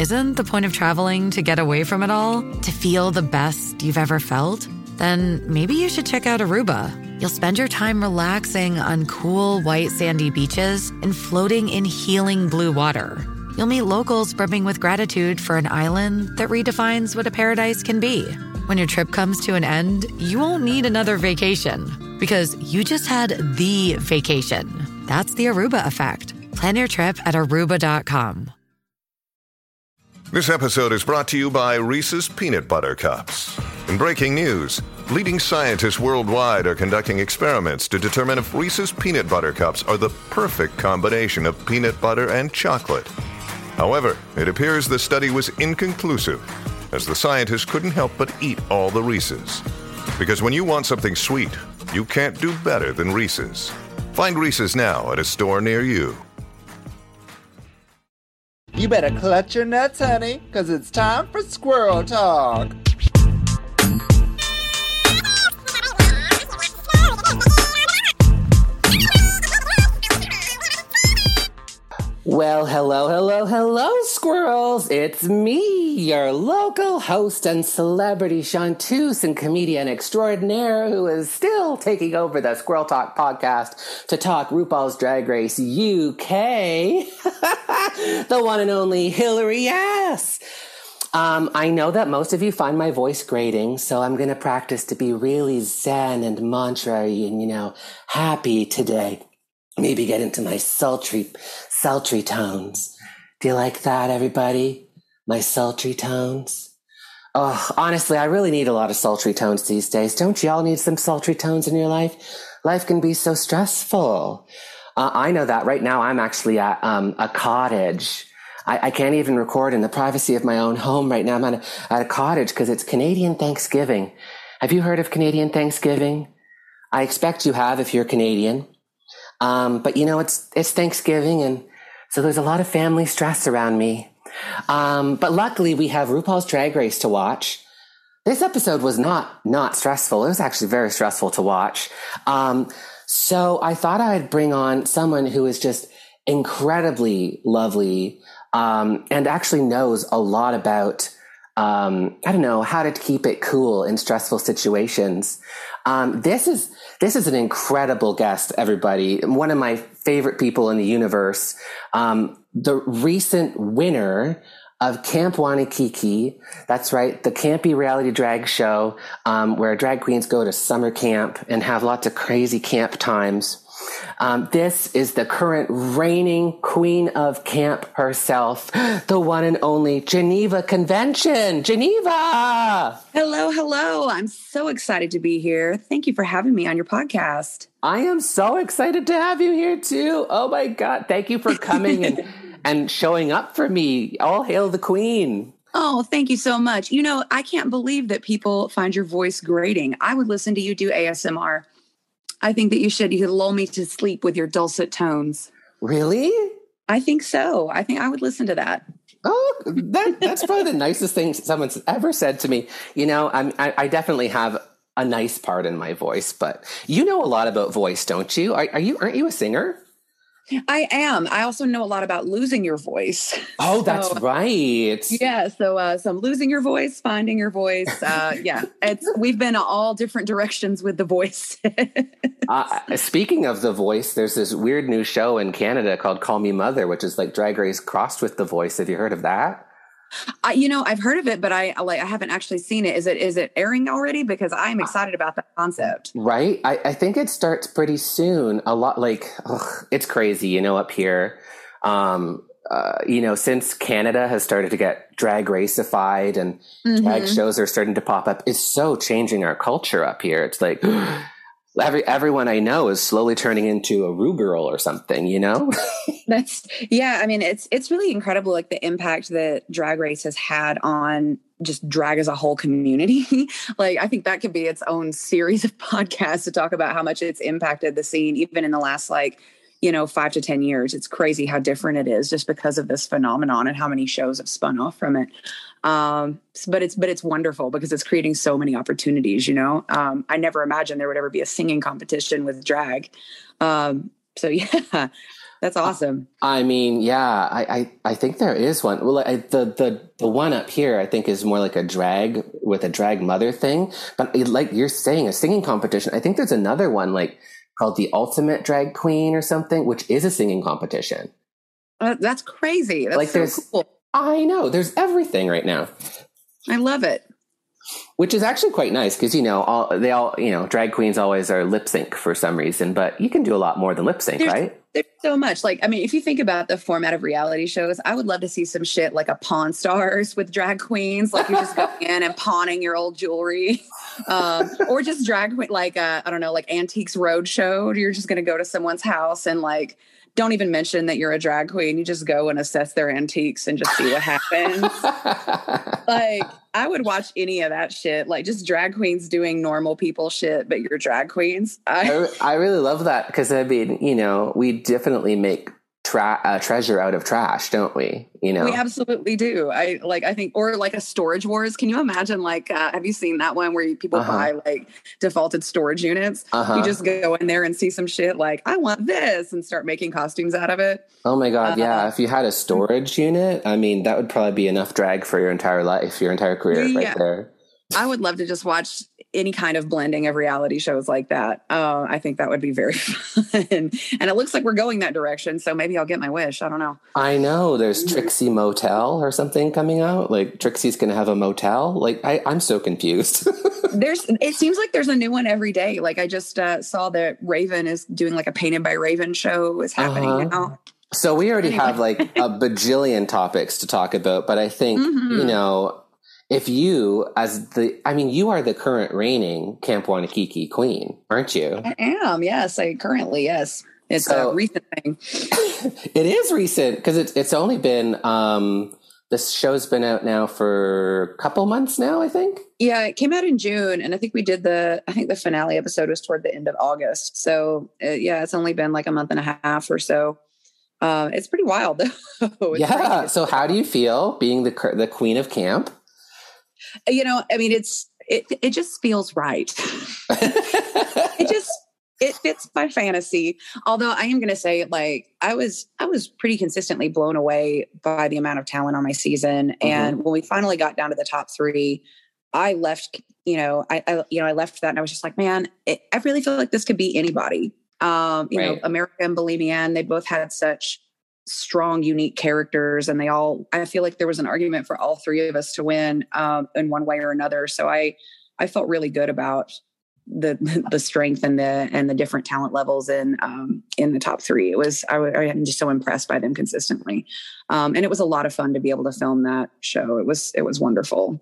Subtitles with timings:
[0.00, 2.40] Isn't the point of traveling to get away from it all?
[2.40, 4.66] To feel the best you've ever felt?
[4.96, 6.88] Then maybe you should check out Aruba.
[7.20, 12.72] You'll spend your time relaxing on cool, white, sandy beaches and floating in healing blue
[12.72, 13.22] water.
[13.58, 18.00] You'll meet locals brimming with gratitude for an island that redefines what a paradise can
[18.00, 18.24] be.
[18.64, 23.06] When your trip comes to an end, you won't need another vacation because you just
[23.06, 24.66] had the vacation.
[25.04, 26.32] That's the Aruba effect.
[26.52, 28.50] Plan your trip at aruba.com.
[30.32, 33.58] This episode is brought to you by Reese's Peanut Butter Cups.
[33.88, 34.80] In breaking news,
[35.10, 40.10] leading scientists worldwide are conducting experiments to determine if Reese's Peanut Butter Cups are the
[40.30, 43.08] perfect combination of peanut butter and chocolate.
[43.74, 46.40] However, it appears the study was inconclusive,
[46.94, 49.62] as the scientists couldn't help but eat all the Reese's.
[50.16, 51.50] Because when you want something sweet,
[51.92, 53.72] you can't do better than Reese's.
[54.12, 56.16] Find Reese's now at a store near you.
[58.80, 62.74] You better clutch your nuts, honey, because it's time for squirrel talk.
[72.30, 74.88] Well, hello, hello, hello, squirrels.
[74.88, 82.14] It's me, your local host and celebrity chanteuse and comedian extraordinaire who is still taking
[82.14, 86.22] over the Squirrel Talk podcast to talk RuPaul's Drag Race UK.
[88.28, 90.38] the one and only Hillary Yes.
[91.12, 94.36] Um, I know that most of you find my voice grating, so I'm going to
[94.36, 97.74] practice to be really zen and mantra and, you know,
[98.06, 99.26] happy today.
[99.80, 101.30] Maybe get into my sultry
[101.80, 102.94] sultry tones.
[103.40, 104.90] Do you like that, everybody?
[105.26, 106.76] My sultry tones?
[107.34, 110.14] Oh, honestly, I really need a lot of sultry tones these days.
[110.14, 112.36] Don't y'all need some sultry tones in your life?
[112.64, 114.46] Life can be so stressful.
[114.94, 118.26] Uh, I know that right now I'm actually at um, a cottage.
[118.66, 121.36] I, I, can't even record in the privacy of my own home right now.
[121.36, 124.12] I'm at a, at a cottage because it's Canadian Thanksgiving.
[124.60, 126.28] Have you heard of Canadian Thanksgiving?
[126.92, 128.66] I expect you have if you're Canadian.
[129.40, 131.64] Um, but you know, it's, it's Thanksgiving and
[132.10, 134.10] so there's a lot of family stress around me.
[134.68, 137.64] Um, but luckily we have RuPaul's Drag Race to watch.
[138.24, 140.24] This episode was not, not stressful.
[140.24, 141.90] It was actually very stressful to watch.
[142.26, 142.68] Um,
[143.06, 145.86] so I thought I'd bring on someone who is just
[146.26, 148.20] incredibly lovely,
[148.52, 151.08] um, and actually knows a lot about,
[151.56, 155.40] um, I don't know, how to keep it cool in stressful situations.
[155.86, 159.20] Um, this is this is an incredible guest, everybody.
[159.24, 161.54] One of my favorite people in the universe.
[161.92, 164.42] Um, the recent winner
[164.80, 166.38] of Camp Wannakiki.
[166.66, 168.96] That's right, the campy reality drag show
[169.26, 173.62] um, where drag queens go to summer camp and have lots of crazy camp times.
[174.18, 178.70] Um, this is the current reigning queen of camp herself,
[179.06, 181.62] the one and only Geneva Convention.
[181.62, 182.98] Geneva!
[183.12, 184.08] Hello, hello.
[184.08, 185.76] I'm so excited to be here.
[185.76, 187.68] Thank you for having me on your podcast.
[187.82, 190.26] I am so excited to have you here too.
[190.28, 191.06] Oh my God.
[191.08, 192.24] Thank you for coming and,
[192.64, 194.16] and showing up for me.
[194.18, 195.52] All hail the queen.
[195.72, 196.90] Oh, thank you so much.
[196.90, 199.96] You know, I can't believe that people find your voice grating.
[200.00, 201.64] I would listen to you do ASMR.
[202.42, 203.12] I think that you should.
[203.12, 205.52] You could lull me to sleep with your dulcet tones.
[205.80, 206.32] Really?
[206.88, 207.68] I think so.
[207.70, 208.84] I think I would listen to that.
[209.24, 212.68] Oh, that, that's probably the nicest thing someone's ever said to me.
[212.94, 214.60] You know, I'm, I, I definitely have
[214.96, 218.54] a nice part in my voice, but you know a lot about voice, don't you?
[218.54, 218.98] Are, are you?
[218.98, 219.78] Aren't you a singer?
[220.68, 221.28] I am.
[221.30, 223.38] I also know a lot about losing your voice.
[223.62, 225.04] Oh, that's so, right.
[225.10, 225.48] Yeah.
[225.48, 228.02] So, uh, some losing your voice, finding your voice.
[228.02, 231.58] Uh, yeah, it's we've been all different directions with the voice.
[232.48, 236.52] uh, speaking of the voice, there's this weird new show in Canada called Call Me
[236.52, 238.78] Mother, which is like Drag Race crossed with the voice.
[238.78, 239.66] Have you heard of that?
[240.42, 242.96] I, you know, I've heard of it, but I like I haven't actually seen it.
[242.96, 244.22] Is it is it airing already?
[244.22, 246.12] Because I'm excited about that concept.
[246.14, 246.60] Right.
[246.64, 248.60] I, I think it starts pretty soon.
[248.66, 251.38] A lot like ugh, it's crazy, you know, up here.
[251.82, 257.04] Um, uh, you know, since Canada has started to get drag racified and mm-hmm.
[257.04, 260.44] drag shows are starting to pop up, it's so changing our culture up here.
[260.44, 260.80] It's like
[261.78, 265.70] every everyone I know is slowly turning into a Ru girl or something, you know?
[266.26, 270.36] That's yeah, I mean it's it's really incredible like the impact that drag race has
[270.36, 273.48] had on just drag as a whole community.
[273.78, 277.02] like I think that could be its own series of podcasts to talk about how
[277.02, 279.38] much it's impacted the scene even in the last like
[279.80, 280.92] you know, five to 10 years.
[280.92, 284.36] It's crazy how different it is just because of this phenomenon and how many shows
[284.36, 285.28] have spun off from it.
[285.82, 289.84] Um, but it's, but it's wonderful because it's creating so many opportunities, you know?
[289.88, 293.10] Um, I never imagined there would ever be a singing competition with drag.
[293.60, 295.08] Um, so yeah.
[295.60, 296.26] That's awesome.
[296.40, 299.04] I mean, yeah, I, I, I think there is one.
[299.04, 302.42] Well, I, the, the, the one up here, I think is more like a drag
[302.62, 303.92] with a drag mother thing.
[304.16, 306.14] But like you're saying, a singing competition.
[306.14, 307.38] I think there's another one like
[307.78, 311.30] called the Ultimate Drag Queen or something, which is a singing competition.
[312.00, 313.04] Uh, that's crazy.
[313.04, 313.86] That's like so there's, cool.
[314.12, 315.88] I know there's everything right now,
[316.68, 317.22] I love it.
[318.16, 321.16] which is actually quite nice because you know all they all you know drag queens
[321.18, 324.04] always are lip sync for some reason, but you can do a lot more than
[324.04, 324.76] lip sync, There's- right?
[324.92, 325.62] There's so much.
[325.62, 328.40] Like, I mean, if you think about the format of reality shows, I would love
[328.40, 331.32] to see some shit like a Pawn Stars with drag queens.
[331.32, 333.84] Like, you're just going in and pawning your old jewelry,
[334.26, 337.96] um, or just drag queen, like uh, I don't know, like Antiques Roadshow.
[337.96, 339.96] You're just going to go to someone's house and like.
[340.40, 341.98] Don't even mention that you're a drag queen.
[341.98, 344.80] You just go and assess their antiques and just see what happens.
[346.08, 346.42] like
[346.72, 348.26] I would watch any of that shit.
[348.26, 351.78] Like just drag queens doing normal people shit, but you're drag queens.
[351.86, 355.68] I, I, I really love that because I mean, you know, we definitely make
[356.10, 358.28] tra- uh, treasure out of trash, don't we?
[358.42, 359.70] You know, we absolutely do.
[359.70, 360.24] I like.
[360.24, 361.76] I think, or like a storage wars.
[361.76, 362.42] Can you imagine?
[362.42, 364.32] Like, uh, have you seen that one where people Uh-huh.
[364.32, 364.88] buy like
[365.20, 366.44] defaulted storage units?
[366.52, 366.76] Uh-huh.
[366.76, 369.86] You just go in there and see some shit like, I want this, and start
[369.86, 371.04] making costumes out of it.
[371.24, 372.04] oh my god, yeah.
[372.04, 375.24] uh, If you had a storage unit, I mean, that would probably be enough drag
[375.24, 377.08] for your entire life, your entire career, Yeah.
[377.08, 377.50] right there.
[377.96, 381.64] I would love to just watch any kind of blending of reality shows like that.
[381.70, 383.66] Uh, I think that would be very fun.
[383.70, 383.92] and
[384.28, 385.58] it looks like we're going that direction.
[385.60, 386.62] So maybe I'll get my wish.
[386.62, 386.98] I don't know.
[387.14, 390.30] I know there's Trixie Motel or something coming out.
[390.30, 391.92] Like Trixie's going to have a motel.
[391.92, 393.46] Like I, I'm so confused.
[393.92, 395.98] There's, it seems like there's a new one every day.
[395.98, 399.80] Like I just uh, saw that Raven is doing like a Painted by Raven show
[399.80, 400.44] is happening Uh-huh.
[400.48, 400.78] now.
[401.12, 401.84] So we already Anyway.
[401.84, 405.38] have like a bajillion topics to talk about, but I think, Mhm.
[405.38, 406.00] you know,
[406.50, 411.54] if you as the I mean, you are the current reigning Camp Wannakiki queen, aren't
[411.54, 411.80] you?
[411.84, 412.42] I am.
[412.42, 413.82] Yes, I currently yes.
[414.08, 415.16] It's So- a recent thing.
[416.14, 418.92] it is recent because it's it's only been um
[419.30, 422.58] this show's been out now for a couple months now, I think.
[422.80, 425.04] Yeah, it came out in June, and I think we did the.
[425.06, 427.40] I think the finale episode was toward the end of August.
[427.40, 430.38] So uh, yeah, it's only been like a month and a half or so.
[431.00, 432.02] Uh, it's pretty wild
[432.60, 432.74] though.
[432.74, 433.26] Yeah.
[433.26, 435.90] So how do you feel being the the queen of camp?
[437.08, 438.46] You know, I mean, it's it.
[438.62, 439.72] It just feels right.
[440.30, 441.70] it just
[442.20, 443.58] it fits my fantasy.
[443.86, 447.88] Although I am going to say, like, I was I was pretty consistently blown away
[448.02, 451.16] by the amount of talent on my season, and when we finally got down to
[451.16, 452.02] the top three,
[452.52, 453.20] I left.
[453.44, 455.68] You know, I, I you know I left that, and I was just like, man,
[455.86, 457.72] it, I really feel like this could be anybody.
[458.00, 458.80] Um, you know, Right.
[458.82, 461.00] America and Me Ann, they both had such
[461.46, 463.66] strong, unique characters, and they all.
[463.72, 466.68] I feel like there was an argument for all three of us to win um,
[466.74, 467.66] in one way or another.
[467.66, 468.16] So I,
[468.58, 469.72] I felt really good about
[470.26, 474.40] the the strength and the and the different talent levels in um, in the top
[474.40, 474.70] three.
[474.70, 475.16] It was I,
[475.46, 477.26] am just so impressed by them consistently,
[477.68, 480.18] um, and it was a lot of fun to be able to film that show.
[480.18, 481.40] It was it was wonderful.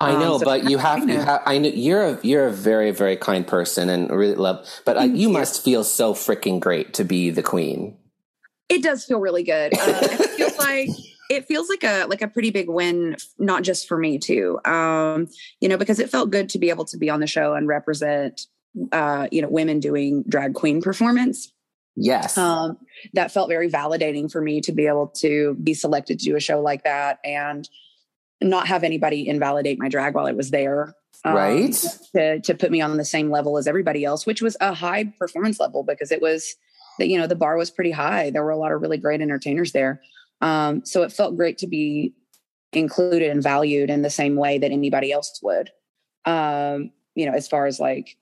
[0.00, 1.42] I Um, know, so- but you have, you have.
[1.44, 4.68] I know you're a you're a very very kind person and really love.
[4.84, 7.96] But you must feel so freaking great to be the queen.
[8.68, 9.72] It does feel really good.
[9.78, 10.88] Uh, it feels like
[11.30, 14.58] it feels like a like a pretty big win, not just for me too.
[14.64, 15.28] Um,
[15.60, 17.66] you know, because it felt good to be able to be on the show and
[17.68, 18.42] represent,
[18.92, 21.52] uh, you know, women doing drag queen performance.
[22.00, 22.38] Yes.
[22.38, 22.78] um,
[23.14, 26.40] that felt very validating for me to be able to be selected to do a
[26.40, 27.68] show like that and
[28.40, 30.94] not have anybody invalidate my drag while it was there.
[31.24, 31.74] um, Right.
[32.14, 35.12] To, to put me on the same level as everybody else, which was a high
[35.18, 36.54] performance level because it was
[36.98, 38.30] that, you know, the bar was pretty high.
[38.30, 40.00] There were a lot of really great entertainers there.
[40.40, 42.14] Um, so it felt great to be
[42.72, 45.70] included and valued in the same way that anybody else would.
[46.24, 48.16] Um, you know, as far as like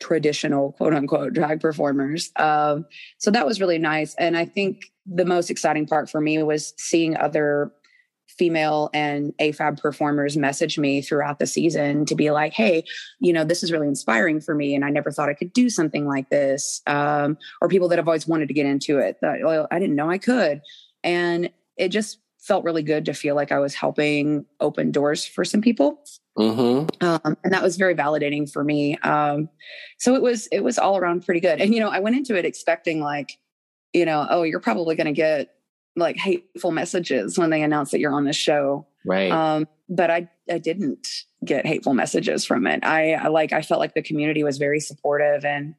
[0.00, 2.30] traditional quote unquote drag performers.
[2.36, 2.86] Um,
[3.18, 4.14] so that was really nice.
[4.16, 7.72] And I think the most exciting part for me was seeing other
[8.28, 12.84] female and AFAB performers message me throughout the season to be like, hey,
[13.20, 14.74] you know, this is really inspiring for me.
[14.74, 16.82] And I never thought I could do something like this.
[16.86, 19.18] Um, or people that have always wanted to get into it.
[19.22, 20.60] That, well, I didn't know I could.
[21.02, 25.44] And it just felt really good to feel like I was helping open doors for
[25.44, 26.00] some people
[26.38, 26.86] mm-hmm.
[27.04, 29.48] um, and that was very validating for me um,
[29.98, 32.36] so it was it was all around pretty good and you know i went into
[32.36, 33.38] it expecting like
[33.92, 35.55] you know oh you're probably going to get
[35.96, 38.86] like hateful messages when they announce that you're on this show.
[39.04, 39.30] Right.
[39.30, 41.06] um, but i i didn't
[41.44, 42.80] get hateful messages from it.
[42.84, 45.74] I, I like i felt like the community was very supportive and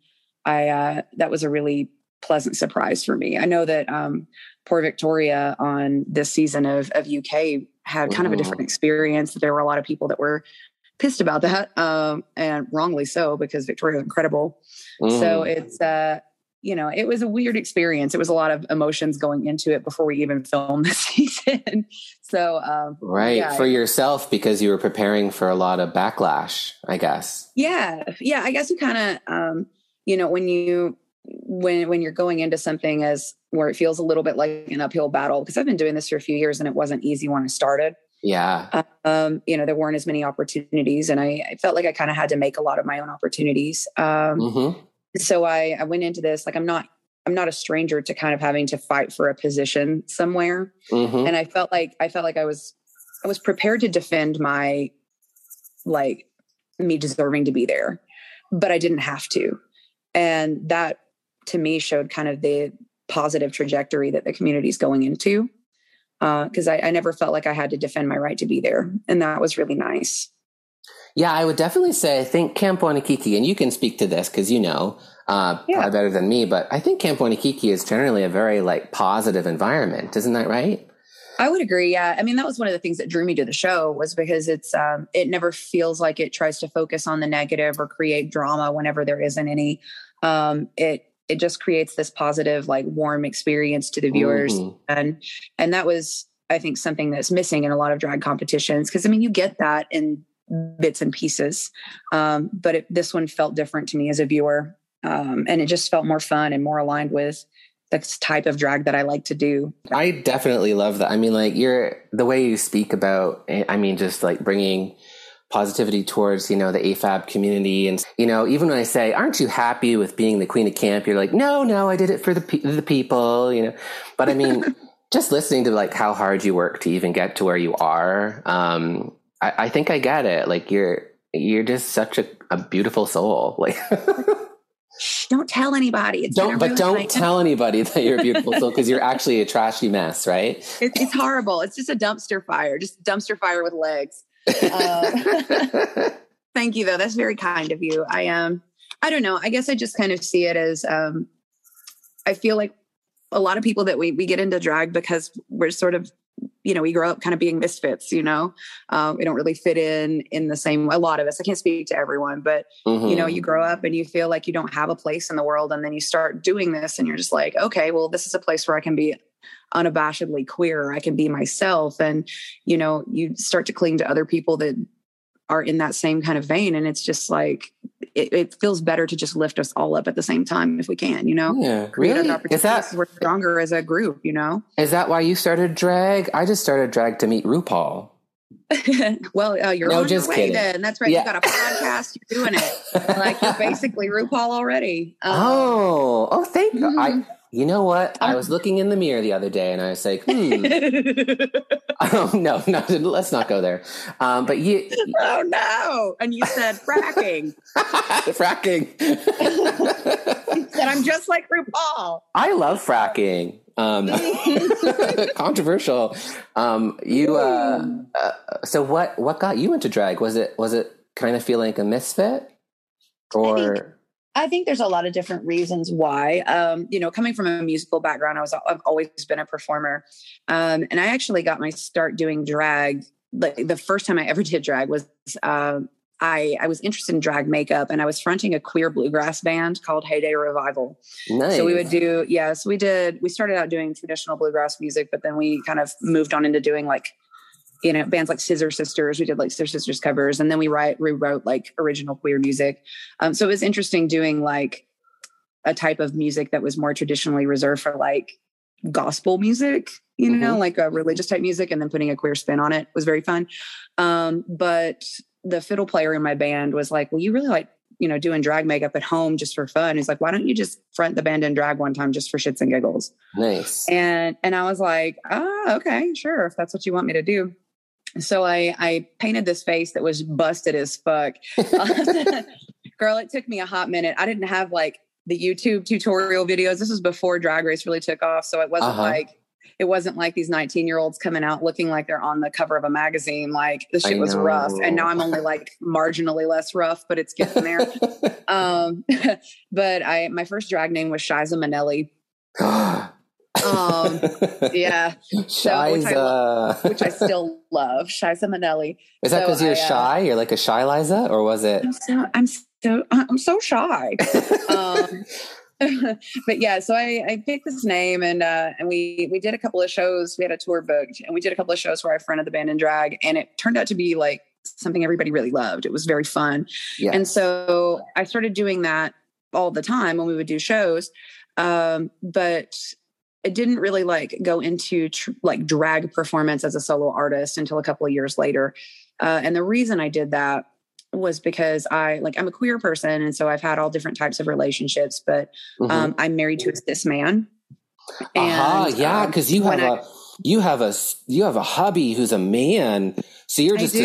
[0.46, 1.90] i uh, that was a really
[2.22, 3.38] pleasant surprise for me.
[3.38, 4.28] I know that um,
[4.66, 9.34] poor victoria on this season of, of uk had kind of a different experience.
[9.36, 10.44] There were a lot of people that were
[11.00, 14.58] pissed about that um, and wrongly so because victoria was incredible.
[15.02, 15.48] So Mm.
[15.48, 16.22] it's uh
[16.68, 18.14] you know, it was a weird experience.
[18.14, 21.86] It was a lot of emotions going into it before we even filmed the season.
[22.22, 26.74] so, um, right yeah, for yourself because you were preparing for a lot of backlash,
[26.86, 27.50] I guess.
[27.56, 28.42] Yeah, yeah.
[28.42, 29.68] I guess you kind of, um,
[30.06, 34.04] you know, when you when when you're going into something as where it feels a
[34.04, 36.60] little bit like an uphill battle because I've been doing this for a few years
[36.60, 37.96] and it wasn't easy when I started.
[38.22, 38.84] Yeah.
[39.06, 42.10] Um, you know, there weren't as many opportunities, and I, I felt like I kind
[42.10, 43.88] of had to make a lot of my own opportunities.
[43.96, 44.80] Um, mm-hmm
[45.18, 46.88] so I, I went into this like I'm not
[47.26, 50.74] I'm not a stranger to kind of having to fight for a position somewhere.
[50.92, 51.28] Mm-hmm.
[51.28, 52.74] And I felt like I felt like I was
[53.24, 54.92] I was prepared to defend my
[55.86, 56.26] like
[56.80, 58.00] me deserving to be there,
[58.52, 59.60] but I didn't have to.
[60.14, 61.00] And that
[61.48, 62.72] to me showed kind of the
[63.08, 65.50] positive trajectory that the community is going into.
[66.20, 68.60] Because uh, I, I never felt like I had to defend my right to be
[68.60, 68.92] there.
[69.08, 70.30] And that was really nice.
[71.16, 74.30] Yeah, I would definitely say I think Camp Wannakiki, and you can speak to this
[74.30, 75.90] because you know uh, yeah.
[75.90, 80.16] better than me, but I think Camp Wannakiki is generally a very like positive environment.
[80.16, 80.88] Isn't that right?
[81.40, 81.92] I would agree.
[81.92, 83.92] Yeah, I mean that was one of the things that drew me to the show
[83.92, 87.80] was because it's um, it never feels like it tries to focus on the negative
[87.80, 89.80] or create drama whenever there isn't any.
[90.24, 94.78] Um, it it just creates this positive, like warm experience to the viewers, mm-hmm.
[94.88, 95.24] and
[95.58, 99.06] and that was I think something that's missing in a lot of drag competitions because
[99.06, 100.24] I mean you get that in
[100.80, 101.72] bits and pieces.
[102.12, 104.76] Um, but it, this one felt different to me as a viewer.
[105.04, 107.46] Um, and it just felt more fun and more aligned with
[107.92, 109.74] the type of drag that I like to do.
[109.92, 111.10] I definitely love that.
[111.12, 114.96] I mean, like you're the way you speak about, I mean, just like bringing
[115.50, 117.88] positivity towards, you know, the AFAB community.
[117.88, 120.76] And, you know, even when I say, aren't you happy with being the queen of
[120.76, 121.08] camp?
[121.08, 123.76] You're like, no, no, I did it for the, pe- the people, you know,
[124.18, 124.76] but I mean,
[125.14, 128.42] just listening to like how hard you work to even get to where you are.
[128.46, 130.48] Um, I, I think I get it.
[130.48, 133.56] Like you're you're just such a, a beautiful soul.
[133.68, 133.78] Like
[135.30, 136.26] don't tell anybody.
[136.26, 139.46] It's don't, but don't tell anybody that you're a beautiful soul because you're actually a
[139.46, 140.58] trashy mess, right?
[140.82, 141.62] It, it's horrible.
[141.62, 144.24] It's just a dumpster fire, just dumpster fire with legs.
[144.48, 146.10] Uh,
[146.56, 146.96] thank you, though.
[146.96, 148.06] That's very kind of you.
[148.10, 148.54] I am.
[148.54, 148.62] Um,
[149.02, 149.38] I don't know.
[149.42, 150.86] I guess I just kind of see it as.
[150.86, 151.28] Um,
[152.26, 152.74] I feel like
[153.32, 156.10] a lot of people that we we get into drag because we're sort of
[156.68, 158.54] you know, we grow up kind of being misfits, you know,
[158.90, 161.44] um, we don't really fit in in the same, way a lot of us, I
[161.46, 163.08] can't speak to everyone, but mm-hmm.
[163.08, 163.46] you know, you mm-hmm.
[163.46, 165.72] grow up and you feel like you don't have a place in the world.
[165.72, 168.40] And then you start doing this and you're just like, okay, well, this is a
[168.40, 169.16] place where I can be
[169.74, 170.92] unabashedly queer.
[170.92, 172.02] I can be myself.
[172.02, 172.30] And,
[172.66, 174.76] you know, you start to cling to other people that
[175.50, 176.76] are in that same kind of vein.
[176.76, 177.72] And it's just like,
[178.16, 180.88] it, it, feels better to just lift us all up at the same time if
[180.88, 181.56] we can, you know?
[181.58, 181.88] Yeah.
[181.88, 182.30] Create really?
[182.52, 184.64] Is that, we're stronger as a group, you know?
[184.78, 186.30] Is that why you started drag?
[186.34, 188.10] I just started drag to meet RuPaul.
[189.34, 190.82] well, uh, you're no, on just your way then.
[190.82, 191.10] That's right.
[191.10, 191.20] Yeah.
[191.20, 192.18] You got a podcast.
[192.30, 193.18] You're doing it.
[193.18, 195.16] like you're basically RuPaul already.
[195.22, 196.82] Um, oh, oh, thank you.
[196.82, 197.00] Mm-hmm.
[197.00, 198.18] I, you know what?
[198.22, 200.66] I was looking in the mirror the other day and I was like, hmm.
[202.02, 203.84] oh, no, no, let's not go there.
[204.20, 204.90] Um, but you.
[205.20, 206.16] Oh, no.
[206.20, 207.56] And you said fracking.
[208.36, 208.88] fracking.
[210.72, 212.22] said, I'm just like RuPaul.
[212.36, 213.60] I love fracking.
[213.78, 214.10] Um,
[215.36, 216.18] controversial.
[216.56, 217.86] Um, you, uh,
[218.20, 218.32] uh,
[218.66, 220.20] so what, what got you into drag?
[220.20, 222.52] Was it, was it kind of feeling like a misfit
[223.34, 223.97] or?
[224.38, 226.40] I think there's a lot of different reasons why.
[226.42, 230.06] Um, you know, coming from a musical background, I was I've always been a performer,
[230.48, 233.04] um, and I actually got my start doing drag.
[233.34, 235.08] Like the first time I ever did drag was
[235.42, 235.80] uh,
[236.22, 239.82] I I was interested in drag makeup, and I was fronting a queer bluegrass band
[239.82, 241.00] called Heyday Revival.
[241.30, 241.56] Nice.
[241.56, 243.20] So we would do yes, yeah, so we did.
[243.24, 246.60] We started out doing traditional bluegrass music, but then we kind of moved on into
[246.60, 247.08] doing like
[247.84, 250.68] you know bands like scissor sisters we did like scissor sisters covers and then we
[250.68, 252.84] write rewrote like original queer music.
[253.20, 254.86] Um, so it was interesting doing like
[255.66, 258.32] a type of music that was more traditionally reserved for like
[258.92, 260.40] gospel music you mm-hmm.
[260.40, 263.06] know like a religious type music and then putting a queer spin on it was
[263.06, 263.48] very fun.
[263.98, 265.04] Um, but
[265.44, 267.70] the fiddle player in my band was like well you really like
[268.00, 269.98] you know doing drag makeup at home just for fun.
[269.98, 272.38] He's like why don't you just front the band and drag one time just for
[272.38, 273.14] shits and giggles?
[273.36, 273.88] Nice.
[273.90, 277.22] And and i was like ah okay sure if that's what you want me to
[277.22, 277.54] do
[278.24, 281.36] so I, I painted this face that was busted as fuck.
[283.00, 284.16] Girl, it took me a hot minute.
[284.18, 286.80] I didn't have like the YouTube tutorial videos.
[286.80, 288.46] This was before Drag Race really took off.
[288.46, 289.02] So it wasn't uh-huh.
[289.02, 289.30] like
[289.80, 292.76] it wasn't like these 19 year olds coming out looking like they're on the cover
[292.78, 293.52] of a magazine.
[293.52, 294.74] Like the shit was rough.
[294.82, 297.82] And now I'm only like marginally less rough, but it's getting there.
[298.48, 299.06] um,
[299.72, 302.10] but I my first drag name was Shiza Minnelli.
[303.66, 304.20] Um,
[304.74, 305.14] yeah.
[305.48, 308.08] So, which, I love, which I still love.
[308.08, 308.98] Shiza Minnelli.
[309.24, 310.20] Is that because so you're I, uh, shy?
[310.20, 311.84] You're like a shy Liza, or was it?
[311.86, 314.16] I'm so I'm so I'm so shy.
[314.70, 315.26] um,
[316.48, 319.58] but yeah, so I, I picked this name and uh, and we we did a
[319.58, 320.36] couple of shows.
[320.38, 322.48] We had a tour booked and we did a couple of shows where I fronted
[322.48, 325.86] the band in drag, and it turned out to be like something everybody really loved.
[325.86, 326.68] It was very fun,
[327.00, 327.14] Yes.
[327.16, 329.14] and so I started doing that
[329.54, 331.10] all the time when we would do shows.
[331.58, 332.76] Um, but
[333.48, 337.80] it didn't really like go into tr- like drag performance as a solo artist until
[337.80, 338.74] a couple of years later.
[339.20, 340.66] Uh, and the reason I did that
[341.14, 344.40] was because I like I'm a queer person, and so I've had all different types
[344.42, 345.24] of relationships.
[345.26, 345.50] But
[345.80, 345.90] Mhm.
[345.92, 347.48] um, I'm married to a cis man.
[348.36, 350.04] And, yeah, um, because you have I- a
[350.44, 350.94] you have a
[351.28, 353.16] you have a hubby who's a man,
[353.48, 354.00] so you're just a,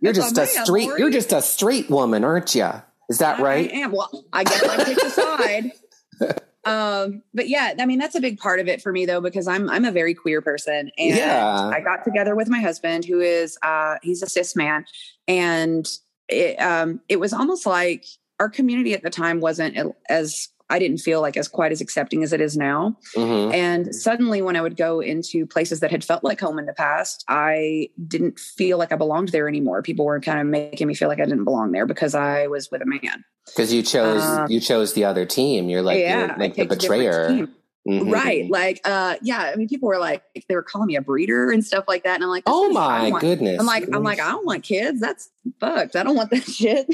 [0.00, 2.70] you're That's just a I straight you're just a straight woman, aren't you?
[3.10, 3.70] Is that I- right?
[3.72, 3.92] I am.
[3.92, 5.72] Well, I guess I picked a side.
[6.66, 9.46] Um, but yeah, I mean that's a big part of it for me though, because
[9.46, 10.90] I'm I'm a very queer person.
[10.98, 11.70] And Yeah.
[11.72, 14.84] I got together with my husband, who is uh he's a cis man.
[15.28, 15.86] And
[16.28, 18.06] it um it was almost like
[18.40, 22.24] our community at the time wasn't as I didn't feel like as quite as accepting
[22.24, 22.96] as it is now.
[23.16, 23.54] Mhm.
[23.54, 26.72] And suddenly, when I would go into places that had felt like home in the
[26.72, 29.82] past, I didn't feel like I belonged there anymore.
[29.82, 32.70] People were kind of making me feel like I didn't belong there because I was
[32.72, 33.24] with a man.
[33.46, 35.68] Because you chose Um, you chose the other team.
[35.68, 37.46] You're like yeah, you're like the betrayer.
[37.86, 38.10] Mhm.
[38.12, 38.50] Right.
[38.50, 39.50] Like, uh, yeah.
[39.52, 42.14] I mean, people were like, they were calling me a breeder and stuff like that.
[42.14, 43.60] And I'm like, Oh my goodness.
[43.60, 45.00] I'm like, I'm like, I don't want kids.
[45.00, 45.28] That's
[45.60, 45.94] fucked.
[45.94, 46.86] I don't want that shit.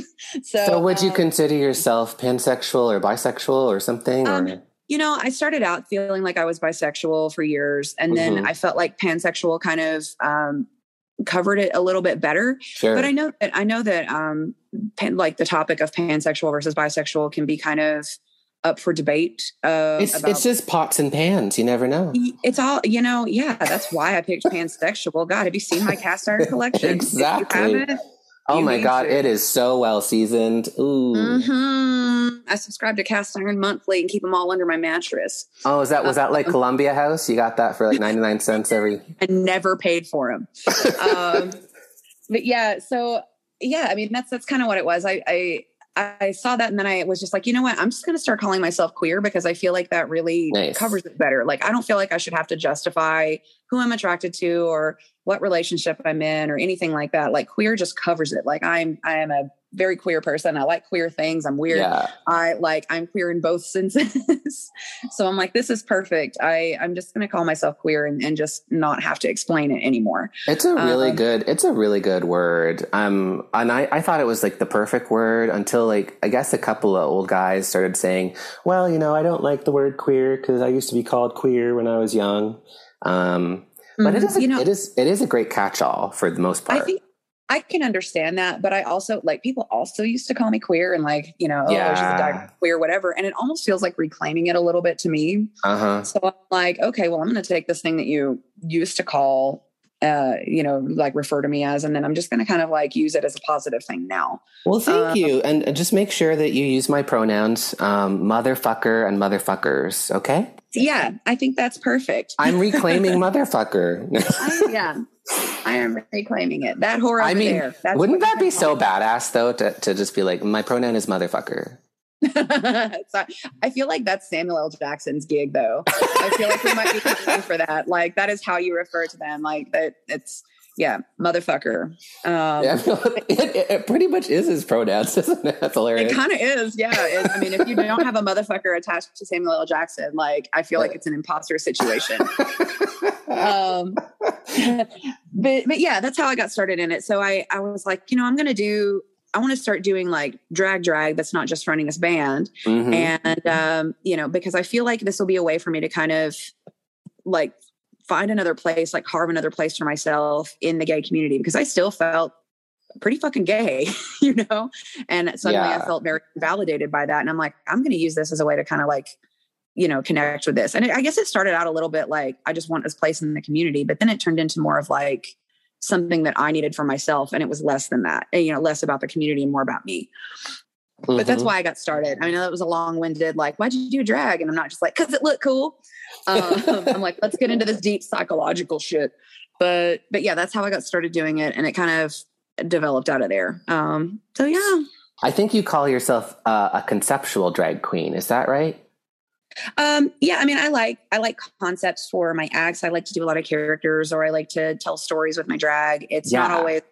[0.42, 4.26] So, So would you um, consider yourself pansexual or bisexual or something?
[4.26, 4.62] Um, or?
[4.88, 8.46] you know, I started out feeling like I was bisexual for years, and then Mhm.
[8.48, 10.66] I felt like pansexual kind of um,
[11.24, 12.56] covered it a little bit better.
[12.60, 12.96] Sure.
[12.96, 14.56] But I know that I know that um,
[14.96, 18.08] pan, like the topic of pansexual versus bisexual can be kind of
[18.64, 19.52] up for debate.
[19.62, 21.58] Uh, it's about, it's just pots and pans.
[21.58, 22.12] You never know.
[22.42, 23.26] it's all you know.
[23.26, 25.28] Yeah, that's why I picked pansexual.
[25.28, 26.90] God, have you seen my cast iron collection?
[27.00, 27.86] Exactly.
[28.48, 29.16] Oh my god, to.
[29.16, 30.68] it is so well seasoned.
[30.78, 31.14] Ooh.
[31.14, 32.40] mhm.
[32.48, 35.46] I subscribe to Cast Iron Monthly and keep them all under my mattress.
[35.64, 37.28] Oh, is that was that like Uh, Columbia House?
[37.30, 39.00] You got that for like ninety nine cents every.
[39.22, 40.48] I never paid for them.
[41.00, 41.50] um,
[42.28, 43.22] but yeah, so
[43.60, 45.04] yeah, I mean that's that's kind of what it was.
[45.04, 45.64] I, I
[45.96, 47.78] I saw that and then I was just like, you know what?
[47.78, 50.76] I'm just going to start calling myself queer because I feel like that really Nice.
[50.76, 51.44] covers it better.
[51.44, 53.36] Like I don't feel like I should have to justify
[53.68, 57.32] who I'm attracted to or what relationship I'm in or anything like that.
[57.32, 58.46] Like queer just covers it.
[58.46, 60.56] Like I'm I am a very queer person.
[60.56, 61.46] I like queer things.
[61.46, 61.78] I'm weird.
[61.78, 62.06] Yeah.
[62.26, 64.70] I like I'm queer in both senses.
[65.12, 66.36] so I'm like, this is perfect.
[66.40, 69.82] I I'm just gonna call myself queer and, and just not have to explain it
[69.84, 70.30] anymore.
[70.48, 72.86] It's a really Um, good it's a really good word.
[72.92, 76.52] Um and I, I thought it was like the perfect word until like I guess
[76.52, 79.96] a couple of old guys started saying, Well, you know, I don't like the word
[79.96, 82.60] queer because I used to be called queer when I was young.
[83.02, 83.66] Um
[83.98, 84.26] but it Mhm.
[84.28, 86.64] is a, you know, it is it is a great catch all for the most
[86.64, 86.80] part.
[86.82, 87.02] I think
[87.50, 90.94] I can understand that, but I also like people also used to call me queer
[90.94, 93.10] and like, you know, oh, she's a diagnosed queer, whatever.
[93.16, 95.48] And it almost feels like reclaiming it a little bit to me.
[95.64, 96.04] uh-huh.
[96.04, 99.02] So I'm like, okay, well, I'm going to take this thing that you used to
[99.02, 99.66] call,
[100.00, 102.62] uh, you know, like refer to me as, and then I'm just going to kind
[102.62, 104.40] of like use it as a positive thing now.
[104.64, 105.40] Well, thank Uh, you.
[105.42, 110.50] And and just make sure that you use my pronouns, um, motherfucker and motherfuckers, okay?
[110.72, 112.36] Yeah, I think that's perfect.
[112.38, 114.08] I'm reclaiming motherfucker.
[114.40, 114.98] I, yeah,
[115.64, 116.80] I am reclaiming it.
[116.80, 117.74] That whore over I mean, there.
[117.94, 121.78] Wouldn't that be so badass though to, to just be like, my pronoun is motherfucker?
[122.36, 124.70] I feel like that's Samuel L.
[124.70, 125.84] Jackson's gig, though.
[125.86, 127.88] I feel like we might be coming for that.
[127.88, 129.42] Like that is how you refer to them.
[129.42, 129.94] Like that.
[130.08, 130.42] It's
[130.76, 131.90] yeah, motherfucker.
[132.24, 135.60] Um, Yeah, it, it, it pretty much is his pronouns, isn't it?
[135.60, 136.12] That's hilarious.
[136.12, 136.90] It kind of is, yeah.
[136.94, 139.66] It, I mean, if you don't have a motherfucker attached to Samuel L.
[139.66, 142.20] Jackson, like I feel like it's an imposter situation.
[143.28, 143.94] um,
[145.32, 147.04] but but yeah, that's how I got started in it.
[147.04, 149.02] So I I was like, you know, I'm gonna do.
[149.32, 152.92] I want to start doing like drag drag that's not just running this band, Mhm.
[152.94, 155.78] and um, you know, because I feel like this will be a way for me
[155.80, 156.36] to kind of
[157.24, 157.52] like
[158.10, 161.62] find another place, like carve another place for myself in the gay community because I
[161.62, 162.32] still felt
[163.00, 163.86] pretty fucking gay,
[164.20, 164.68] you know?
[165.08, 165.78] And suddenly Yeah.
[165.78, 167.20] I felt very validated by that.
[167.20, 169.06] And I'm like, I'm going to use this as a way to kind of like,
[169.76, 170.74] you know, connect with this.
[170.74, 172.94] And it, I guess it started out a little bit like, I just want this
[172.94, 175.28] place in the community, but then it turned into more of like
[175.80, 177.32] something that I needed for myself.
[177.32, 179.62] And it was less than that, and, you know, less about the community and more
[179.62, 180.10] about me.
[181.06, 181.46] But that's Mhm.
[181.46, 182.18] why I got started.
[182.20, 184.40] I mean, that was a long winded, like, why'd you do drag?
[184.40, 185.76] And I'm not just like, cause it looked cool.
[186.26, 189.12] Um, I'm like, let's get into this deep psychological shit.
[189.58, 191.56] But, but yeah, that's how I got started doing it.
[191.56, 192.14] And it kind of
[192.68, 193.62] developed out of there.
[193.68, 194.82] Um, so yeah.
[195.22, 198.14] I think you call yourself uh, a conceptual drag queen.
[198.14, 198.82] Is that right?
[199.76, 202.84] Um, yeah, I mean, I like I like concepts for my acts.
[202.84, 205.48] I like to do a lot of characters, or I like to tell stories with
[205.48, 206.06] my drag.
[206.08, 206.82] It's not always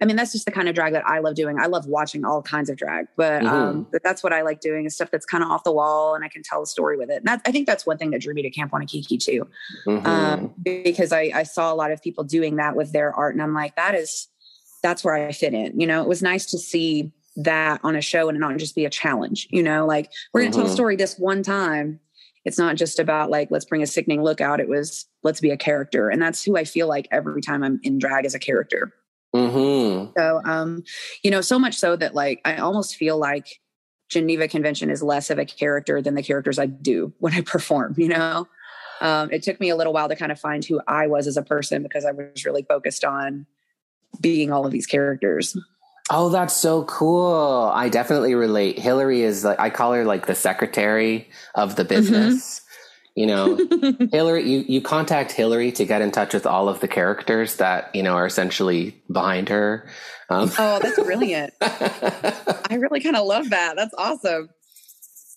[0.00, 1.58] I mean, that's just the kind of drag that I love doing.
[1.58, 3.48] I love watching all kinds of drag, but Mhm.
[3.48, 6.14] um, but that's what I like doing is stuff that's kind of off the wall,
[6.14, 7.18] and I can tell a story with it.
[7.18, 9.46] And that, I think that's one thing that drew me to Camp Wannakiki too,
[9.86, 10.04] Mhm.
[10.06, 13.42] um, because I, I saw a lot of people doing that with their art, and
[13.42, 14.28] I'm like, that is
[14.82, 15.80] that's where I fit in.
[15.80, 18.84] You know, it was nice to see that on a show and not just be
[18.84, 19.48] a challenge.
[19.50, 20.70] You know, like we're going to tell Mhm.
[20.70, 22.00] a story this one time.
[22.44, 24.60] It's not just about like let's bring a sickening look out.
[24.60, 27.80] It was let's be a character, and that's who I feel like every time I'm
[27.82, 28.92] in drag as a character.
[29.34, 30.12] Mhm.
[30.16, 30.84] So, um,
[31.22, 33.60] you know, so much so that like I almost feel like
[34.08, 37.94] Geneva Convention is less of a character than the characters I do when I perform.
[37.96, 38.48] You know,
[39.00, 41.36] um, it took me a little while to kind of find who I was as
[41.36, 43.46] a person because I was really focused on
[44.20, 45.56] being all of these characters.
[46.10, 47.70] Oh, that's so cool.
[47.74, 48.78] I definitely relate.
[48.78, 52.60] Hillary is like, I call her like the secretary of the business.
[53.14, 53.56] You know,
[54.12, 57.94] Hillary, you, you contact Hillary to get in touch with all of the characters that,
[57.94, 59.88] you know, are essentially behind her.
[60.28, 61.54] Um, Oh, that's brilliant.
[61.60, 63.76] I really kind of love that.
[63.76, 64.48] That's awesome.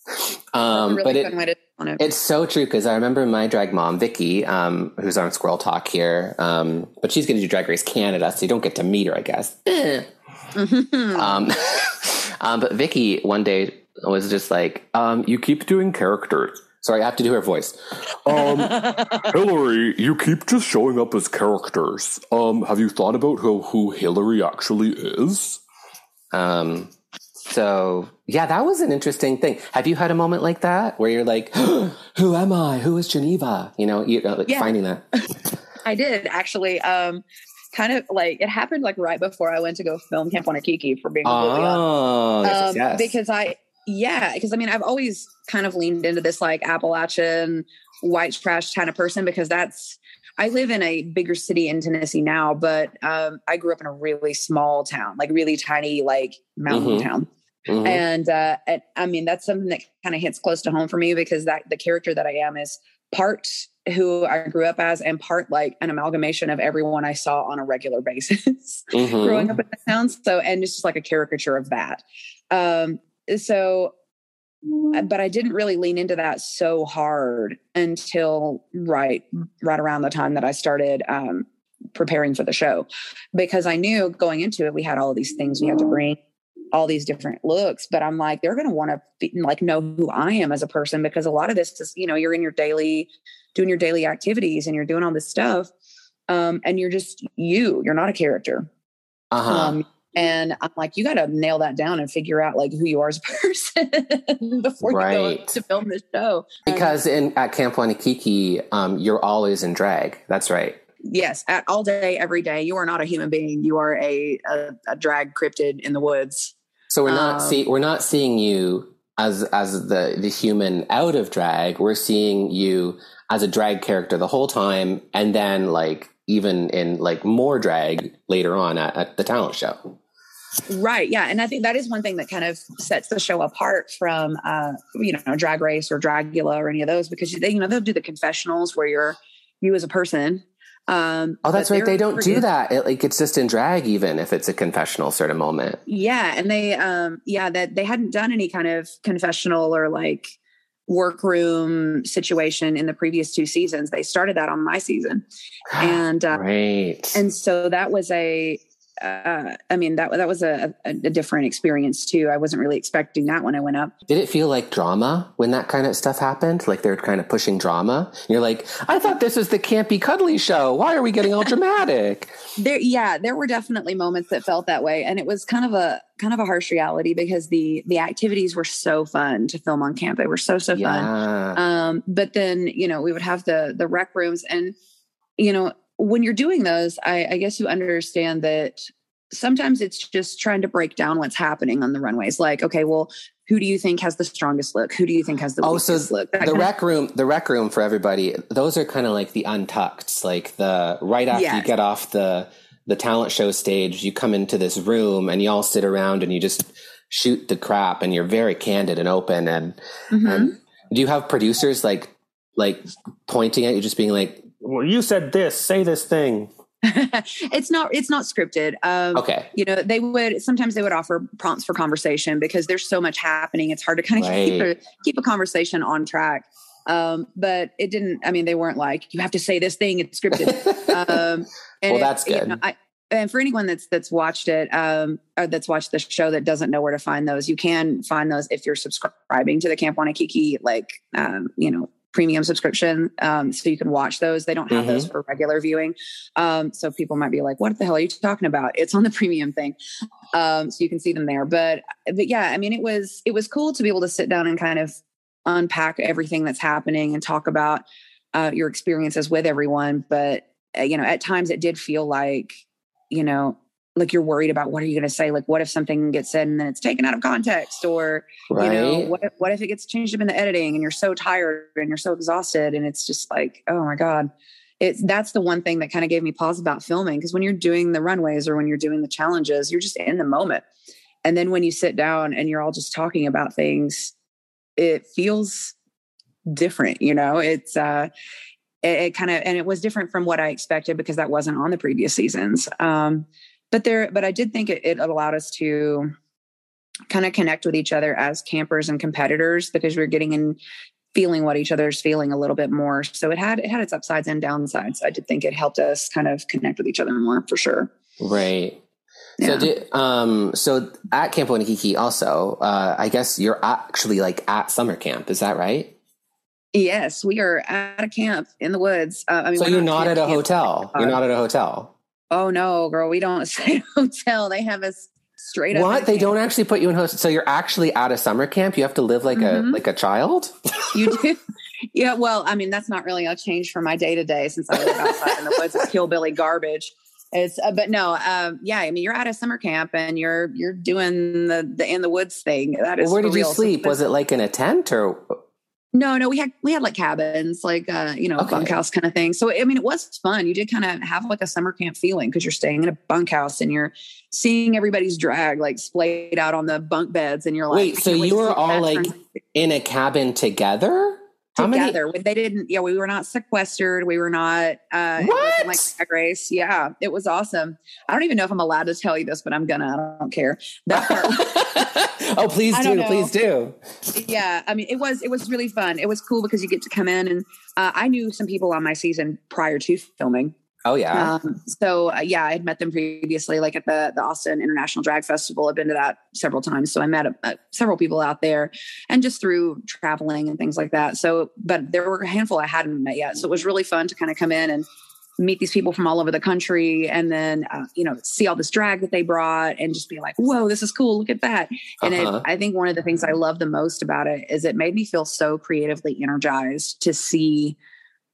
[0.06, 1.98] That's um, really but it, fun way to on it.
[2.00, 5.88] It's so true because I remember my drag mom, Vicky, um, who's on Squirrel Talk
[5.88, 8.82] here, um, but she's going to do Drag Race Canada, so you don't get to
[8.82, 9.56] meet her, I guess.
[10.56, 11.52] Um,
[12.40, 17.04] um, but Vicky one day was just like, um, "You keep doing characters." Sorry, I
[17.04, 17.76] have to do her voice.
[18.24, 18.58] Um,
[19.34, 22.18] Hillary, you keep just showing up as characters.
[22.32, 25.60] Um, have you thought about who, who Hillary actually is?
[26.32, 26.88] Um,
[27.34, 29.58] so yeah, that was an interesting thing.
[29.72, 31.54] Have you had a moment like that where you're like,
[32.16, 32.78] "Who am I?
[32.78, 34.60] Who is Geneva?" You know, you know, like Yeah.
[34.60, 35.04] finding that.
[35.84, 36.80] I did actually.
[36.80, 37.22] Um,
[37.74, 40.98] kind of like it happened like right before I went to go film Camp Wannakiki
[40.98, 41.78] for being completely honest.
[41.78, 42.98] Oh, yes, yes, um, yes.
[42.98, 43.56] because I,
[43.88, 47.64] yeah, because I mean, I've always kind of leaned into this like Appalachian
[48.02, 49.98] white trash kind of person because that's.
[50.40, 53.88] I live in a bigger city in Tennessee now, but um, I grew up in
[53.88, 57.02] a really small town, like really tiny, like mountain Mhm.
[57.02, 57.26] town.
[57.68, 57.86] Mhm.
[57.88, 60.96] And, uh, and I mean, that's something that kind of hits close to home for
[60.96, 62.78] me because that the character that I am is
[63.10, 63.48] part
[63.94, 67.58] who I grew up as and part like an amalgamation of everyone I saw on
[67.58, 69.24] a regular basis Mhm.
[69.24, 70.08] growing up in the town.
[70.08, 72.04] So, and it's just like a caricature of that.
[72.52, 73.00] Um,
[73.36, 73.94] so,
[74.94, 79.24] uh, but I didn't really lean into that so hard until right,
[79.62, 81.46] right around the time that I started, um,
[81.94, 82.86] preparing for the show
[83.34, 86.16] because I knew going into it, we had all these things we had to bring
[86.72, 90.10] all these different looks, but I'm like, they're going to want to like know who
[90.10, 92.42] I am as a person because a lot of this is, you know, you're in
[92.42, 93.08] your daily,
[93.54, 95.70] doing your daily activities and you're doing all this stuff.
[96.28, 98.70] Um, and you're just you, you're not a character.
[99.30, 99.50] Uh-huh.
[99.50, 99.86] Um,
[100.18, 103.00] and I'm like, you got to nail that down and figure out like who you
[103.00, 106.38] are as a person before you go to film the show.
[106.38, 110.18] Um, because in at Camp Wannakiki, um, you're always in drag.
[110.26, 110.74] That's right.
[111.04, 113.62] yes, at all day, every day, you are not a human being.
[113.62, 116.56] You are a a, a drag cryptid in the woods.
[116.88, 121.14] So we're not Um, see we're not seeing you as as the the human out
[121.14, 121.78] of drag.
[121.78, 122.98] We're seeing you
[123.30, 128.12] as a drag character the whole time, and then like even in like more drag
[128.26, 129.96] later on at, at the talent show.
[130.72, 131.08] Right.
[131.08, 131.26] Yeah.
[131.28, 134.36] And I think that is one thing that kind of sets the show apart from,
[134.44, 137.66] uh, you know, Drag Race or Dragula or any of those because they, you know,
[137.66, 139.16] they'll do the confessionals where you're
[139.60, 140.42] you as a person.
[140.86, 141.84] Um, Oh, that's right.
[141.84, 142.72] They don't do that.
[142.72, 145.78] It, like it's just in drag, even if it's a confessional sort of moment.
[145.84, 146.32] Yeah.
[146.36, 150.26] And they, um, yeah, that they hadn't done any kind of confessional or like
[150.86, 153.90] workroom situation in the previous two seasons.
[153.90, 155.24] They started that on my season.
[155.74, 157.12] And, uh, Right.
[157.14, 158.58] and so that was a
[159.02, 162.76] uh, i mean that that was a, a, a different experience too i wasn't really
[162.76, 165.96] expecting that when i went up Did it feel like drama when that kind of
[165.96, 166.66] stuff happened?
[166.66, 168.10] Like they're kind of pushing drama?
[168.10, 170.74] And you're like, I thought this was the campy cuddly show.
[170.74, 172.28] Why are we getting all dramatic?
[172.58, 175.72] there yeah there were definitely moments that felt that way and it was kind of
[175.72, 179.82] a kind of a harsh reality because the the activities were so fun to film
[179.82, 181.54] on camp they were so so fun yeah.
[181.56, 184.74] um but then you know we would have the the rec rooms and
[185.36, 188.80] you know when you're doing those i i guess you understand that
[189.32, 193.10] sometimes it's just trying to break down what's happening on the runways like okay well
[193.48, 195.78] who do you think has the strongest look who do you think has the Oh,
[195.78, 198.34] so look That the rec room, the rec room for everybody.
[198.50, 202.46] Those are kind of like the untucked, like the right after you get off the
[202.86, 206.30] the talent show stage, you come into this room and you all sit around and
[206.30, 206.62] you just
[207.08, 209.48] shoot the crap and you're very candid and open.
[209.48, 209.74] And,
[210.10, 210.30] Mhm.
[210.30, 210.58] and
[210.92, 212.08] do you have producers like
[212.56, 212.82] like
[213.28, 215.58] pointing at you, just being like, "Well, you said this.
[215.58, 216.50] Say this thing."
[216.84, 219.44] it's not it's not scripted um Okay.
[219.56, 223.18] you know they would sometimes they would offer prompts for conversation because there's so much
[223.18, 226.44] happening it's hard to kind of keep a keep a conversation on track
[226.86, 229.98] um but it didn't i mean they weren't like you have to say this thing
[229.98, 230.46] it's scripted
[231.10, 231.44] um
[231.82, 232.48] and Well, it- that's you good.
[232.48, 232.76] know, I,
[233.10, 236.70] and for anyone that's that's watched it um or that's watched the show that doesn't
[236.70, 239.96] know where to find those you can find those if you're subscribing to the camp
[239.96, 244.44] wannakiki like um you know premium subscription um so you can watch those.
[244.44, 244.92] They don't have mm-hmm.
[244.92, 245.94] those for regular viewing.
[246.36, 248.72] Um so people might be like what the hell are you talking about?
[248.74, 249.76] It's on the premium thing.
[250.34, 251.44] Um so you can see them there.
[251.44, 254.28] But but yeah i mean it was it was cool to be able to sit
[254.28, 254.92] down and kind of
[255.46, 257.82] unpack everything that's happening and talk about
[258.34, 260.04] uh, your experiences with everyone.
[260.08, 260.46] But
[260.78, 262.52] uh, you know at times it did feel like
[263.10, 263.56] you know,
[263.98, 265.30] like you're worried about what are you going to say?
[265.30, 268.66] Like, what if something gets said and then it's taken out of context, or right.
[268.66, 270.90] you know, what if, what if it gets changed up in the editing and you're
[270.90, 274.30] so tired and you're so exhausted and it's just like, oh my god,
[274.80, 277.42] it's that's the one thing that kind of gave me pause about filming because when
[277.42, 280.64] you're doing the runways or when you're doing the challenges, you're just in the moment,
[281.24, 284.14] and then when you sit down and you're all just talking about things,
[284.76, 285.74] it feels
[286.52, 287.02] different.
[287.02, 288.08] You know, it's uh,
[288.82, 291.58] it, it kind of and it was different from what I expected because that wasn't
[291.58, 292.68] on the previous seasons.
[292.78, 293.26] Um,
[293.70, 296.12] but there, but I did think it, it allowed us to
[297.08, 300.56] kind of connect with each other as campers and competitors because we are getting in
[301.14, 303.02] feeling what each other's feeling a little bit more.
[303.02, 305.02] So it had it had its upsides and downsides.
[305.04, 307.90] I did think it helped us kind of connect with each other more for sure.
[308.20, 308.80] Right.
[309.38, 309.58] Yeah.
[309.58, 314.96] So um so at Camp Wannakiki also, uh I guess you're actually like at summer
[314.96, 315.94] camp, is that right?
[316.74, 319.24] Yes, we are at a camp in the woods.
[319.26, 320.92] Uh, I mean, so you're not, not at a hotel.
[320.98, 321.97] You're not at a hotel.
[322.30, 324.48] Oh no, girl, we don't stay hotel.
[324.48, 325.82] They have us straight up.
[325.82, 326.06] What?
[326.06, 326.20] They camp.
[326.20, 327.18] don't actually put you in host.
[327.18, 328.76] So you're actually at a summer camp.
[328.76, 329.68] You have to live like mm-hmm.
[329.68, 330.52] a like a child.
[330.94, 331.36] you do.
[331.94, 332.14] Yeah.
[332.14, 334.78] Well, I mean, that's not really a change from my day to day since I
[334.84, 335.74] live outside in the woods.
[335.74, 336.92] It's hillbilly garbage.
[337.30, 338.78] It's uh, but no, um, yeah.
[338.78, 342.08] I mean, you're at a summer camp and you're you're doing the the in the
[342.08, 342.72] woods thing.
[342.72, 343.06] That is.
[343.06, 343.86] Well, where did you sleep?
[343.86, 345.18] Was it like in a tent or?
[345.94, 348.50] No, no, we had we had like cabins, like uh, you know, okay.
[348.50, 349.32] bunkhouse kind of thing.
[349.32, 350.46] So I mean, it was fun.
[350.46, 352.98] You did kind of have like a summer camp feeling because you're staying in a
[353.08, 353.94] bunkhouse and you're
[354.30, 358.10] seeing everybody's drag like splayed out on the bunk beds, and you're like, wait, so
[358.10, 359.06] you were all like
[359.54, 361.17] in a cabin together?
[361.66, 362.06] Together.
[362.06, 362.22] Many?
[362.22, 362.70] They didn't.
[362.70, 364.06] Yeah, we were not sequestered.
[364.06, 364.76] We were not.
[364.92, 365.66] Uh, what?
[365.66, 366.50] like drag race.
[366.50, 367.78] Yeah, it was awesome.
[368.08, 370.16] I don't even know if I'm allowed to tell you this, but I'm gonna.
[370.16, 370.58] I don't care.
[370.86, 371.24] That part.
[372.36, 373.74] oh, please do, please do.
[374.26, 375.98] Yeah, I mean, it was it was really fun.
[375.98, 377.44] It was cool because you get to come in, and
[377.76, 380.54] uh, I knew some people on my season prior to filming.
[380.88, 381.34] Oh yeah.
[381.34, 385.02] Um, so uh, yeah, I had met them previously, like at the the Austin International
[385.02, 385.68] Drag Festival.
[385.68, 388.70] I've been to that several times, so I met uh, several people out there,
[389.10, 391.18] and just through traveling and things like that.
[391.18, 394.08] So, but there were a handful I hadn't met yet, so it was really fun
[394.08, 394.86] to kind of come in and
[395.38, 398.56] meet these people from all over the country and then uh, you know see all
[398.56, 401.42] this drag that they brought and just be like whoa this is cool look at
[401.42, 401.68] that
[402.02, 402.38] and uh-huh.
[402.38, 404.74] it, i think one of the things i love the most about it is it
[404.74, 407.76] made me feel so creatively energized to see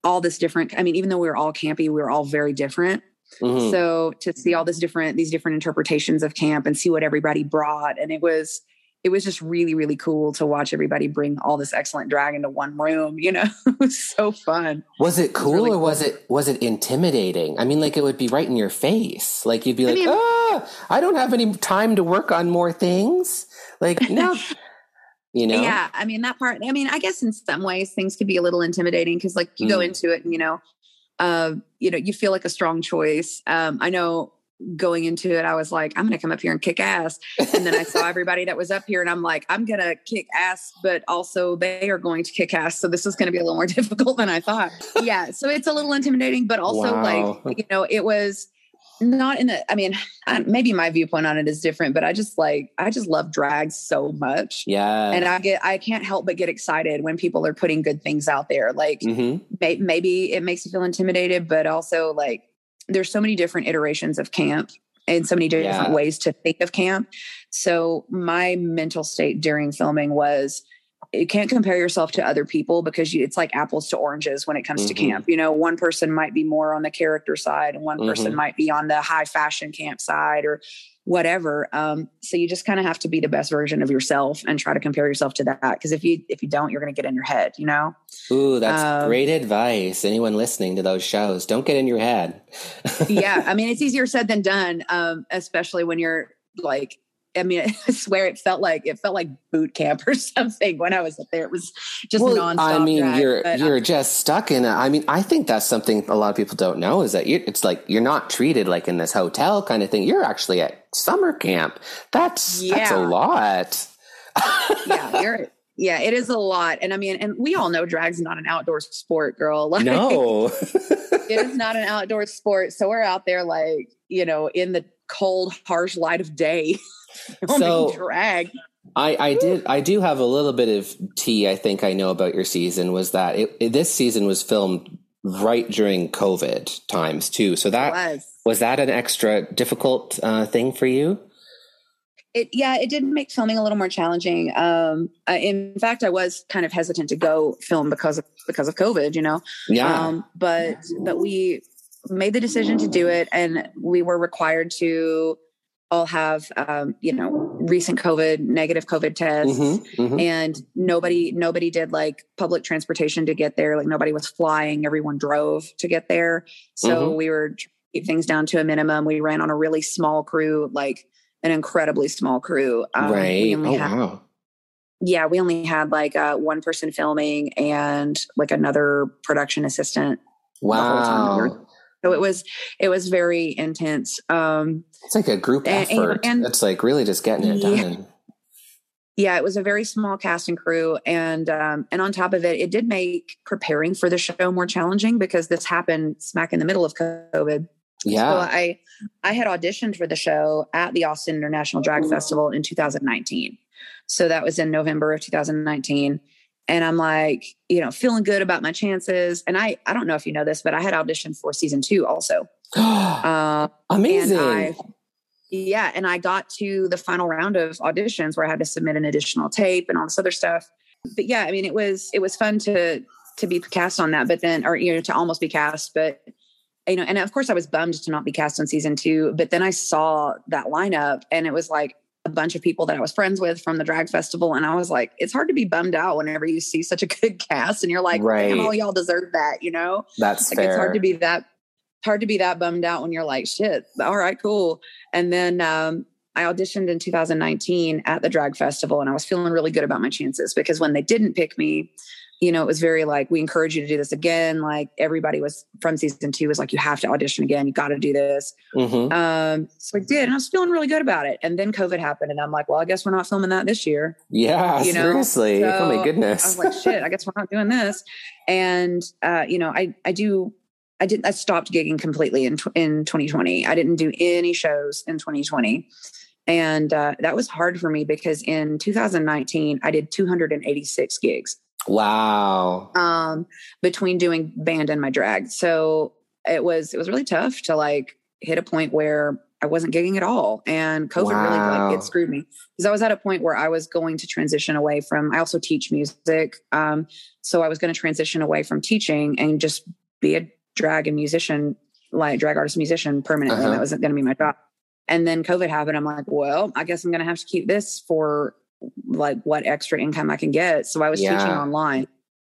[0.04, 2.52] all this different i mean even though we were all campy we were all very
[2.52, 3.02] different.
[3.40, 3.70] Mm-hmm.
[3.70, 7.42] so to see all this different these different interpretations of camp and see what everybody
[7.42, 8.60] brought and it was
[9.02, 12.48] it was just really really cool to watch everybody bring all this excellent drag into
[12.48, 13.44] one room you know?
[13.66, 14.84] It was so fun.
[15.00, 17.58] Was it cool it was really or was it was it intimidating?
[17.58, 19.44] I mean like it would be right in your face.
[19.44, 22.50] Like you'd be like I mean, ah i don't have any time to work on
[22.50, 23.46] more things.
[23.80, 24.36] Like no
[25.34, 28.16] you know yeah i mean that part i mean i guess in some ways things
[28.16, 29.70] could be a little intimidating because like you mm.
[29.70, 30.60] go into it and you know
[31.18, 34.32] uh you know you feel like a strong choice um i know
[34.76, 37.18] going into it, I was like, I'm going to come up here and kick ass.
[37.38, 39.96] And then I saw everybody that was up here, and I'm like, I'm going to
[40.06, 42.78] kick ass, but also they are going to kick ass.
[42.78, 44.70] So this is going to be a little more difficult than I thought.
[45.02, 45.30] Yeah.
[45.30, 47.40] So it's a little intimidating, but also wow.
[47.44, 48.48] like, you know, it was
[49.00, 49.94] not in the, I mean,
[50.46, 53.72] maybe my viewpoint on it is different, but I just like, I just love drag
[53.72, 54.64] so much.
[54.66, 55.11] Yeah.
[55.11, 58.28] And I get, I can't help but get excited when people are putting good things
[58.28, 58.72] out there.
[58.72, 59.44] Like mm-hmm.
[59.61, 62.44] may, maybe it makes you feel intimidated, but also like,
[62.88, 64.70] there's so many different iterations of camp
[65.09, 65.94] and so many different yeah.
[65.94, 67.09] ways to think of camp.
[67.50, 70.62] So my mental state during filming was
[71.18, 74.57] you can't compare yourself to other people because you, it's like apples to oranges when
[74.57, 74.88] it comes mm-hmm.
[74.88, 75.24] to camp.
[75.29, 78.09] You know, one person might be more on the character side and one mm-hmm.
[78.09, 80.61] person might be on the high fashion camp side or
[81.05, 81.68] whatever.
[81.72, 84.59] Um, so you just kind of have to be the best version of yourself and
[84.59, 85.61] try to compare yourself to that.
[85.61, 87.53] Because if you if you don't, you're going to get in your head.
[87.59, 87.94] You know.
[88.31, 90.05] Ooh, that's um, great advice.
[90.05, 92.40] Anyone listening to those shows, don't get in your head.
[93.09, 96.98] yeah, I mean, it's easier said than done, um, especially when you're like
[97.36, 100.92] I mean, I swear it felt like it felt like boot camp or something when
[100.92, 101.44] I was up there.
[101.44, 101.72] It was
[102.10, 102.58] just well, nonstop.
[102.58, 104.70] I mean, you're you're um, just stuck in it.
[104.70, 107.64] I mean, I think that's something a lot of people don't know is that it's
[107.64, 110.02] like you're not treated like in this hotel kind of thing.
[110.04, 111.78] You're actually at summer camp.
[112.12, 112.76] That's yeah.
[112.76, 113.88] that's a lot.
[114.86, 116.78] yeah, you're yeah, it is a lot.
[116.82, 119.68] And I mean, and we all know drag's not an outdoor sport, girl.
[119.68, 120.52] Like, no.
[120.62, 122.72] it is not an outdoor sport.
[122.72, 126.76] So we're out there like, you know, in the cold, harsh light of day.
[127.58, 128.50] So- drag.
[128.96, 132.10] I, I did I do have a little bit of tea I think I know
[132.10, 137.30] about your season was that it, it- this season was filmed right during COVID times
[137.30, 137.56] too.
[137.56, 138.26] So that was.
[138.44, 141.18] was that an extra difficult uh, thing for you?
[142.34, 144.52] It yeah, it did make filming a little more challenging.
[144.56, 148.66] Um, I, in fact, I was kind of hesitant to go film because of because
[148.68, 149.14] of COVID.
[149.14, 150.06] You know, Yeah.
[150.08, 151.62] Um, but but we
[152.10, 155.38] made the decision to do it, and we were required to
[155.90, 159.58] all have um, you know recent COVID negative COVID tests.
[159.58, 160.20] Mhm, mhm.
[160.20, 163.76] And nobody nobody did like public transportation to get there.
[163.76, 164.86] Like nobody was flying.
[164.86, 166.44] Everyone drove to get there.
[166.74, 167.16] So Mhm.
[167.16, 167.54] we were
[167.92, 169.04] keep things down to a minimum.
[169.04, 171.06] We ran on a really small crew, like
[171.44, 172.86] an incredibly small crew.
[172.94, 173.54] Um, right.
[173.56, 174.22] Oh had, wow.
[175.00, 180.18] yeah, we only had like uh, one person filming and like another production assistant
[180.62, 181.63] whole time that we were- Wow.
[182.04, 182.44] So it was
[182.78, 184.20] it was very intense.
[184.28, 186.20] Um, It's like a group And- effort.
[186.24, 187.82] and- it's like really just getting it Yeah.
[187.82, 188.06] done.
[189.16, 192.44] yeah, it was a very small cast and crew, and um, and on top of
[192.44, 196.58] it, it did make preparing for the show more challenging because this happened smack in
[196.58, 197.68] the middle of COVID.
[198.04, 198.32] Yeah.
[198.32, 198.80] So I
[199.22, 203.56] I had auditioned for the show at the Austin International Drag Festival in 2019.
[204.06, 206.20] So that was in November of 2019.
[206.66, 209.42] And I'm like, you know, feeling good about my chances.
[209.46, 211.83] And I I don't know if you know this, but I had auditioned for season
[211.83, 212.48] two also.
[212.77, 214.38] Uh, Amazing.
[214.38, 214.77] and I,
[215.50, 218.96] yeah, and I got to the final round of auditions where I had to submit
[218.96, 220.68] an additional tape and all this other stuff.
[221.14, 223.03] But yeah, I mean, it was it was fun to
[223.37, 226.22] to be cast on that, but then or you know to almost be cast, but
[226.88, 229.33] you know, and of course I was bummed to not be cast on season two.
[229.37, 232.96] But then I saw that lineup, and it was like a bunch of people that
[232.96, 235.54] I was friends with from the drag festival, and I was like, it's hard to
[235.54, 238.58] be bummed out whenever you see such a good cast, and you're like, Right.
[238.58, 240.68] all y'all deserve that, you know That's like fair.
[240.70, 241.44] it's hard to be that
[242.04, 244.82] hard to be that bummed out when you're like shit all right cool
[245.14, 246.04] and then um
[246.37, 250.00] I auditioned in 2019 at the drag festival and I was feeling really good about
[250.02, 251.92] my chances because when they didn't pick me,
[252.44, 254.61] you know, it was very like, we encourage you to do this again.
[254.61, 257.66] Like everybody was from season two was like, you have to audition again.
[257.66, 258.52] You got to do this.
[258.76, 259.11] Mhm.
[259.11, 261.38] Um, so I did, and I was feeling really good about it.
[261.42, 263.87] And then COVID happened and I'm like, well, I guess we're not filming that this
[263.87, 264.18] year.
[264.28, 265.64] Yeah, you know, seriously.
[265.64, 266.44] oh so my I goodness.
[266.44, 268.04] was like, shit, I guess we're not doing this.
[268.46, 270.52] And uh, you know, I I do
[271.00, 271.24] I didn't.
[271.26, 273.66] I stopped gigging completely in in 2020.
[273.66, 275.88] I didn't do any shows in 2020.
[276.46, 281.57] And uh, that was hard for me because in 2019 I did 286 gigs
[281.88, 282.90] wow.
[282.94, 283.46] um,
[283.82, 285.48] between doing band and my drag.
[285.48, 286.12] So
[286.48, 290.16] it was it was really tough to like hit a point where I wasn't gigging
[290.16, 292.44] at all, and COVID really like it screwed me
[292.76, 295.32] because I was at a point where I was going to transition away from.
[295.32, 297.06] I also teach music, um,
[297.40, 299.84] so I was going to transition away from teaching and just
[300.20, 301.76] be a drag and musician,
[302.12, 303.64] like drag artist musician permanently.
[303.64, 303.72] Uh-huh.
[303.72, 304.56] That wasn't going to be my job.
[305.08, 305.96] And then COVID happened.
[305.96, 308.54] I'm like, well, I guess I'm going to have to keep this for
[309.06, 310.87] like what extra income I can get.
[310.87, 312.06] So I was teaching online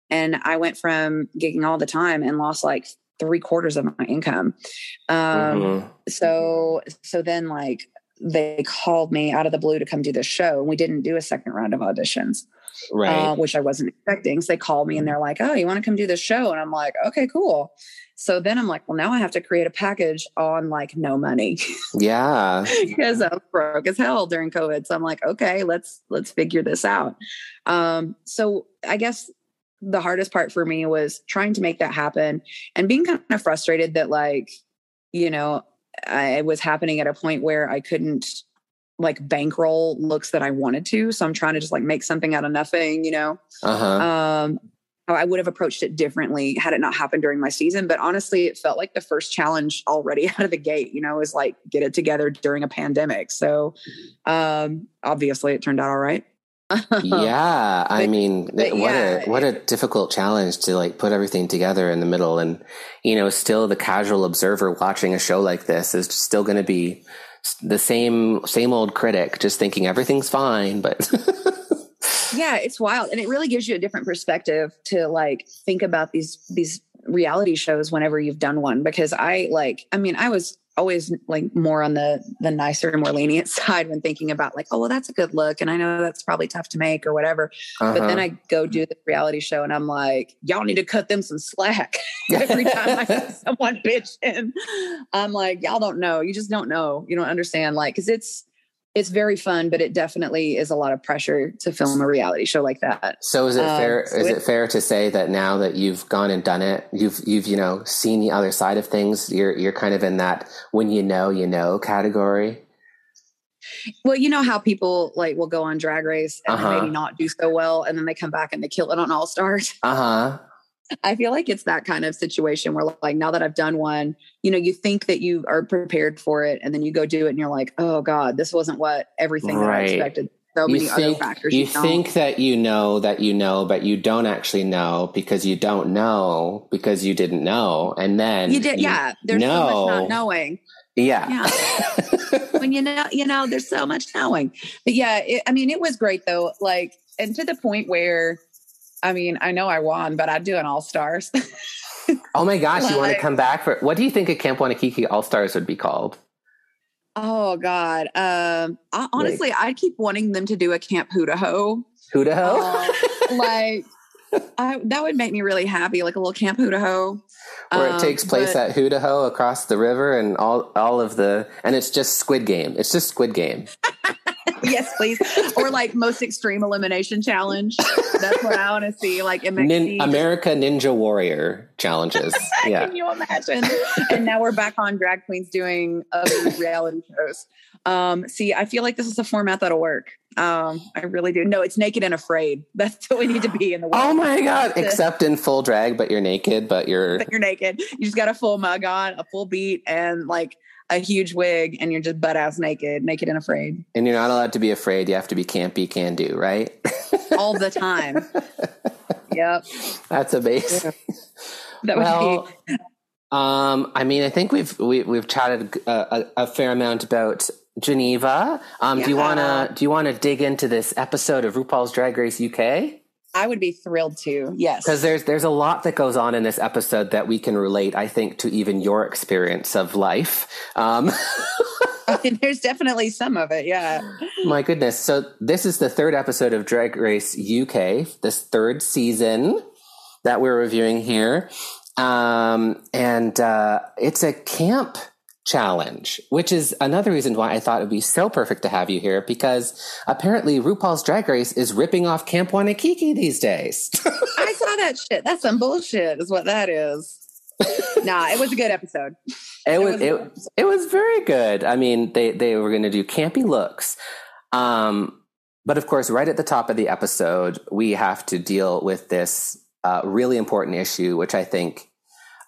[0.10, 2.88] and I went from gigging all the time and lost like
[3.20, 4.54] three quarters of my income.
[5.10, 5.90] Um, Mhm.
[6.10, 7.90] So, so then like
[8.22, 10.60] they called me out of the blue to come do this show.
[10.60, 12.46] and We didn't do a second round of auditions,
[12.92, 13.10] Right.
[13.10, 14.42] uh, which I wasn't expecting.
[14.42, 16.52] So they called me and they're like, "Oh, you want to come do this show?"
[16.52, 17.72] And I'm like, "Okay, cool."
[18.16, 21.18] So then I'm like, "Well, now I have to create a package on like no
[21.18, 21.58] money."
[21.94, 22.66] yeah.
[22.86, 24.86] because I was broke as hell during COVID.
[24.86, 27.16] So I'm like, okay, let's let's figure this out.
[27.66, 29.30] Um, so I guess
[29.82, 32.42] the hardest part for me was trying to make that happen
[32.76, 34.50] and being kind of frustrated that like,
[35.12, 35.64] you know,
[36.06, 38.26] I it was happening at a point where I couldn't
[39.00, 41.12] like bankroll looks that I wanted to.
[41.12, 43.40] So I'm trying to just like make something out of nothing, you know.
[43.64, 43.86] Uh huh.
[43.88, 44.60] Um,
[45.10, 47.88] I would have approached it differently had it not happened during my season.
[47.88, 51.22] But honestly, it felt like the first challenge already out of the gate, you know,
[51.22, 53.32] is like get it together during a pandemic.
[53.32, 53.76] So
[54.26, 56.26] um, obviously it turned out all right.
[57.02, 57.88] yeah.
[57.90, 59.24] I But- mean, but what yeah.
[59.26, 62.62] a what a difficult challenge to like put everything together in the middle, and
[63.04, 66.64] you know, still the casual observer watching a show like this is still going to
[66.64, 67.04] be
[67.56, 71.10] the same same old critic, just thinking everything's fine, but.
[72.36, 73.10] yeah, it's wild.
[73.12, 77.56] And it really gives you a different perspective to like think about these these reality
[77.56, 78.84] shows whenever you've done one.
[78.84, 83.02] Because I like, I mean, I was always like more on the the nicer, and
[83.02, 85.60] more lenient side when thinking about like, oh well, that's a good look.
[85.62, 87.52] And I know that's probably tough to make or whatever.
[87.80, 88.22] But then Uh-huh.
[88.22, 91.40] I go do the reality show and I'm like, y'all need to cut them some
[91.40, 91.98] slack.
[92.32, 94.54] Every time I see someone bitch in,
[95.14, 96.22] I'm like, y'all don't know.
[96.22, 97.06] You just don't know.
[97.08, 97.76] You don't understand.
[97.76, 98.44] Like, cause it's,
[98.98, 102.46] it's very fun, but it definitely is a lot of pressure to film a reality
[102.46, 103.18] show like that.
[103.22, 104.06] So is it Um, fair?
[104.08, 106.88] so Is it- it fair to say that now that you've gone and done it,
[106.92, 109.32] you've you've you know seen the other side of things?
[109.32, 112.64] You're you're kind of in that when you know you know category.
[114.06, 116.80] Well, you know how people like will go on Drag Race and Uh-huh.
[116.80, 119.12] maybe not do so well, and then they come back and they kill it on
[119.12, 119.74] All Stars.
[119.84, 120.38] Uh huh.
[121.04, 124.16] I feel like it's that kind of situation where, like, now that I've done one,
[124.42, 127.26] you know, you think that you are prepared for it, and then you go do
[127.26, 130.30] it, and you're like, oh god, this wasn't what everything that I expected.
[130.56, 131.54] So You many other factors.
[131.54, 131.84] you don't.
[131.84, 135.90] think that you know that you know, but you don't actually know because you don't
[135.90, 139.14] know because you didn't know, and then you did, yeah.
[139.24, 140.60] There's so much not knowing.
[140.96, 141.48] yeah.
[142.52, 144.52] when you know, you know, there's so much knowing.
[144.84, 146.54] But yeah, it, I mean, it was great though.
[146.60, 148.40] Like, and to the point where,
[149.04, 151.32] I mean, I know I won, but I'd do an All Stars.
[152.36, 153.78] oh my gosh, you want to come back for?
[153.82, 156.18] What do you think a Camp Wannakiki All Stars would be called?
[157.20, 158.08] oh God.
[158.16, 161.84] Um, I, honestly, I keep wanting them to do a Camp Hootaho.
[162.14, 162.60] Hudaho?
[163.32, 163.86] Uh, like,
[164.58, 167.20] I, that would make me really happy, like a little Camp Hootaho.
[167.72, 171.16] where it Um, takes place but- at Hudaho across the river and all all of
[171.16, 172.76] the and it's just Squid Game.
[172.78, 173.66] It's just Squid Game.
[174.64, 175.20] yes, please.
[175.56, 177.76] Or like most extreme elimination challenge.
[178.20, 179.24] That's what I want to see.
[179.24, 179.44] Like.
[179.44, 182.36] Nin- America Ninja Warrior challenges.
[182.66, 182.86] Yeah.
[182.88, 183.64] Can you imagine?
[184.12, 187.46] and now we're back on drag queens doing other reality shows.
[187.86, 190.12] Um, see, I feel like this is a format that'll work.
[190.36, 191.46] Um, I really do.
[191.46, 192.64] No, it's naked and afraid.
[192.76, 194.04] That's what we need to be in the world.
[194.06, 194.74] Oh my god!
[194.76, 197.80] Except in full drag, but you're naked, but you're But you're naked.
[197.80, 200.58] You just got a full mug on, a full beat, and like
[200.90, 204.30] a huge wig, and you're just butt ass naked, naked and afraid and you're not
[204.30, 205.10] allowed to be afraid.
[205.10, 206.72] You have to be campy, can do, right?
[207.38, 208.26] all the time.
[209.34, 209.66] yep.
[210.10, 210.94] That's amazing.
[211.84, 212.76] That would Well, be
[213.32, 217.04] um, I mean, I think we've we, have we've chatted a, a, a fair amount
[217.04, 218.62] about Geneva.
[218.80, 222.40] Um, Do you wanna do you wanna dig into this episode of RuPaul's Drag Race
[222.42, 223.02] UK?
[223.38, 224.54] I would be thrilled to.
[224.56, 224.84] Yes.
[224.84, 227.96] Because there's there's a lot that goes on in this episode that we can relate,
[227.96, 230.48] I think, to even your experience of life.
[230.76, 231.12] Um,
[232.42, 233.66] There's definitely some of it.
[233.66, 234.02] Yeah.
[234.46, 234.98] my goodness!
[234.98, 239.62] So this is the third episode of Drag Race UK, this third season
[240.24, 241.50] that we're reviewing here,
[241.98, 244.98] um, and uh, it's a camp
[245.48, 248.90] challenge, which is another reason why I thought it would be so perfect to have
[248.90, 253.90] you here because apparently RuPaul's Drag Race is ripping off Camp Wannakiki these days.
[254.06, 255.24] I saw that shit.
[255.24, 257.18] That's some bullshit, is what that is.
[258.04, 259.16] nah, it was a good episode.
[259.66, 261.64] It was was- it, it was very good.
[261.64, 263.98] I mean, they they were going to do campy looks,
[264.52, 265.22] um,
[265.66, 269.10] but of course, right at the top of the episode, we have to deal with
[269.10, 271.90] this uh, really important issue, which I think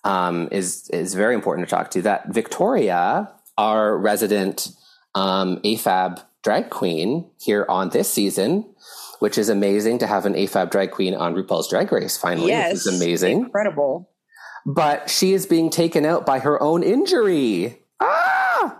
[0.03, 2.01] um, is is very important to talk to.
[2.01, 4.69] That Victoria, our resident
[5.15, 8.65] um, AFAB drag queen here on this season,
[9.19, 12.17] which is amazing to have an AFAB drag queen on RuPaul's Drag Race.
[12.17, 12.71] Finally, yes.
[12.71, 14.09] this is amazing Incredible.
[14.65, 17.81] but she is being taken out by her own injury.
[17.99, 18.28] Ah!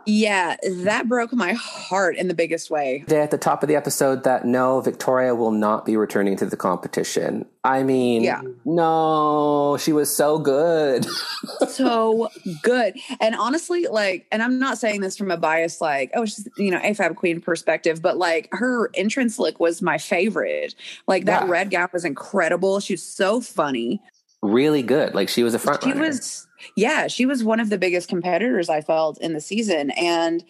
[0.06, 3.04] Yeah, that broke my heart in the biggest way.
[3.08, 6.46] They at the top of the episode that no, Victoria will not be returning to
[6.46, 7.46] the competition.
[7.64, 8.42] I mean, Yeah.
[8.66, 11.06] no, she was so good.
[11.70, 12.30] so
[12.64, 12.96] good.
[13.20, 16.72] And honestly, like, and I'm not saying this from a bias, like, oh, she's, you
[16.72, 20.76] know, AFAB queen perspective, but like her entrance look was my favorite.
[21.08, 21.50] Like that Yeah.
[21.52, 22.80] red gown was incredible.
[22.80, 24.02] She was so funny.
[24.42, 25.14] really good.
[25.14, 26.08] Like she was a front She runner.
[26.08, 26.48] was,
[26.80, 29.92] yeah, she was one of the biggest competitors I felt in the season.
[29.92, 30.44] And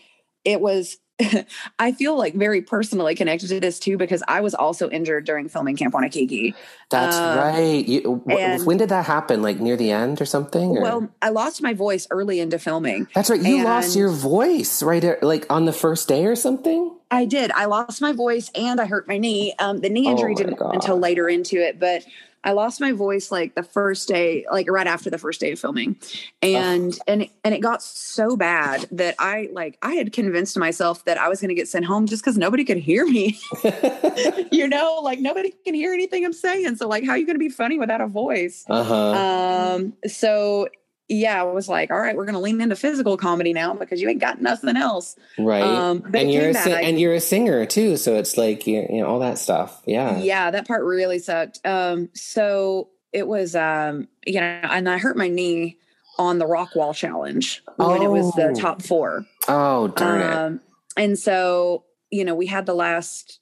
[0.46, 0.98] it was,
[1.80, 5.50] I feel like very personally connected to this too, because I was also injured during
[5.50, 6.54] filming Camp Wannakiki.
[6.90, 7.86] That's um, right.
[7.86, 9.42] You, wh- and- when did that happen?
[9.42, 10.78] Like near the end or something?
[10.78, 13.08] or- Well, I lost my voice early into filming.
[13.14, 13.42] that's right.
[13.42, 16.96] You lost your voice right like on the first day or something.
[17.12, 17.52] I did.
[17.52, 19.54] I lost my voice and I hurt my knee.
[19.60, 22.06] Um, the knee Oh injury my didn't until later into it, but
[22.44, 25.60] I lost my voice like the first day, like right after the first day of
[25.60, 25.98] filming,
[26.42, 31.18] and and and it got so bad that I like I had convinced myself that
[31.18, 33.38] I was going to get sent home just because nobody could hear me.
[34.52, 36.78] you know, like nobody can hear anything I'm saying.
[36.78, 38.66] So like, how are you going to be funny without a voice?
[38.70, 39.76] Uh huh.
[39.76, 40.70] Um, so
[41.10, 43.99] yeah, I was like, all right, we're going to lean into physical comedy now because
[43.99, 45.16] you ain't got nothing else.
[45.39, 45.62] right.
[45.64, 49.07] um, and you're a and you're a singer too, so it's like you you know
[49.07, 49.82] all that stuff.
[49.86, 50.20] Yeah.
[50.20, 55.18] yeah that part really sucked um so it was um you know and i hurt
[55.18, 55.78] my knee
[56.20, 58.53] on the rock wall challenge when it was the Oh.
[58.53, 60.32] top four Oh darn it.
[60.34, 60.60] um
[60.95, 63.39] and so you know we had the last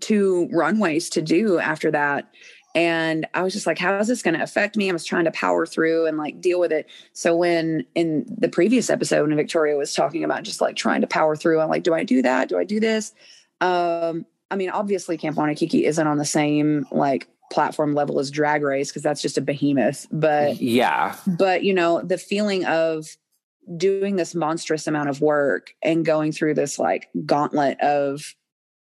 [0.00, 2.30] two runways to do after that
[2.74, 4.88] And I was just like, how is this going to affect me?
[4.88, 6.86] I was trying to power through and like deal with it.
[7.12, 11.06] So when in the previous episode, when Victoria was talking about just like trying to
[11.06, 12.48] power through, I'm like, do I do that?
[12.48, 13.14] Do I do this?
[13.60, 18.62] Um, I mean, obviously Camp Wannakiki isn't on the same like platform level as drag
[18.62, 20.06] race because that's just a behemoth.
[20.12, 21.16] But yeah.
[21.26, 23.16] But you know, the feeling of
[23.76, 28.34] doing this monstrous amount of work and going through this like gauntlet of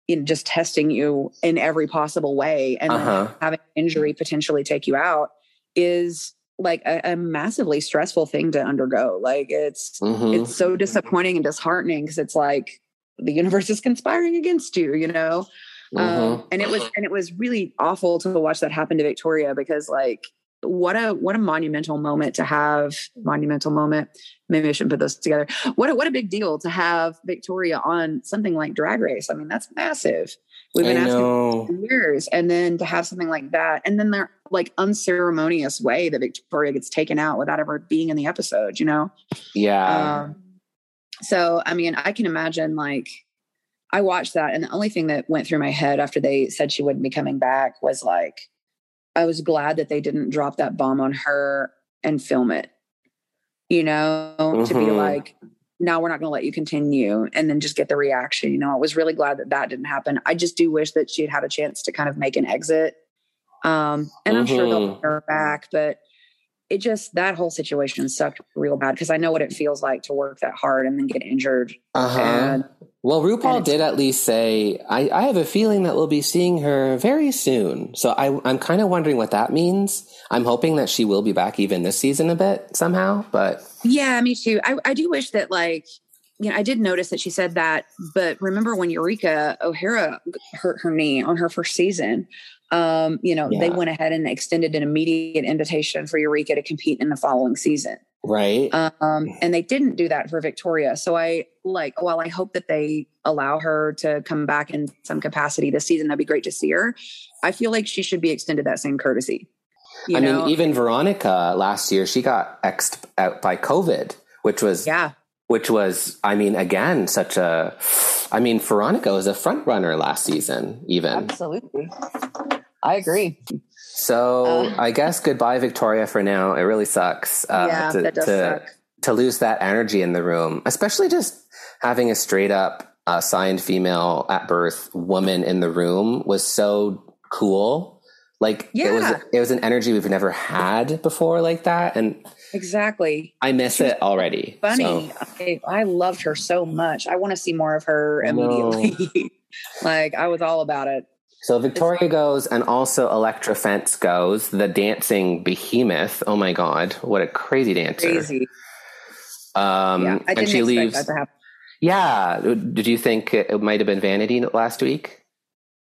[0.08, 3.28] you know, just testing you in every possible way and uh-huh.
[3.42, 5.30] having injury potentially take you out
[5.76, 9.20] is like a, a, massively stressful thing to undergo.
[9.22, 10.42] Like it's mm-hmm.
[10.42, 12.82] it's so disappointing and disheartening because it's like
[13.20, 15.48] the universe is conspiring against you, you know.
[15.94, 15.98] Mm-hmm.
[15.98, 19.54] Um, and it was and it was really awful to watch that happen to Victoria
[19.56, 20.26] because like
[20.70, 24.10] what a what a monumental moment to have monumental moment.
[24.50, 25.48] Maybe i shouldn't put those together.
[25.76, 29.30] What a, what a big deal to have victoria on something like drag race.
[29.30, 30.36] I mean that's massive.
[30.76, 34.12] We've been I asking for years and then to have something like that and then
[34.12, 38.80] they're like unceremonious way that victoria gets taken out without ever being in the episode
[38.80, 39.12] you know?
[39.56, 40.22] Yeah.
[40.24, 40.36] Um,
[41.22, 43.10] so i mean i can imagine like
[43.92, 46.72] i watched that and the only thing that went through my head after they said
[46.72, 48.50] she wouldn't be coming back was like
[49.18, 51.72] I was glad that they didn't drop that bomb on her
[52.04, 52.70] and film it,
[53.68, 54.64] you know, mm-hmm.
[54.64, 54.96] to be mm-hmm.
[54.96, 55.36] like,
[55.80, 58.52] now we're not going to let you continue and then just get the reaction.
[58.52, 60.20] You know, I was really glad that that didn't happen.
[60.26, 62.46] I just do wish that she had had a chance to kind of make an
[62.46, 62.96] exit.
[63.64, 64.38] Um, and mm-hmm.
[64.38, 65.98] I'm sure they'll bring her back, but
[66.70, 70.04] it just that whole situation sucked real bad because I know what it feels like
[70.04, 71.74] to work that hard and then get injured.
[71.96, 72.20] Uh-huh.
[72.20, 72.66] And,
[73.04, 76.62] well, RuPaul did at least say, I, I, have a feeling that we'll be seeing
[76.62, 77.96] her very soon.
[77.96, 80.14] So I, I'm kind of wondering what that means.
[80.30, 83.64] I'm hoping that she will be back even this season a bit somehow, but.
[83.84, 84.60] Yeah, me too.
[84.64, 85.86] I, I do wish that, like,
[86.40, 90.22] you know, I did notice that she said that, but remember when Eureka O'Hara
[90.54, 92.28] hurt her knee on her first season?
[92.72, 93.60] Um, you know, yeah.
[93.60, 97.56] they went ahead and extended an immediate invitation for Eureka to compete in the following
[97.56, 97.98] season.
[98.24, 98.70] Right.
[98.74, 100.98] Um, and they didn't do that for Victoria.
[100.98, 105.22] So I like, while I hope that they allow her to come back in some
[105.22, 106.96] capacity this season, that'd be great to see her.
[107.44, 109.48] I feel like she should be extended that same courtesy.
[110.14, 110.42] I know?
[110.42, 115.12] mean, even Veronica last year, she got xed out by COVID, which was yeah,
[115.48, 117.76] which was, I mean, again, such a,
[118.32, 121.14] I mean, Veronica was a front runner last season, even.
[121.30, 121.90] Absolutely.
[122.84, 123.40] I agree.
[123.76, 126.54] So uh, I guess goodbye, Victoria, for now.
[126.54, 128.76] It really sucks uh, yeah, to, that does to, suck.
[129.04, 131.36] to lose that energy in the room, especially just
[131.82, 137.16] having a straight up uh, signed female at birth woman in the room was so
[137.32, 137.97] cool.
[138.40, 138.90] Like yeah.
[138.90, 141.96] it was, it was an energy we've never had before like that.
[141.96, 142.24] And
[142.54, 143.34] Exactly.
[143.42, 144.58] I miss it already.
[144.62, 144.84] Funny.
[144.84, 145.12] So.
[145.40, 147.08] I, I, loved her so much.
[147.08, 149.32] I want to see more of her immediately.
[149.84, 151.06] like I was all about it.
[151.42, 156.24] So Victoria goes and also Elektra Fence goes, the dancing behemoth.
[156.28, 156.94] Oh my God.
[157.02, 158.12] What a crazy dancer.
[158.12, 158.48] Crazy.
[159.56, 160.94] Um, yeah, I and she leaves.
[160.94, 161.34] That to happen.
[161.82, 162.40] Yeah.
[162.42, 165.24] Did you think it might have been vanity last week?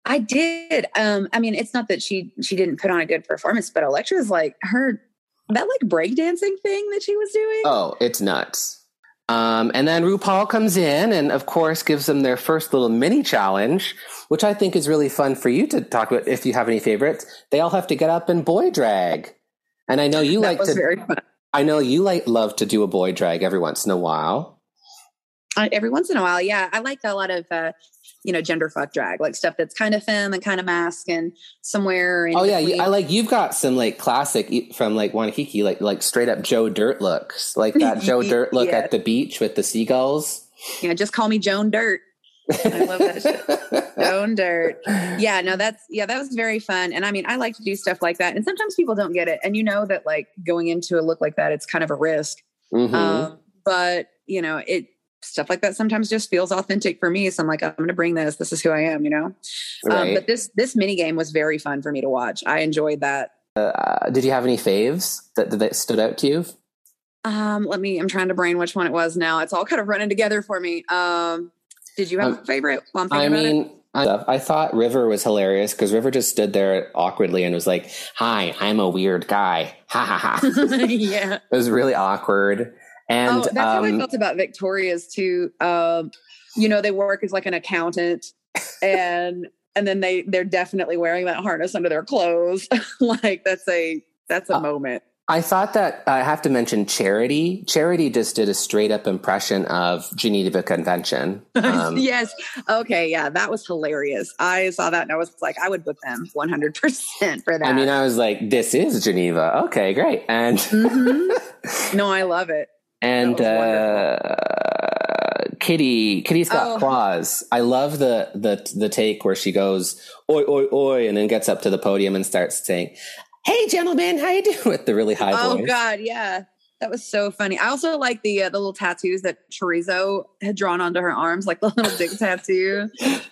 [0.06, 0.86] I did.
[0.96, 3.84] Um, I mean, it's not that she she didn't put on a good performance, but
[3.84, 5.02] Elektra's like her
[5.50, 7.62] that like breakdancing thing that she was doing.
[7.66, 8.80] Oh, it's nuts.
[9.30, 13.22] Um, and then RuPaul comes in and, of course, gives them their first little mini
[13.22, 13.96] challenge,
[14.30, 16.80] which I think is really fun for you to talk about if you have any
[16.80, 17.28] favorites.
[17.52, 19.36] They all have to get up and boy drag.
[19.88, 21.22] And I know you that like to.
[21.54, 24.62] I know you like love to do a boy drag every once in a while.
[25.56, 26.70] Uh, every once in a while, yeah.
[26.72, 27.74] I like a lot of uh,
[28.24, 31.08] you know, gender fuck drag, like stuff that's kind of femme and kind of mask
[31.08, 32.30] and somewhere.
[32.36, 36.30] oh yeah, I like you've got some like classic from like Wannakiki, like like straight
[36.30, 38.78] up Joe Dirt looks, like that Joe Dirt look yeah.
[38.78, 40.48] at the beach with the seagulls.
[40.82, 42.02] Yeah, just call me Joan Dirt.
[42.52, 43.96] I love that shit.
[44.00, 44.82] Joan Dirt.
[45.20, 46.92] Yeah, no, that's yeah, that was very fun.
[46.92, 48.36] And I mean, I like to do stuff like that.
[48.36, 49.40] And sometimes people don't get it.
[49.44, 51.96] And you know that like going into a look like that, it's kind of a
[51.96, 52.40] risk.
[52.74, 52.96] Mm-hmm.
[52.96, 54.88] Um, but you know, it
[55.22, 57.30] stuff like that sometimes just feels authentic for me.
[57.30, 58.38] So I'm like, I'm going to bring this.
[58.38, 59.26] This is who I am, you know?
[59.26, 59.36] Um,
[59.86, 60.08] right.
[60.10, 62.44] Um, but this, this mini game was very fun for me to watch.
[62.46, 63.32] I enjoyed that.
[63.56, 66.46] Uh, did you have any faves that, that stood out to you?
[67.26, 69.40] Um, let me, I'm trying to brain which one it was now.
[69.40, 70.86] It's all kind of running together for me.
[70.90, 71.52] Um,
[71.98, 72.82] did you have um, a favorite?
[72.96, 77.54] I mean, I, I thought River was hilarious because River just stood there awkwardly and
[77.54, 80.40] was like, "Hi, I'm a weird guy." Ha ha ha.
[80.88, 82.74] yeah, it was really awkward.
[83.10, 85.52] And oh, that's um, how I um, felt about Victoria's too.
[85.60, 86.12] Um,
[86.56, 88.28] you know, they work as like an accountant
[88.82, 92.68] and and then they they're definitely wearing that harness under their clothes.
[93.00, 95.04] like that's a that's a uh, moment.
[95.30, 97.64] I thought that I have to mention Charity.
[97.68, 101.46] Charity just did a straight up impression of Geneva Convention.
[101.60, 102.34] Um, yes.
[102.68, 103.12] Okay.
[103.12, 104.34] Yeah, that was hilarious.
[104.40, 107.68] I saw that and I was like, I would book them 100% for that.
[107.68, 109.66] I mean, I was like, this is Geneva.
[109.66, 110.24] Okay, great.
[110.28, 111.30] And Mhm.
[111.94, 112.70] no, I love it.
[113.02, 114.18] And uh,
[115.60, 116.78] Kitty, Kitty's got Oh.
[116.80, 117.44] claws.
[117.52, 121.50] I love the the the take where she goes oi oi oi, and then gets
[121.50, 122.96] up to the podium and starts saying,
[123.46, 125.68] "Hey, gentlemen, how you doing?" with the really high Oh voice.
[125.68, 126.44] God, yeah.
[126.82, 127.60] That was so funny.
[127.60, 131.46] I also like the uh, the little tattoos that Chorizo had drawn onto her arms,
[131.46, 132.90] like the little dick tattoo.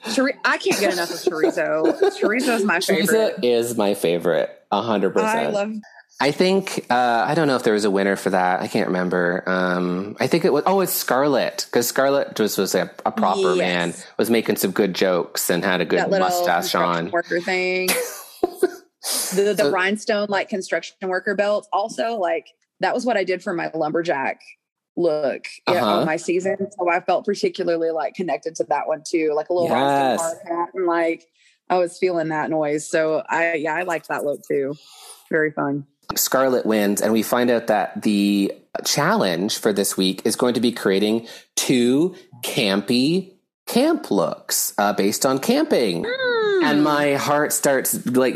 [0.07, 1.97] Chori- I can't get enough of Chorizo.
[2.19, 3.35] Chorizo is my favorite.
[3.45, 5.53] is my favorite, a hundred I percent.
[5.53, 5.73] love.
[6.19, 8.59] I think uh, I don't know if there was a winner for that.
[8.61, 9.43] I can't remember.
[9.45, 13.53] Um, I think it was oh, it's Scarlett because Scarlett was was a, a proper
[13.53, 13.57] Yes.
[13.57, 17.11] man, was making some good jokes and had a good mustache on.
[17.11, 17.87] worker thing.
[18.41, 21.67] the the So- rhinestone like construction worker belt.
[21.71, 22.47] Also, like
[22.79, 24.41] that was what I did for my lumberjack
[24.95, 25.99] look Uh-huh.
[25.99, 26.57] on my season.
[26.79, 30.19] So I felt particularly like connected to that one too, like a little Yes.
[30.19, 31.27] rhinestone hat, and like
[31.69, 32.89] I was feeling that noise.
[32.89, 34.73] So I yeah, I liked that look too.
[35.29, 35.85] Very fun.
[36.15, 38.53] Scarlett wins, and we find out that the
[38.85, 43.33] challenge for this week is going to be creating two campy
[43.65, 46.05] camp looks uh, based on camping.
[46.63, 48.35] And my heart starts like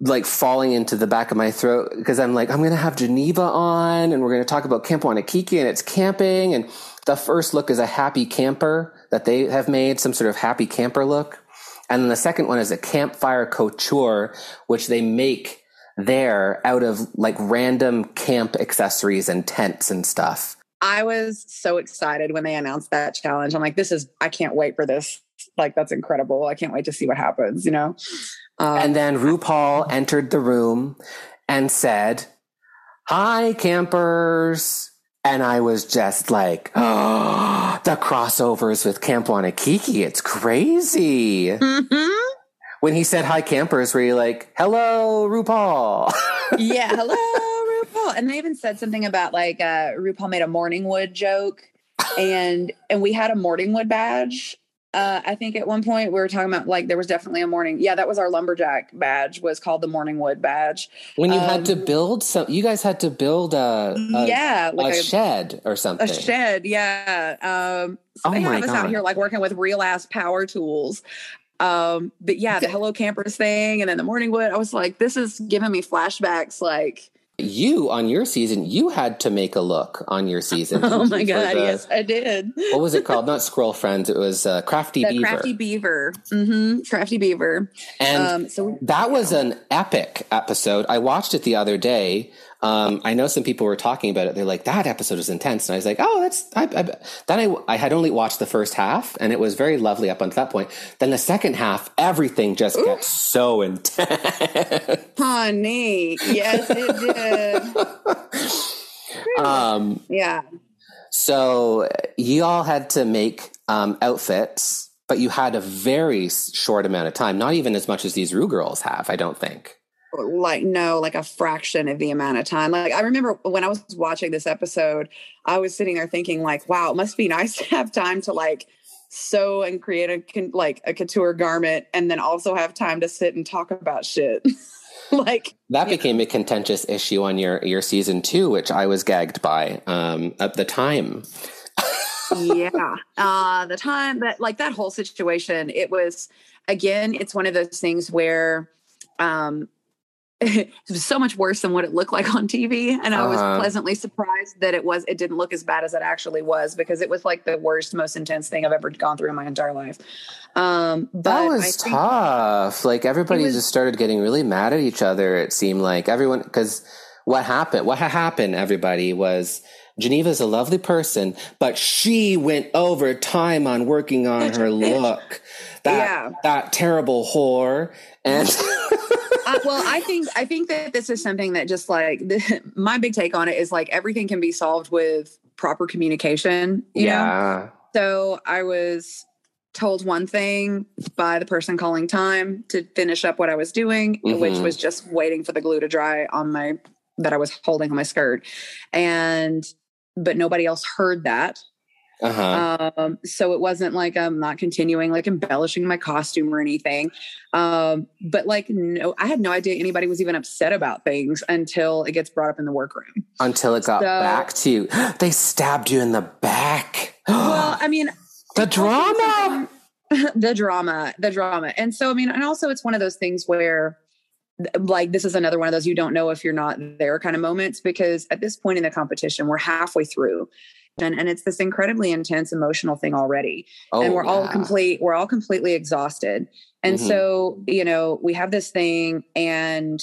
[0.00, 2.96] like falling into the back of my throat because I'm like, I'm going to have
[2.96, 6.54] Geneva on, and we're going to talk about Camp Wannakiki, and it's camping.
[6.54, 6.70] And
[7.06, 10.66] the first look is a happy camper that they have made, some sort of happy
[10.66, 11.42] camper look.
[11.88, 14.34] And then the second one is a campfire couture,
[14.68, 15.64] which they make
[15.96, 20.56] there out of like random camp accessories and tents and stuff.
[20.82, 23.54] I was so excited when they announced that challenge.
[23.54, 25.20] I'm like, this is I can't wait for this.
[25.58, 26.46] Like that's incredible.
[26.46, 27.96] I can't wait to see what happens, you know?
[28.58, 30.96] Um, And then RuPaul entered the room
[31.48, 32.26] and said,
[33.08, 34.90] Hi, campers.
[35.22, 39.96] And I was just like, oh, the crossovers with Camp Wannakiki.
[40.06, 41.48] It's crazy.
[41.48, 42.19] mhm.
[42.80, 46.10] When he said hi, campers, were you like, hello, RuPaul?
[46.58, 47.14] yeah, hello,
[47.84, 48.16] RuPaul.
[48.16, 51.62] And they even said something about like uh RuPaul made a Morningwood joke,
[52.18, 54.56] and and we had a Morningwood badge.
[54.92, 57.46] Uh, I think at one point we were talking about like there was definitely a
[57.46, 57.76] morning.
[57.80, 59.40] Yeah, that was our lumberjack badge.
[59.40, 60.88] Was called the Morningwood badge.
[61.16, 64.70] when you Um, had to build some, you guys had to build a, a, yeah,
[64.70, 66.10] a like a, shed or something.
[66.10, 66.64] a shed.
[66.66, 67.36] Yeah.
[67.40, 70.44] Um, so Oh they my have us out here like working with real ass power
[70.44, 71.02] tools.
[71.60, 74.50] Um, but yeah, the Hello Campers thing, and then the Morningwood.
[74.50, 76.60] I was like, this is giving me flashbacks.
[76.62, 80.80] Like, You on your season, you had to make a look on your season.
[80.84, 82.50] oh my god, the- yes, I did.
[82.56, 83.26] What was it called?
[83.26, 84.08] Not Squirrel Friends.
[84.10, 85.26] It was uh, Crafty the Beaver.
[85.26, 90.86] crafty beaver hmm crafty beaver and um so that was an epic episode.
[90.88, 92.30] I watched it the other day.
[92.62, 94.34] Um, I know some people were talking about it.
[94.34, 96.82] They're like, "That episode is intense," and I was like, "Oh, that's." I, I,
[97.26, 100.20] then I, I had only watched the first half, and it was very lovely up
[100.20, 100.70] until that point.
[100.98, 104.10] Then the second half, everything just gets so intense.
[105.18, 107.74] honey yes it
[109.36, 110.42] did um, yeah
[111.10, 117.08] So you all had to make um, outfits, but you had a very short amount
[117.08, 117.38] of time.
[117.38, 119.76] Not even as much as these Rue girls have, I don't think.
[120.18, 122.70] Like no like a fraction of the amount of time.
[122.70, 125.08] Like i remember when i was watching this episode
[125.46, 128.32] i was sitting there thinking like wow it must be nice to have time to
[128.32, 128.66] like
[129.10, 133.34] sew and create a like a couture garment and then also have time to sit
[133.34, 134.46] and talk about shit.
[135.12, 139.42] Like That became a contentious issue on your your season two, which I was gagged
[139.42, 141.24] by um, at the time.
[142.36, 142.70] yeah.
[143.16, 146.28] Uh the time that like that whole situation it was
[146.68, 148.70] again it's one of those things where
[149.18, 149.68] um
[150.40, 153.38] it was so much worse than what it looked like on TV and I was
[153.38, 153.58] Uh-huh.
[153.58, 157.00] pleasantly surprised that it was it didn't look as bad as it actually was because
[157.00, 159.72] it was like the worst most intense thing I've ever gone through in my entire
[159.72, 159.98] life
[160.56, 162.84] um but That was tough.
[162.84, 165.36] Like everybody was- just started getting really mad at each other.
[165.36, 166.82] It seemed like everyone because
[167.24, 167.86] what happened?
[167.86, 168.54] What happened?
[168.54, 169.62] Everybody was.
[169.98, 175.42] Geneva's a lovely person, but she went over time on working on her look.
[175.82, 176.30] That Yeah.
[176.42, 177.92] that terrible whore.
[178.24, 178.48] And
[179.54, 182.98] uh, well, I think I think that this is something that just like the, my
[182.98, 186.84] big take on it is like everything can be solved with proper communication.
[186.94, 187.68] You know, yeah.
[187.94, 189.24] so I was
[189.72, 190.84] told one thing
[191.16, 194.62] by the person calling time to finish up what I was doing, which Mhm.
[194.62, 196.78] was just waiting for the glue to dry on my
[197.18, 198.44] that I was holding on my skirt,
[198.92, 199.64] and
[200.16, 201.60] but nobody else heard that.
[202.22, 202.90] Uh-huh.
[202.96, 207.10] Um, so it wasn't like I'm not continuing like embellishing my costume or anything.
[207.52, 212.04] Um, but like no, I had no idea anybody was even upset about things until
[212.04, 213.12] it gets brought up in the workroom.
[213.40, 214.88] Until it got so, back to you.
[215.18, 217.16] They stabbed you in the back.
[217.28, 218.10] well, I mean
[218.56, 219.68] the drama.
[220.34, 221.72] the drama, the drama.
[221.76, 223.98] And so I mean, and also it's one of those things where
[224.78, 227.34] like this is another one of those you don't know if you're not there kind
[227.34, 230.48] of moments because at this point in the competition we're halfway through
[231.02, 234.30] and, and it's this incredibly intense emotional thing already oh, and we're yeah.
[234.30, 236.48] all complete we're all completely exhausted
[236.82, 237.06] and mm-hmm.
[237.06, 240.02] so you know we have this thing and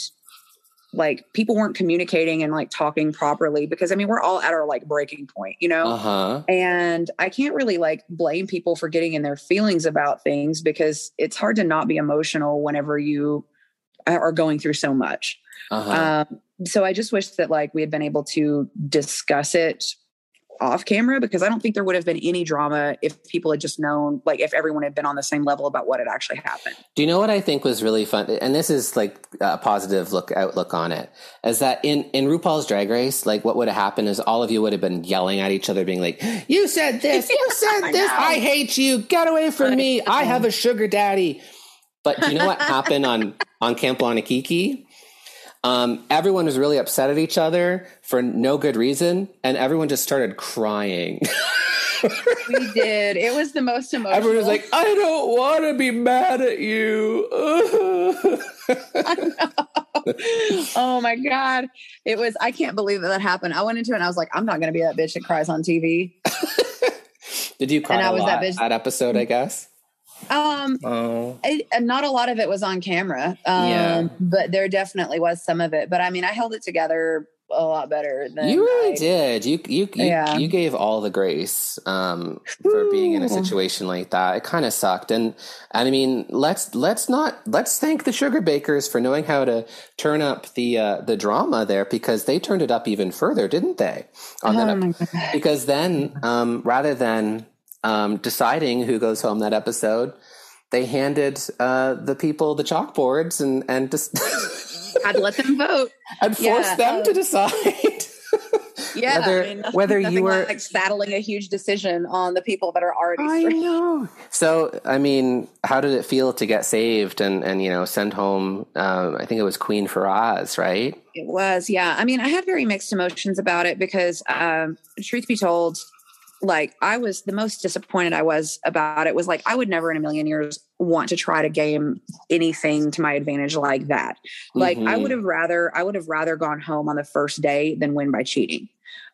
[0.93, 4.65] like people weren't communicating and like talking properly because I mean we're all at our
[4.65, 5.85] like breaking point, you know.
[5.85, 6.43] Uh-huh.
[6.47, 11.11] And I can't really like blame people for getting in their feelings about things because
[11.17, 13.45] it's hard to not be emotional whenever you
[14.07, 15.39] are going through so much.
[15.69, 16.25] Uh-huh.
[16.29, 19.83] Um, so I just wish that like we had been able to discuss it
[20.59, 23.61] off camera because I don't think there would have been any drama if people had
[23.61, 26.37] just known, like if everyone had been on the same level about what had actually
[26.37, 26.75] happened.
[26.95, 28.29] Do you know what I think was really fun?
[28.29, 31.09] And this is like a positive look outlook on it
[31.43, 34.51] is that in, in RuPaul's drag race, like what would have happened is all of
[34.51, 37.91] you would have been yelling at each other being like, you said this, you said
[37.91, 40.01] this, I, I hate you, get away from me.
[40.01, 41.41] I have a sugar daddy.
[42.03, 44.86] But do you know what happened on on Camp Kiki?
[45.63, 50.03] Um, everyone was really upset at each other for no good reason, and everyone just
[50.03, 51.21] started crying.
[52.03, 53.17] we did.
[53.17, 54.11] It was the most emotional.
[54.13, 57.27] Everyone was like, "I don't want to be mad at you."
[60.75, 61.65] oh my god!
[62.05, 62.35] It was.
[62.39, 63.53] I can't believe that that happened.
[63.53, 65.13] I went into it and I was like, "I'm not going to be that bitch
[65.13, 66.13] that cries on TV."
[67.59, 68.57] did you cry and I was that, bitch.
[68.57, 69.17] that episode?
[69.17, 69.67] I guess.
[70.29, 71.39] Um, oh.
[71.79, 73.37] Not a lot of it was on camera.
[73.45, 74.07] Um, yeah.
[74.19, 75.89] but there definitely was some of it.
[75.89, 79.45] But I mean, I held it together a lot better than you really I, did.
[79.45, 80.37] You you you, yeah.
[80.37, 84.37] you gave all the grace um, for being in a situation like that.
[84.37, 85.33] It kind of sucked, and
[85.71, 89.65] and I mean, let's let's not let's thank the sugar bakers for knowing how to
[89.95, 93.77] turn up the uh, the drama there because they turned it up even further, didn't
[93.77, 94.07] they?
[94.43, 97.45] On oh that, because then um, rather than
[97.83, 100.13] um, deciding who goes home that episode,
[100.71, 104.17] they handed uh, the people the chalkboards and and just
[105.03, 107.51] had to let them vote and forced yeah, them um, to decide.
[108.95, 112.41] yeah, whether, I mean, nothing, whether you were like saddling a huge decision on the
[112.41, 113.23] people that are already.
[113.23, 114.09] I know.
[114.29, 118.13] So, I mean, how did it feel to get saved and and you know send
[118.13, 118.65] home?
[118.75, 121.01] Um, I think it was Queen Faraz, right?
[121.13, 121.95] It was, yeah.
[121.97, 125.79] I mean, I had very mixed emotions about it because, um, truth be told,
[126.41, 129.89] like I was the most disappointed I was about it was like I would never
[129.91, 134.17] in a million years want to try to game anything to my advantage like that.
[134.53, 134.87] Like mm-hmm.
[134.87, 137.93] I would have rather I would have rather gone home on the first day than
[137.93, 138.69] win by cheating.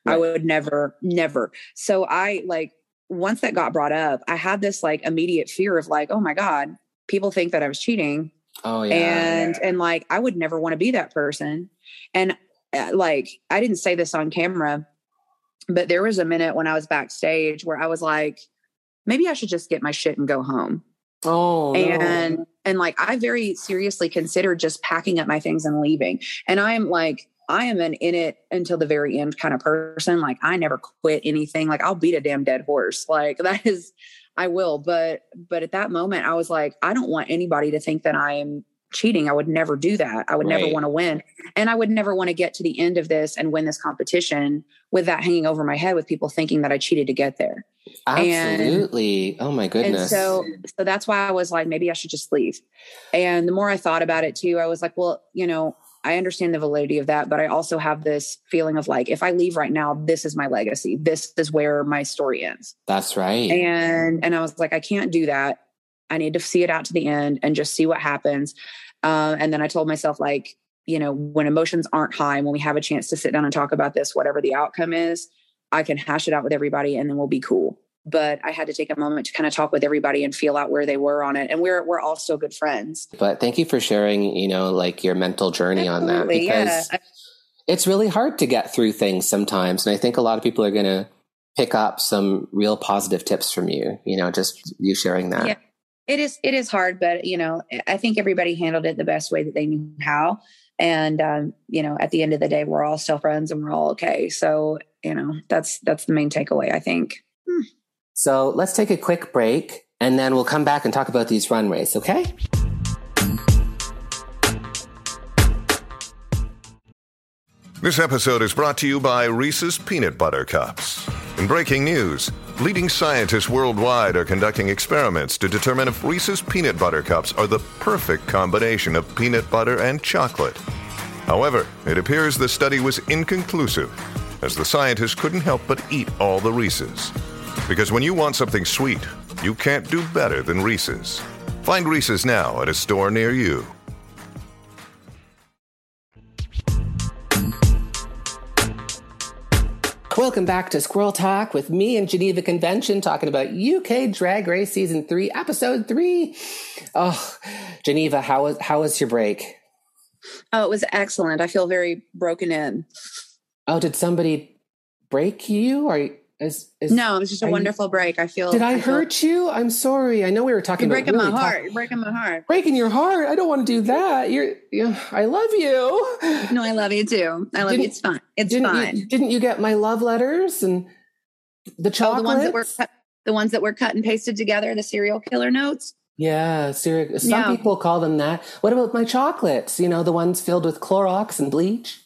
[0.05, 0.13] Right.
[0.13, 1.51] I would never never.
[1.75, 2.73] So I like
[3.09, 6.33] once that got brought up, I had this like immediate fear of like, oh my
[6.33, 6.75] god,
[7.07, 8.31] people think that I was cheating.
[8.63, 8.95] Oh yeah.
[8.95, 11.69] And and like I would never want to be that person.
[12.13, 12.37] And
[12.73, 14.87] uh, like I didn't say this on camera
[15.67, 18.39] but there was a minute when I was backstage where I was like,
[19.05, 20.83] maybe I should just get my shit and go home.
[21.25, 22.45] Oh, and no.
[22.65, 26.21] and like I very seriously considered just packing up my things and leaving.
[26.47, 30.19] And I'm like, I am an in it until the very end kind of person.
[30.19, 31.67] Like I never quit anything.
[31.67, 33.07] Like I'll beat a damn dead horse.
[33.07, 33.93] Like that is,
[34.35, 34.79] I will.
[34.79, 38.15] But but at that moment, I was like, I don't want anybody to think that
[38.15, 39.29] I am cheating.
[39.29, 40.25] I would never do that.
[40.29, 40.59] I would right.
[40.59, 41.23] never want to win.
[41.55, 43.81] And I would never want to get to the end of this and win this
[43.81, 47.37] competition with that hanging over my head with people thinking that I cheated to get
[47.37, 47.65] there.
[48.07, 49.31] Absolutely.
[49.31, 50.01] And, oh my goodness.
[50.01, 50.45] And so
[50.77, 52.61] so that's why I was like maybe I should just leave.
[53.13, 55.75] And the more I thought about it too, I was like, well, you know,
[56.05, 59.23] I understand the validity of that, but I also have this feeling of like, if
[59.23, 60.97] I leave right now, this is my legacy.
[60.97, 62.75] This is where my story ends.
[62.87, 63.49] That's right.
[63.49, 65.59] And and I was like, I can't do that.
[66.09, 68.53] I need to see it out to the end and just see what happens.
[69.03, 72.59] Uh, and then I told myself, like, you know, when emotions aren't high, when we
[72.59, 75.29] have a chance to sit down and talk about this, whatever the outcome is,
[75.71, 77.79] I can hash it out with everybody and then we'll be cool.
[78.05, 80.57] But I had to take a moment to kind of talk with everybody and feel
[80.57, 81.49] out where they were on it.
[81.49, 83.07] And we're we're all still good friends.
[83.17, 86.89] But thank you for sharing, you know, like your mental journey Absolutely, on that because
[86.91, 86.99] yeah.
[87.65, 89.87] it's really hard to get through things sometimes.
[89.87, 91.09] And I think a lot of people are gonna
[91.55, 95.47] pick up some real positive tips from you, you know, just you sharing that.
[95.47, 95.55] Yeah.
[96.05, 99.31] It is it is hard, but you know, I think everybody handled it the best
[99.31, 100.39] way that they knew how.
[100.77, 103.63] And um, you know, at the end of the day, we're all still friends and
[103.63, 104.27] we're all okay.
[104.29, 107.23] So, you know, that's that's the main takeaway, I think.
[107.49, 107.61] Hmm.
[108.13, 111.49] So let's take a quick break and then we'll come back and talk about these
[111.49, 112.25] runways, okay?
[117.81, 121.09] This episode is brought to you by Reese's Peanut Butter Cups.
[121.37, 122.31] In breaking news,
[122.61, 127.57] Leading scientists worldwide are conducting experiments to determine if Reese's peanut butter cups are the
[127.79, 130.55] perfect combination of peanut butter and chocolate.
[131.25, 133.91] However, it appears the study was inconclusive,
[134.43, 137.11] as the scientists couldn't help but eat all the Reese's.
[137.67, 139.05] Because when you want something sweet,
[139.41, 141.21] you can't do better than Reese's.
[141.63, 143.65] Find Reese's now at a store near you.
[150.15, 154.71] Welcome back to Squirrel Talk with me and Geneva Convention talking about UK Drag Race
[154.71, 156.35] Season 3, Episode 3.
[156.93, 157.37] Oh,
[157.83, 159.55] Geneva, how was, how was your break?
[160.51, 161.41] Oh, it was excellent.
[161.41, 162.85] I feel very broken in.
[163.67, 164.61] Oh, did somebody
[165.09, 165.87] break you?
[165.87, 166.09] Or
[166.39, 168.19] is, is no, it was just a you- wonderful break.
[168.19, 168.51] I feel.
[168.51, 169.49] Did I, feel- hurt you?
[169.49, 170.25] I'm sorry.
[170.25, 171.53] I know we were talking You're about breaking my heart.
[171.55, 172.47] talk- You're breaking my heart.
[172.47, 173.27] breaking your heart.
[173.27, 174.29] I don't want to do that.
[174.31, 176.17] You're, you I love you.
[176.51, 177.49] No, I love you too.
[177.55, 177.77] I love you.
[177.77, 178.21] Didn't- It's fine.
[178.35, 178.97] It's didn't fine.
[178.97, 180.87] You, didn't you get my love letters and
[181.77, 182.23] the oh, chocolates?
[182.23, 182.89] the ones that were cut,
[183.25, 185.93] the ones that were cut and pasted together, the serial killer notes.
[186.17, 187.47] Yeah, some Yeah.
[187.55, 188.43] people call them that.
[188.61, 189.79] What about my chocolates?
[189.79, 192.01] You know, the ones filled with Clorox and bleach?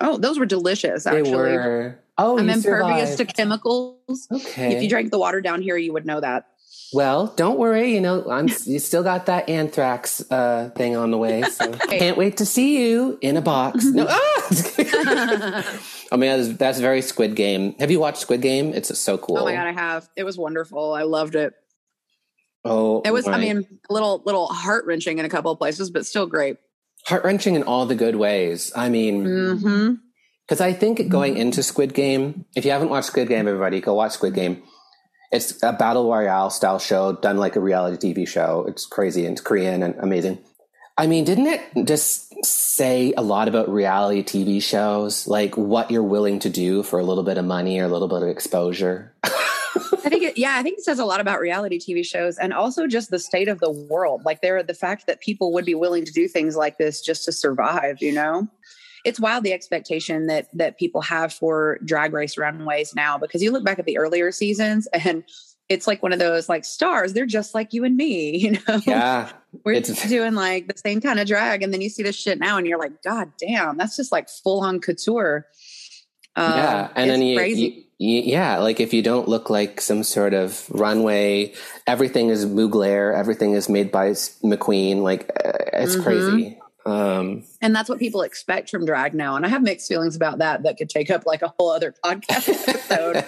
[0.00, 1.04] Oh, those were delicious.
[1.04, 1.98] They Actually, were.
[2.24, 3.18] Oh, I'm impervious survived.
[3.18, 4.28] to chemicals.
[4.30, 4.76] Okay.
[4.76, 6.46] If you drank the water down here, you would know that.
[6.92, 7.92] well, don't worry.
[7.94, 8.48] You know, I'm.
[8.64, 11.42] you still got that anthrax uh, thing on the way.
[11.42, 13.84] So can't wait to see you in a box.
[13.92, 14.06] No.
[14.08, 15.78] Ah!
[16.12, 17.74] oh man, that's, that's very Squid Game.
[17.80, 18.72] Have you watched Squid Game?
[18.74, 19.38] It's so cool.
[19.38, 20.08] Oh my god, I have.
[20.16, 20.92] It was wonderful.
[20.92, 21.54] I loved it.
[22.64, 23.26] Oh, It was.
[23.26, 26.58] I mean, a little little heart wrenching in a couple of places, but still great.
[27.06, 28.70] heart wrenching in all the good ways.
[28.76, 29.24] I mean,
[29.58, 29.94] hmm
[30.46, 31.08] Because I think mm-hmm.
[31.08, 34.62] going into Squid Game, if you haven't watched Squid Game, everybody go watch Squid Game.
[35.30, 38.66] It's a battle royale style show done like a reality TV show.
[38.68, 40.38] It's crazy and it's Korean and amazing.
[40.98, 46.02] I mean, didn't it just say a lot about reality TV shows, like what you're
[46.02, 49.14] willing to do for a little bit of money or a little bit of exposure?
[49.24, 52.52] I think it, yeah, I think it says a lot about reality TV shows and
[52.52, 54.22] also just the state of the world.
[54.24, 57.24] Like there, the fact that people would be willing to do things like this just
[57.24, 58.02] to survive.
[58.02, 58.48] You know,
[59.04, 63.18] it's wild the expectation that that people have for drag race runways now.
[63.18, 65.24] Because you look back at the earlier seasons and
[65.68, 67.12] it's like one of those like stars.
[67.14, 68.36] They're just like you and me.
[68.42, 69.30] You know, yeah,
[69.64, 72.38] we're it's- doing like the same kind of drag, and then you see this shit
[72.38, 75.46] now, and you're like, God damn, that's just like full on couture.
[76.34, 77.60] Uh, yeah, and then you, crazy.
[77.98, 81.52] you, you- yeah, like if you don't look like some sort of runway,
[81.86, 85.02] everything is Mugler, everything is made by McQueen.
[85.02, 86.02] Like uh, it's Mhm.
[86.02, 86.58] crazy.
[86.84, 89.36] Um, And that's what people expect from drag now.
[89.36, 90.62] And I have mixed feelings about that.
[90.64, 93.24] That could take up like a whole other podcast episode.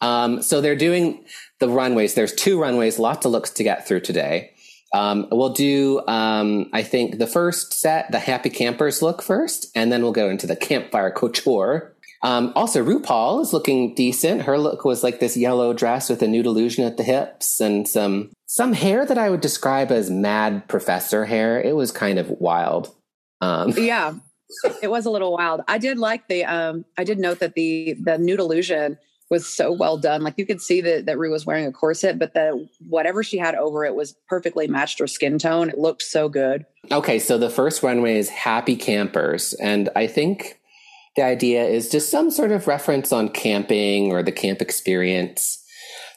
[0.00, 1.24] Um, so they're doing
[1.60, 2.14] the runways.
[2.14, 4.52] There's two runways, lots of looks to get through today.
[4.94, 9.90] Um, we'll do, um, I think, the first set, the Happy Campers look first, and
[9.90, 11.91] then we'll go into the Campfire Couture.
[12.22, 14.42] Um, also, RuPaul is looking decent.
[14.42, 17.88] Her look was like this yellow dress with a nude illusion at the hips and
[17.88, 21.60] some some hair that I would describe as mad professor hair.
[21.60, 22.94] It was kind of wild.
[23.40, 24.14] Um, yeah.
[24.82, 25.62] It was a little wild.
[25.66, 28.98] I did like the um I did note that the the nude illusion
[29.30, 30.22] was so well done.
[30.22, 33.38] Like you could see that that Rue was wearing a corset, but the whatever she
[33.38, 35.70] had over it was perfectly matched her skin tone.
[35.70, 36.66] It looked so good.
[36.92, 40.60] Okay, so the first runway is Happy Campers, and I think
[41.16, 45.64] the idea is just some sort of reference on camping or the camp experience.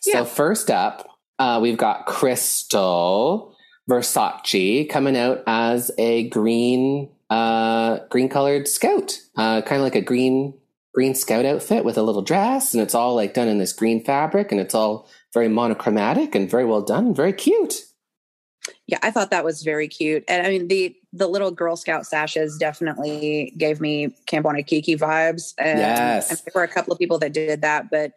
[0.06, 0.14] Yeah.
[0.14, 3.56] So first up, uh, we've got Crystal
[3.90, 10.02] Versace coming out as a green, uh, green colored scout, uh, kind of like a
[10.02, 10.54] green
[10.94, 14.04] green scout outfit with a little dress, and it's all like done in this green
[14.04, 17.84] fabric, and it's all very monochromatic and very well done, and very cute.
[18.88, 20.24] Yeah, I thought that was very cute.
[20.28, 25.54] And I mean the the little Girl Scout sashes definitely gave me Camp Wannakiki vibes.
[25.58, 26.30] And, Yes.
[26.30, 28.12] and there were a couple of people that did that, but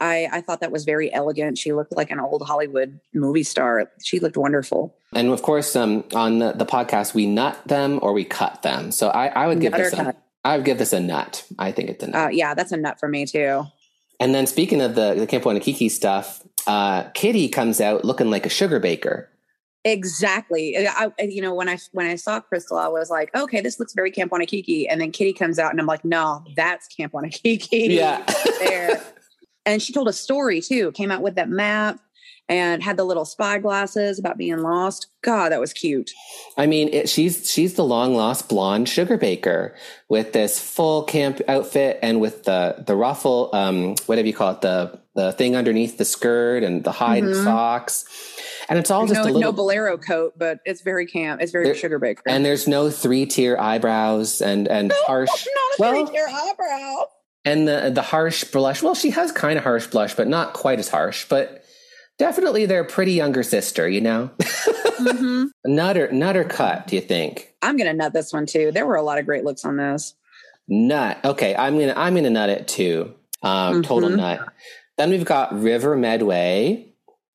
[0.00, 1.58] I, I thought that was very elegant.
[1.58, 3.90] She looked like an old Hollywood movie star.
[4.02, 4.94] She looked wonderful.
[5.12, 8.92] And of course, um, on the, the podcast, we nut them or we cut them.
[8.92, 10.14] So I, I would give Nut this a.
[10.44, 11.44] I would give this a nut.
[11.58, 12.26] I think it's a nut.
[12.26, 13.64] Uh, yeah, that's a nut for me too.
[14.20, 18.46] and then speaking of the the Camp Wannakiki stuff, uh, Kitty comes out looking like
[18.46, 19.28] a sugar baker.
[19.84, 20.76] Exactly.
[20.76, 23.94] I, you know, when I when I saw Crystal, I was like, okay, this looks
[23.94, 24.86] very Camp Wannakiki.
[24.90, 27.88] And then Kitty comes out, and I'm like, no, that's Camp Wannakiki.
[27.88, 28.24] Yeah.
[28.58, 29.02] there.
[29.64, 30.92] And she told a story too.
[30.92, 32.00] Came out with that map
[32.48, 35.08] and had the little spy glasses about being lost.
[35.22, 36.10] God, that was cute.
[36.56, 39.76] I mean, it, she's she's the long lost blonde sugar baker
[40.08, 44.62] with this full camp outfit and with the the ruffle, um, whatever you call it,
[44.62, 47.42] the the thing underneath the skirt and the hide Mhm.
[47.44, 48.04] socks,
[48.68, 51.42] and it's all There's just no, a little no bolero coat, but it's very camp.
[51.42, 52.22] It's very There- sugar baker.
[52.26, 55.28] and there's no three tier eyebrows and and harsh.
[55.30, 57.04] not a well, three-tier eyebrow.
[57.44, 58.82] and the the harsh blush.
[58.82, 61.26] Well, she has kind of harsh blush, but not quite as harsh.
[61.28, 61.64] But
[62.18, 63.88] definitely their pretty younger sister.
[63.88, 65.44] You know, Mm-hmm.
[65.66, 66.86] nutter nutter cut.
[66.86, 67.52] Do you think?
[67.62, 68.70] I'm gonna nut this one too.
[68.72, 70.14] There were a lot of great looks on this.
[70.68, 71.18] Nut.
[71.24, 73.14] Okay, I'm gonna I'm gonna nut it too.
[73.42, 74.16] Um, Total Mhm.
[74.16, 74.48] nut.
[74.98, 76.84] Then we've got River Medway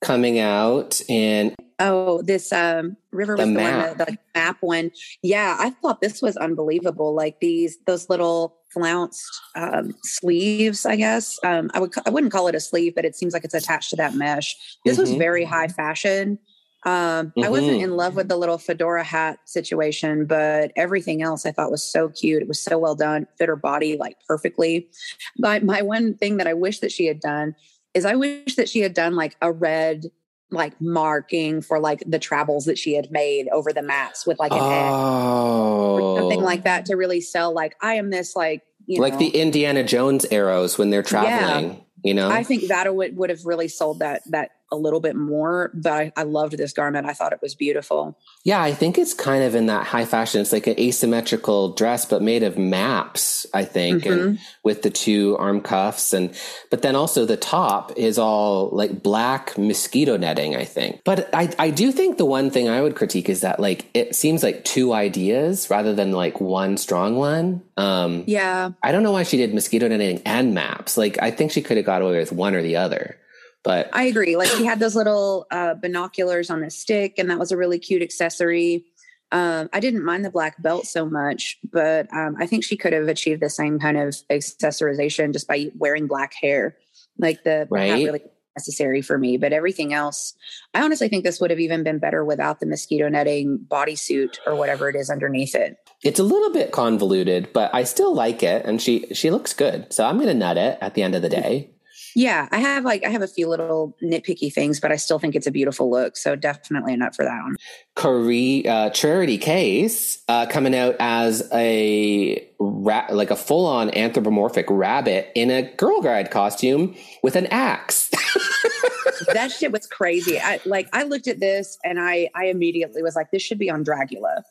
[0.02, 3.88] coming out in Oh, this um river The was the, map.
[3.90, 4.92] one, the, the map one.
[5.24, 7.16] Yeah, I thought this was unbelievable.
[7.16, 9.24] Like these those little flounced
[9.56, 10.86] um, sleeves.
[10.86, 13.44] I guess um, I would i wouldn't call it a sleeve, but it seems like
[13.46, 14.56] it's attached to that mesh.
[14.86, 15.18] This was Mhm.
[15.18, 16.38] very high fashion.
[16.86, 17.84] Um, I wasn't Mhm.
[17.84, 22.10] in love with the little fedora hat situation, but everything else I thought was so
[22.10, 22.42] cute.
[22.42, 24.90] It was so well done, fit her body like perfectly.
[25.38, 27.56] But my one thing that I wish that she had done
[27.94, 30.06] is I wish that she had done like a red
[30.52, 34.52] like marking for like the travels that she had made over the mats with like
[34.52, 39.02] an oh or something like that to really sell like I am this like you
[39.02, 41.84] like know, the Indiana Jones arrows when they're traveling.
[42.04, 45.16] You know, I think that would would have really sold that that a little bit
[45.16, 45.72] more.
[45.74, 47.06] But I, I loved this garment.
[47.08, 48.18] I thought it was beautiful.
[48.44, 50.42] Yeah, I think it's kind of in that high fashion.
[50.42, 54.36] It's like an asymmetrical dress, but made of maps, I think, and Mm-hmm.
[54.64, 56.14] with the two arm cuffs.
[56.14, 56.36] And,
[56.70, 61.02] but then also the top is all like black mosquito netting, I think.
[61.06, 64.16] But I, I do think the one thing I would critique is that like it
[64.16, 67.62] seems like two ideas rather than like one strong one.
[67.78, 70.98] Um, Yeah, I don't know why she did mosquito netting and maps.
[70.98, 73.18] Like, I think she could have got away with one or the other.
[73.64, 74.36] But I agree.
[74.36, 77.80] Like she had those little uh, binoculars on the stick, and that was a really
[77.80, 78.86] cute accessory.
[79.32, 82.94] Um, I didn't mind the black belt so much, but um, I think she could
[82.94, 86.78] have achieved the same kind of accessorization just by wearing black hair.
[87.18, 88.06] Like the Right.
[88.06, 88.22] really
[88.56, 90.36] necessary for me, but everything else,
[90.74, 94.56] I honestly think this would have even been better without the mosquito netting bodysuit or
[94.56, 95.78] whatever it is underneath it.
[96.04, 99.92] It's a little bit convoluted, but I still like it, and she she looks good.
[99.92, 101.73] So I'm gonna nut it at the end of the day.
[102.16, 105.36] Yeah, I have like I have a few little nitpicky things, but I still think
[105.36, 106.16] it's a beautiful look.
[106.18, 107.56] So definitely a nut for that one.
[107.96, 114.68] Corey uh, Charity Kase uh, coming out as a ra- like a full on anthropomorphic
[114.70, 118.10] rabbit in a girl guide costume with an axe.
[119.34, 120.40] that shit was crazy.
[120.40, 123.70] I like I looked at this and I I immediately was like, this should be
[123.70, 124.44] on Dragula.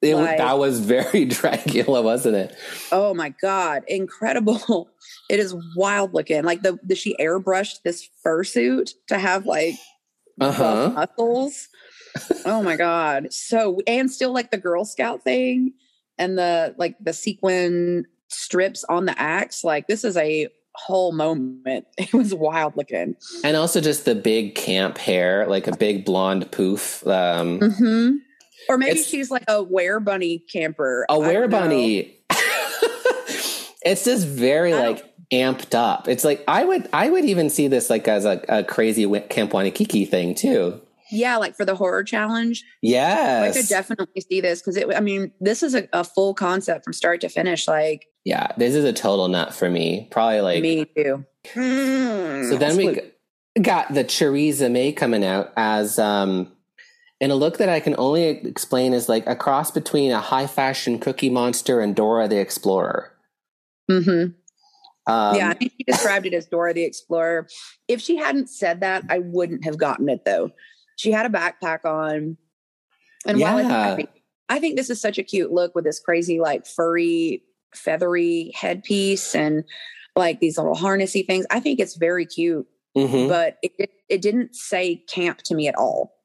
[0.00, 2.56] It, Like- that was very Dragula, wasn't it?
[2.92, 4.90] Oh my god, incredible!
[5.30, 6.42] It is wild looking.
[6.42, 9.74] Like the, the she airbrushed this fursuit to have like
[10.40, 10.90] uh-huh.
[10.94, 11.68] muscles.
[12.46, 13.30] oh my god!
[13.32, 15.74] So and still like the Girl Scout thing
[16.18, 19.64] and the like the sequin strips on the axe.
[19.64, 21.86] Like this is a whole moment.
[21.98, 23.16] It was wild looking.
[23.44, 27.06] And also just the big camp hair, like a big blonde poof.
[27.06, 28.16] Um, hmm
[28.68, 31.06] Or maybe It's- she's like a were bunny camper.
[31.08, 32.20] A were bunny.
[33.82, 36.08] it's just very like amped up.
[36.08, 39.52] It's like I would I would even see this like as a, a crazy Camp
[39.52, 40.80] Wannakiki thing too.
[41.10, 42.64] Yeah, like for the horror challenge.
[42.82, 43.56] Yes.
[43.56, 44.94] I could definitely see this because it.
[44.94, 47.66] I mean, this is a, a full concept from start to finish.
[47.66, 50.08] Like yeah, this is a total nut for me.
[50.10, 51.24] Probably like me too.
[51.54, 53.00] So then we
[53.62, 56.52] got the Choriza May coming out as um
[57.20, 60.46] in a look that I can only explain as like a cross between a high
[60.46, 63.12] fashion cookie monster and Dora the Explorer.
[63.88, 64.26] hmm
[65.06, 67.48] Um, yeah, I think she described it as Dora the Explorer.
[67.88, 70.50] If she hadn't said that, I wouldn't have gotten it though.
[70.96, 72.36] She had a backpack on,
[73.26, 74.20] and while I think, Yeah.
[74.50, 77.42] I think this is such a cute look with this crazy like furry,
[77.74, 79.64] feathery headpiece and
[80.16, 81.46] like these little harnessy things.
[81.50, 82.66] I think it's very cute.
[82.96, 83.28] mhm.
[83.28, 86.17] but it it didn't say camp to me at all.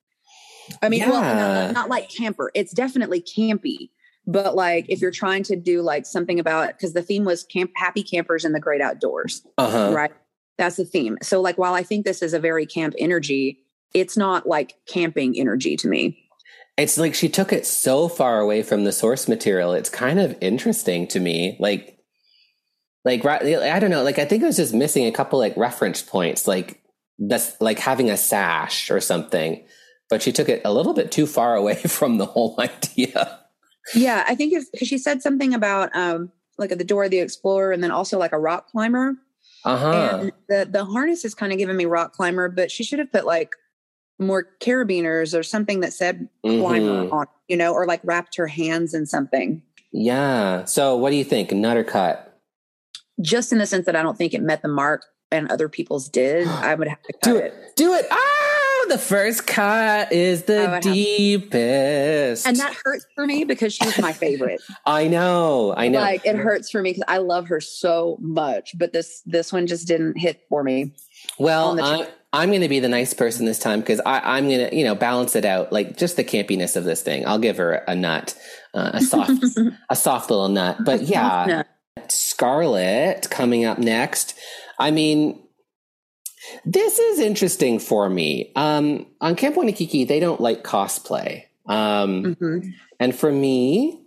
[0.82, 2.51] I mean, well, no, not like camper.
[2.53, 3.89] It's definitely campy,
[4.26, 7.72] but like if you're trying to do like something about because the theme was camp
[7.76, 9.91] happy campers in the great outdoors, Uh-huh.
[9.93, 10.11] right?
[10.57, 11.18] That's the theme.
[11.22, 13.59] So like while I think this is a very camp energy,
[13.93, 16.20] it's not like camping energy to me.
[16.78, 19.74] It's like she took it so far away from the source material.
[19.74, 21.55] It's kind of interesting to me.
[21.59, 21.99] Like,
[23.05, 24.01] like I don't know.
[24.03, 26.82] Like I think it was just missing a couple like reference points, like
[27.20, 29.64] that's like having a sash or something.
[30.14, 33.39] But she took it a little bit too far away from the whole idea.
[33.95, 37.09] Yeah, I think if because she said something about um like at the door of
[37.09, 39.16] the Explorer and then also like a rock climber.
[39.66, 40.18] Uh huh.
[40.22, 43.11] And the the harness is kind of giving me rock climber, but she should have
[43.11, 43.55] put like
[44.20, 47.11] more carabiners or something that said climber Mhm.
[47.11, 49.64] on, you know, or like wrapped her hands in something.
[49.91, 50.66] Yeah.
[50.66, 51.51] So what do you think?
[51.51, 52.39] Nutter cut.
[53.20, 56.07] Just in the sense that I don't think it met the mark and other people's
[56.07, 56.47] did.
[56.70, 57.45] I would have to cut Do it.
[57.45, 57.76] it.
[57.76, 58.05] Do it.
[58.11, 58.59] Ah!
[58.89, 62.45] The first cut is the Oh, deepest.
[62.45, 64.61] and that hurts for me because she's my favorite.
[64.86, 65.99] I know, I know.
[65.99, 69.65] Like it hurts for me because I love her so much, but this this one
[69.65, 70.93] just didn't hit for me.
[71.39, 74.75] well, I'm, I'm going to be the nice person this time because I'm going to,
[74.75, 75.71] you know, balance it out.
[75.73, 77.25] Like just the campiness of this thing.
[77.25, 78.36] I'll give her a nut,
[78.75, 79.31] uh, a soft,
[79.89, 80.77] a soft little nut.
[80.86, 81.63] But yeah.
[82.09, 84.36] Scarlett coming up next.
[84.79, 85.39] I mean,
[86.65, 88.51] this is interesting for me.
[88.55, 91.43] Um, on Camp Wannakiki, they don't like cosplay.
[91.67, 92.73] Um, Mhm.
[92.99, 93.99] and for me,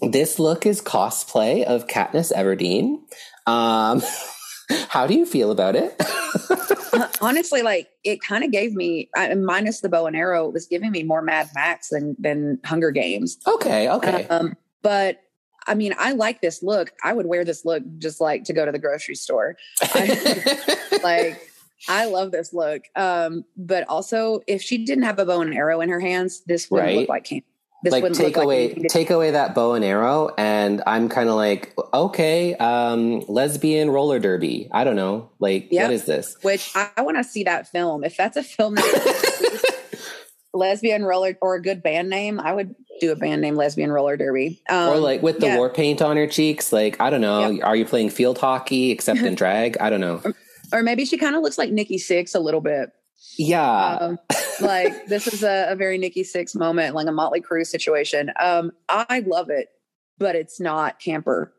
[0.00, 3.00] this look is cosplay of Katniss Everdeen.
[3.46, 4.02] Um,
[4.88, 6.00] how do you feel about it?
[6.92, 10.52] Uh, honestly, like it kind of gave me, I, minus the bow and arrow, it
[10.52, 13.38] was giving me more Mad Max than than Hunger Games.
[13.46, 14.26] okay, okay.
[14.26, 15.20] Um, but
[15.66, 16.92] I mean, I like this look.
[17.02, 19.56] I would wear this look just like to go to the grocery store.
[21.02, 21.40] like
[21.88, 22.84] I love this look.
[22.96, 26.70] Um, but also, if she didn't have a bow and arrow in her hands, this
[26.70, 26.96] wouldn't Right.
[26.96, 27.44] look like camp.
[27.82, 31.34] This like take away like take away that bow and arrow and i'm kind of
[31.36, 35.84] like okay um lesbian roller derby i don't know like Yep.
[35.84, 38.04] what is this which I, I want to see that film.
[38.04, 39.64] If that's a film that
[40.52, 44.16] lesbian roller or a good band name, I would do a band named lesbian roller
[44.16, 44.60] derby.
[44.68, 45.56] Um, or like with the yeah.
[45.56, 49.20] war paint on her cheeks like i don't know are you playing field hockey except
[49.20, 50.22] in drag i don't know
[50.72, 52.90] or maybe she kind of looks like Nikki Sixx a little bit.
[53.36, 54.18] yeah Um,
[54.60, 58.30] like this is a, a very Nikki Sixx moment, like a Motley Crue situation.
[58.40, 59.68] Um, I love it,
[60.18, 61.52] but it's not camper.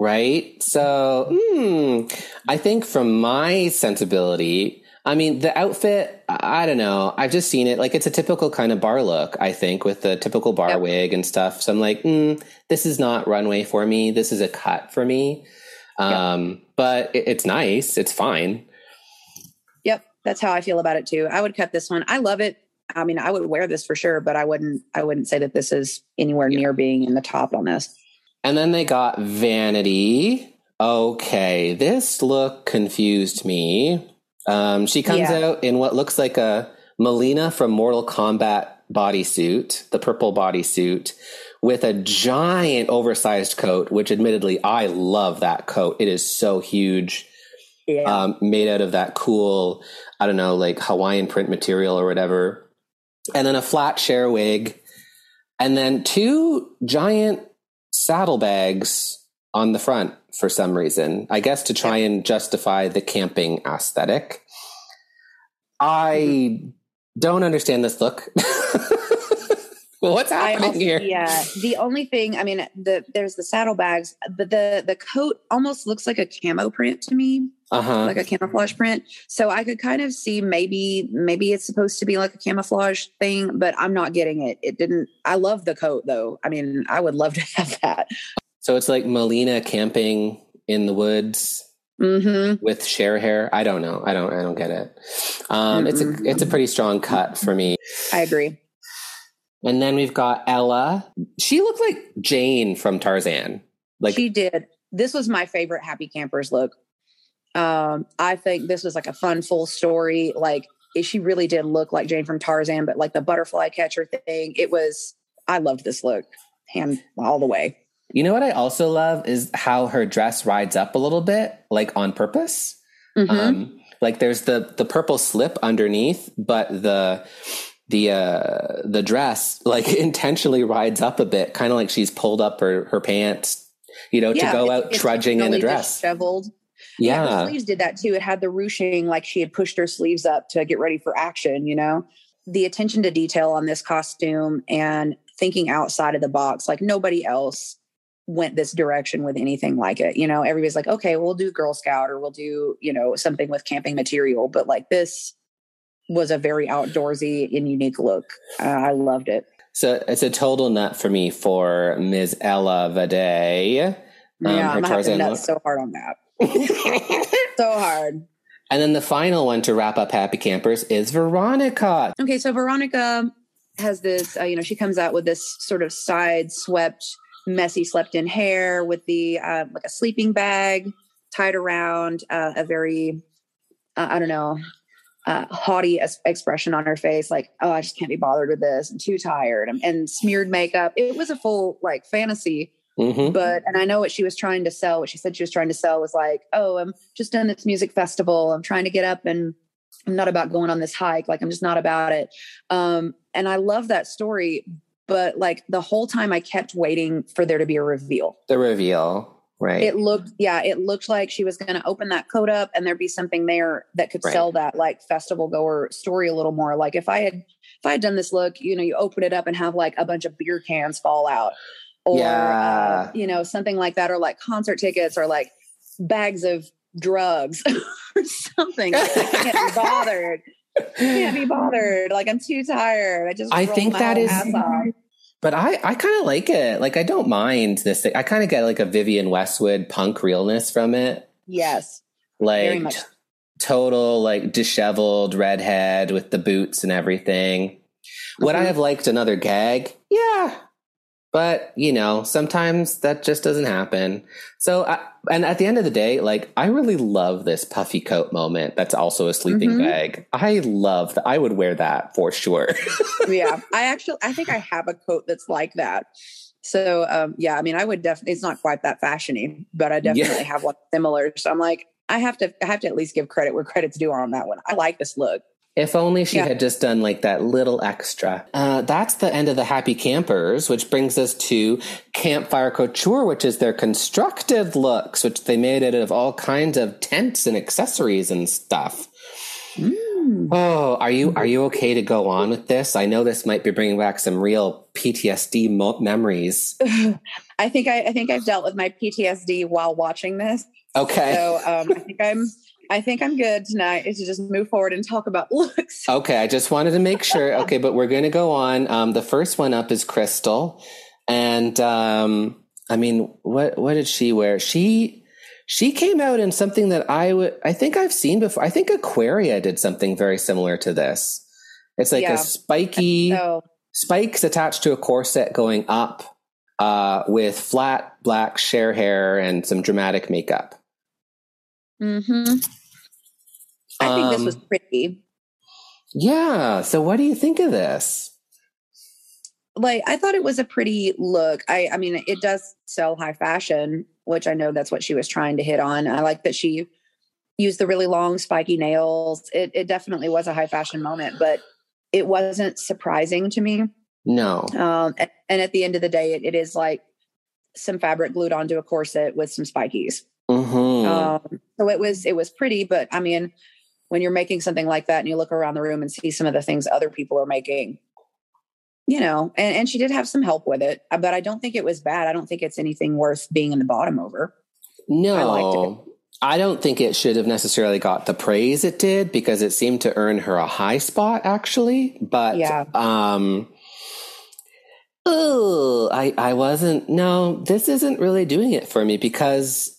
[0.00, 2.06] right so hmm,
[2.48, 7.66] i think from my sensibility i mean the outfit i don't know i've just seen
[7.66, 10.70] it like it's a typical kind of bar look i think with the typical bar
[10.70, 10.80] Yep.
[10.80, 14.40] wig and stuff so i'm like mm, this is not runway for me this is
[14.40, 15.44] a cut for me
[15.98, 18.66] um but it, it's nice it's fine
[19.84, 21.26] Yep, that's how I feel about it too.
[21.30, 22.04] I would cut this one.
[22.06, 22.58] I love it.
[22.94, 24.82] I mean, I would wear this for sure, but I wouldn't.
[24.94, 27.94] I wouldn't say that this is anywhere near being in the top on this.
[28.44, 34.06] and then they got vanity okay this look confused me
[34.50, 35.38] um she comes Yeah.
[35.48, 36.68] out in what looks like a
[37.00, 41.14] Mileena from mortal kombat bodysuit the purple bodysuit
[41.62, 47.26] with a giant oversized coat which admittedly i love that coat it is so huge
[47.86, 49.82] Yeah, um, made out of that cool,
[50.20, 52.70] I don't know, like Hawaiian print material or whatever.
[53.34, 54.78] And then a flat Cher wig.
[55.58, 57.40] And then two giant
[57.92, 59.19] saddlebags
[59.54, 61.26] on the front for some reason.
[61.30, 64.42] I guess to try and justify the camping aesthetic.
[65.80, 66.72] I
[67.18, 68.28] don't understand this look.
[70.02, 71.00] well, what's happening also- here?
[71.00, 75.86] Yeah, the only thing I mean, the there's the saddlebags, but the the coat almost
[75.86, 78.04] looks like a camo print to me, Uh huh.
[78.06, 79.04] like a camouflage print.
[79.28, 83.06] So I could kind of see maybe maybe it's supposed to be like a camouflage
[83.18, 84.58] thing, but I'm not getting it.
[84.62, 85.08] It didn't.
[85.24, 86.38] I love the coat though.
[86.44, 88.08] I mean, I would love to have that.
[88.60, 91.64] So it's like Mileena camping in the woods.
[92.00, 93.50] hmm with Cher hair.
[93.52, 94.02] I don't know.
[94.06, 94.32] I don't.
[94.32, 94.98] I don't get it.
[95.50, 97.76] Um, it's a it's a pretty strong cut for me.
[98.12, 98.58] I agree.
[99.62, 101.12] And then we've got Ella.
[101.38, 103.62] She looked like Jane from Tarzan.
[104.00, 104.66] Like she did.
[104.92, 106.72] This was my favorite Happy Campers look.
[107.54, 110.32] Um, I think this was like a fun, full story.
[110.34, 110.66] Like
[111.02, 114.70] she really did look like Jane from Tarzan, but like the butterfly catcher thing, it
[114.70, 115.14] was.
[115.48, 116.24] I loved this look,
[116.68, 117.76] hand all the way.
[118.12, 121.54] You know what I also love is how her dress rides up a little bit,
[121.70, 122.76] like on purpose.
[123.16, 123.30] Mhm.
[123.30, 127.26] Um, like there's the the purple slip underneath, but the
[127.88, 132.40] the uh the dress like intentionally rides up a bit, kind of like she's pulled
[132.40, 133.68] up her her pants,
[134.10, 135.96] you know, to go out trudging in the dress.
[135.96, 136.50] disheveled.
[136.98, 137.24] Yeah.
[137.24, 138.14] the sleeves did that too.
[138.14, 141.16] It had the ruching, like she had pushed her sleeves up to get ready for
[141.16, 142.06] action, you know?
[142.46, 147.24] The attention to detail on this costume and thinking outside of the box, like nobody
[147.24, 147.76] else
[148.30, 150.16] went this direction with anything like it.
[150.16, 153.48] You know, everybody's like, okay, we'll do Girl Scout or we'll do, you know, something
[153.48, 154.48] with camping material.
[154.48, 155.34] But like this
[156.08, 158.24] was a very outdoorsy and unique look.
[158.60, 159.46] Uh, I loved it.
[159.72, 162.36] So it's a total nut for me for Ms.
[162.40, 163.88] Ella Vaday.
[163.88, 163.94] Um,
[164.40, 165.40] yeah, I'm gonna have to Tarzan nut look.
[165.40, 166.16] so hard on that.
[167.56, 168.26] so hard.
[168.70, 172.14] And then the final one to wrap up Happy Campers is Veronica.
[172.20, 173.32] Okay, so Veronica
[173.78, 177.04] has this, uh, you know, she comes out with this sort of side swept,
[177.46, 180.92] messy, slept in hair with the uh, like a sleeping bag
[181.34, 183.22] tied around uh, a very,
[183.96, 184.58] uh, I don't know,
[185.26, 188.60] uh, haughty es- expression on her face, like, oh, I just can't be bothered with
[188.60, 188.90] this.
[188.90, 189.68] I'm too tired.
[189.68, 190.92] And, and smeared makeup.
[190.96, 194.64] It was a full like fantasy hmm but and i know what she was trying
[194.64, 197.30] to sell what she said she was trying to sell was like oh i'm just
[197.30, 199.54] done this music festival i'm trying to get up and
[200.06, 201.28] I'm not about going on this hike.
[201.28, 202.34] Like I'm just not about it.
[202.68, 204.64] Um, and I love that story,
[205.10, 208.38] but like the whole time I kept waiting for there to be a reveal.
[208.48, 209.36] The reveal.
[209.58, 209.82] Right.
[209.82, 212.86] It looked, yeah, it looked like she was going to open that coat up and
[212.86, 214.32] there'd be something there that could Right.
[214.32, 216.76] sell that like festival goer story a little more.
[216.76, 219.34] Like if I had, if I had done this look, you know, you open it
[219.34, 221.52] up and have like a bunch of beer cans fall out
[222.06, 223.08] or, Yeah.
[223.08, 225.50] uh, you know, something like that, or like concert tickets or like
[225.98, 226.64] bags of
[226.98, 227.62] drugs
[228.16, 228.94] or something.
[228.94, 230.40] Like, I can't be bothered.
[230.78, 232.10] I can't be bothered.
[232.12, 233.28] Like I'm too tired.
[233.28, 234.30] I just, I think that is-.
[235.42, 236.80] But I, I kind of like it.
[236.82, 238.12] Like, I don't mind this thing.
[238.14, 241.30] I kind of get like a Vivienne Westwood punk realness from it.
[241.46, 242.02] Yes.
[242.40, 242.94] Very Like, much.
[242.96, 243.00] t-
[243.58, 247.78] total, like, disheveled redhead with the boots and everything.
[248.40, 248.66] Would I Mhm.
[248.66, 249.94] have liked another gag?
[250.10, 250.54] Yeah.
[251.32, 254.24] But, you know, sometimes that just doesn't happen.
[254.58, 254.98] So, I,
[255.30, 258.74] and at the end of the day, like, I really love this puffy coat moment
[258.74, 259.78] that's also a sleeping Mhm.
[259.78, 260.26] bag.
[260.32, 261.26] I love that.
[261.26, 262.68] I would wear that for sure.
[263.28, 266.06] yeah i actually i think i have a coat that's like that
[266.62, 270.00] so um yeah i mean i would definitely it's not quite that fashiony but i
[270.00, 273.14] definitely have one similar so i'm like i have to i have to at least
[273.14, 275.42] give credit where credit's due on that one i like this look
[275.76, 276.48] If only she Yeah.
[276.48, 278.44] had just done like that little extra.
[278.52, 281.78] Uh, that's the end of the Happy Campers, which brings us to
[282.12, 286.98] Campfire Couture, which is their constructed looks, which they made out of all kinds of
[287.00, 289.06] tents and accessories and stuff.
[290.52, 292.96] Oh, are you are you okay to go on with this?
[292.96, 296.76] I know this might be bringing back some real PTSD mo- memories.
[297.58, 300.64] i think I, I think i've dealt with my ptsd while watching this
[300.96, 301.34] Okay.
[301.34, 302.46] so um i think i'm
[302.90, 306.36] i think i'm good tonight is to just move forward and talk about looks Okay,
[306.36, 307.54] I just wanted to make sure.
[307.62, 308.88] Okay, but we're going to go on.
[308.90, 310.82] Um, the first one up is Crystal,
[311.28, 314.58] and um, I mean, what what did she wear?
[314.58, 315.24] She
[315.66, 318.62] she came out in something that I would I think I've seen before.
[318.64, 321.46] I think Aquaria did something very similar to this.
[321.96, 322.34] It's like Yeah.
[322.34, 323.62] a spiky so
[323.92, 326.24] spikes attached to a corset going up
[326.80, 330.74] uh, with flat black Cher hair and some dramatic makeup.
[332.02, 332.66] mhm.
[334.00, 335.22] I think this was Um, pretty
[336.14, 336.82] Yeah.
[336.82, 338.30] So, what do you think of this?
[339.76, 341.62] like I thought it was a pretty look.
[341.68, 345.28] I I mean it does sell high fashion, which I know that's what she was
[345.28, 346.06] trying to hit on.
[346.08, 346.88] I like that she
[347.56, 349.48] used the really long spiky nails.
[349.52, 351.60] It it definitely was a high fashion moment, but
[352.12, 353.84] it wasn't surprising to me.
[354.24, 354.66] No.
[354.76, 357.02] Um and, and at the end of the day it, it is like
[357.76, 360.22] some fabric glued onto a corset with some spikies.
[360.50, 363.52] hmm Um so it was it was pretty, but I mean
[364.10, 366.46] when you're making something like that and you look around the room and see some
[366.46, 367.96] of the things other people are making,
[369.06, 371.60] you know, and, and she did have some help with it, uh, but I don't
[371.60, 372.26] think it was bad.
[372.26, 374.52] I don't think it's anything worth being in the bottom over.
[375.08, 376.02] No,
[376.42, 379.70] I I, don't think it should have necessarily got the praise it did because it
[379.70, 382.18] seemed to earn her a high spot actually.
[382.20, 382.86] But Yeah.
[382.94, 383.72] um
[385.24, 389.96] oh, I I wasn't no, this isn't really doing it for me because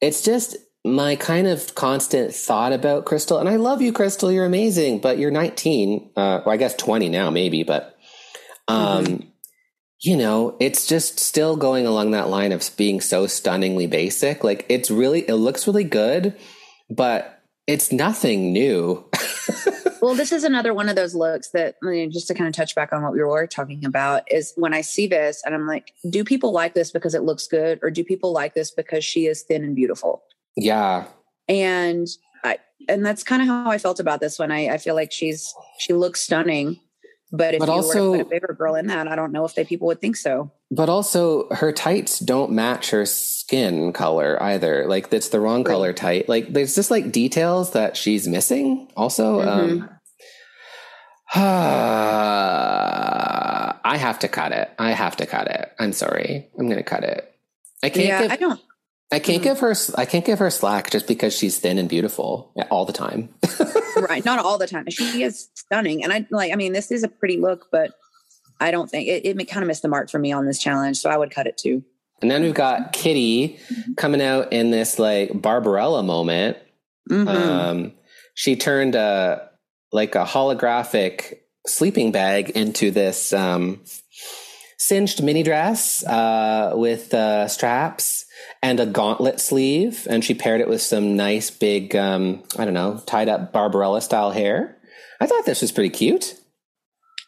[0.00, 4.30] it's just my kind of constant thought about Crystal, and I love you, Crystal.
[4.30, 7.62] You're amazing, but you're 19, uh, or I guess 20 now, maybe.
[7.62, 7.96] But
[8.68, 9.32] um,
[10.00, 14.44] you know, it's just still going along that line of being so stunningly basic.
[14.44, 16.36] Like it's really, it looks really good,
[16.88, 19.04] but it's nothing new.
[20.00, 22.54] Well, this is another one of those looks that, I mean, just to kind of
[22.54, 25.66] touch back on what we were talking about, is when I see this and I'm
[25.66, 29.04] like, do people like this because it looks good, or do people like this because
[29.04, 30.22] she is thin and beautiful?
[30.58, 31.04] Yeah,
[31.48, 32.06] and
[32.44, 32.58] I
[32.88, 34.50] and that's kind of how I felt about this one.
[34.50, 36.78] I, I feel like she's she looks stunning,
[37.32, 39.32] but if But you also- were to put a bigger girl in that, I don't
[39.32, 40.50] know if they people would think so.
[40.70, 44.86] but also her tights don't match her skin color either.
[44.86, 45.72] Like it's the wrong Right.
[45.72, 46.28] color tight.
[46.28, 48.88] Like there's just like details that she's missing.
[48.96, 49.88] Also, um,
[53.84, 54.70] I have to cut it.
[54.78, 55.72] I have to cut it.
[55.78, 56.48] I'm sorry.
[56.58, 57.32] I'm going to cut it.
[57.82, 58.60] I can't yeah, give I don't.
[59.10, 62.52] I can't give her I can't give her slack just because she's thin and beautiful
[62.70, 63.30] all the time.
[64.08, 64.84] right, not all the time.
[64.90, 66.52] She is stunning, and I like.
[66.52, 67.92] I mean, this is a pretty look, but
[68.60, 70.98] I don't think it, it kind of missed the mark for me on this challenge,
[70.98, 71.82] so I would cut it too.
[72.20, 73.58] and then we've got Kitty
[73.96, 76.58] coming out in this like Barbarella moment.
[77.10, 77.28] Mhm.
[77.28, 77.92] Um,
[78.34, 79.48] she turned a
[79.90, 83.80] like a holographic sleeping bag into this um,
[84.76, 88.26] cinched mini dress uh, with uh, straps
[88.62, 92.74] and a gauntlet sleeve, and she paired it with some nice big um, I don't
[92.74, 94.76] know tied up Barbarella style hair.
[95.20, 96.34] I thought this was pretty cute.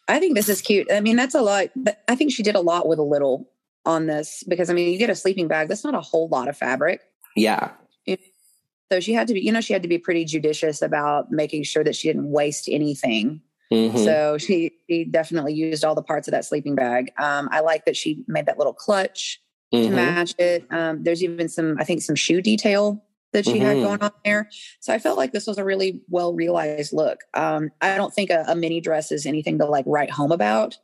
[0.07, 0.91] I think this is cute.
[0.91, 1.67] I mean, that's a lot.
[1.75, 3.49] But I think she did a lot with a little
[3.85, 5.67] on this because I mean, you get a sleeping bag.
[5.67, 7.01] That's not a whole lot of fabric.
[7.35, 7.71] Yeah,
[8.91, 11.63] So she had to be, you know, she had to be pretty judicious about making
[11.63, 13.41] sure that she didn't waste anything.
[13.71, 14.03] Mhm.
[14.03, 17.09] So she, she definitely used all the parts of that sleeping bag.
[17.17, 19.41] Um, I like that she made that little clutch
[19.71, 19.91] to Mhm.
[19.93, 20.65] match it.
[20.69, 23.03] Um, there's even some, I think, some shoe detail
[23.33, 23.81] that she had Mhm.
[23.83, 24.49] going on there.
[24.81, 27.21] So I felt like this was a really well realized look.
[27.33, 30.77] Um, I don't think a, a mini dress is anything to like write home about,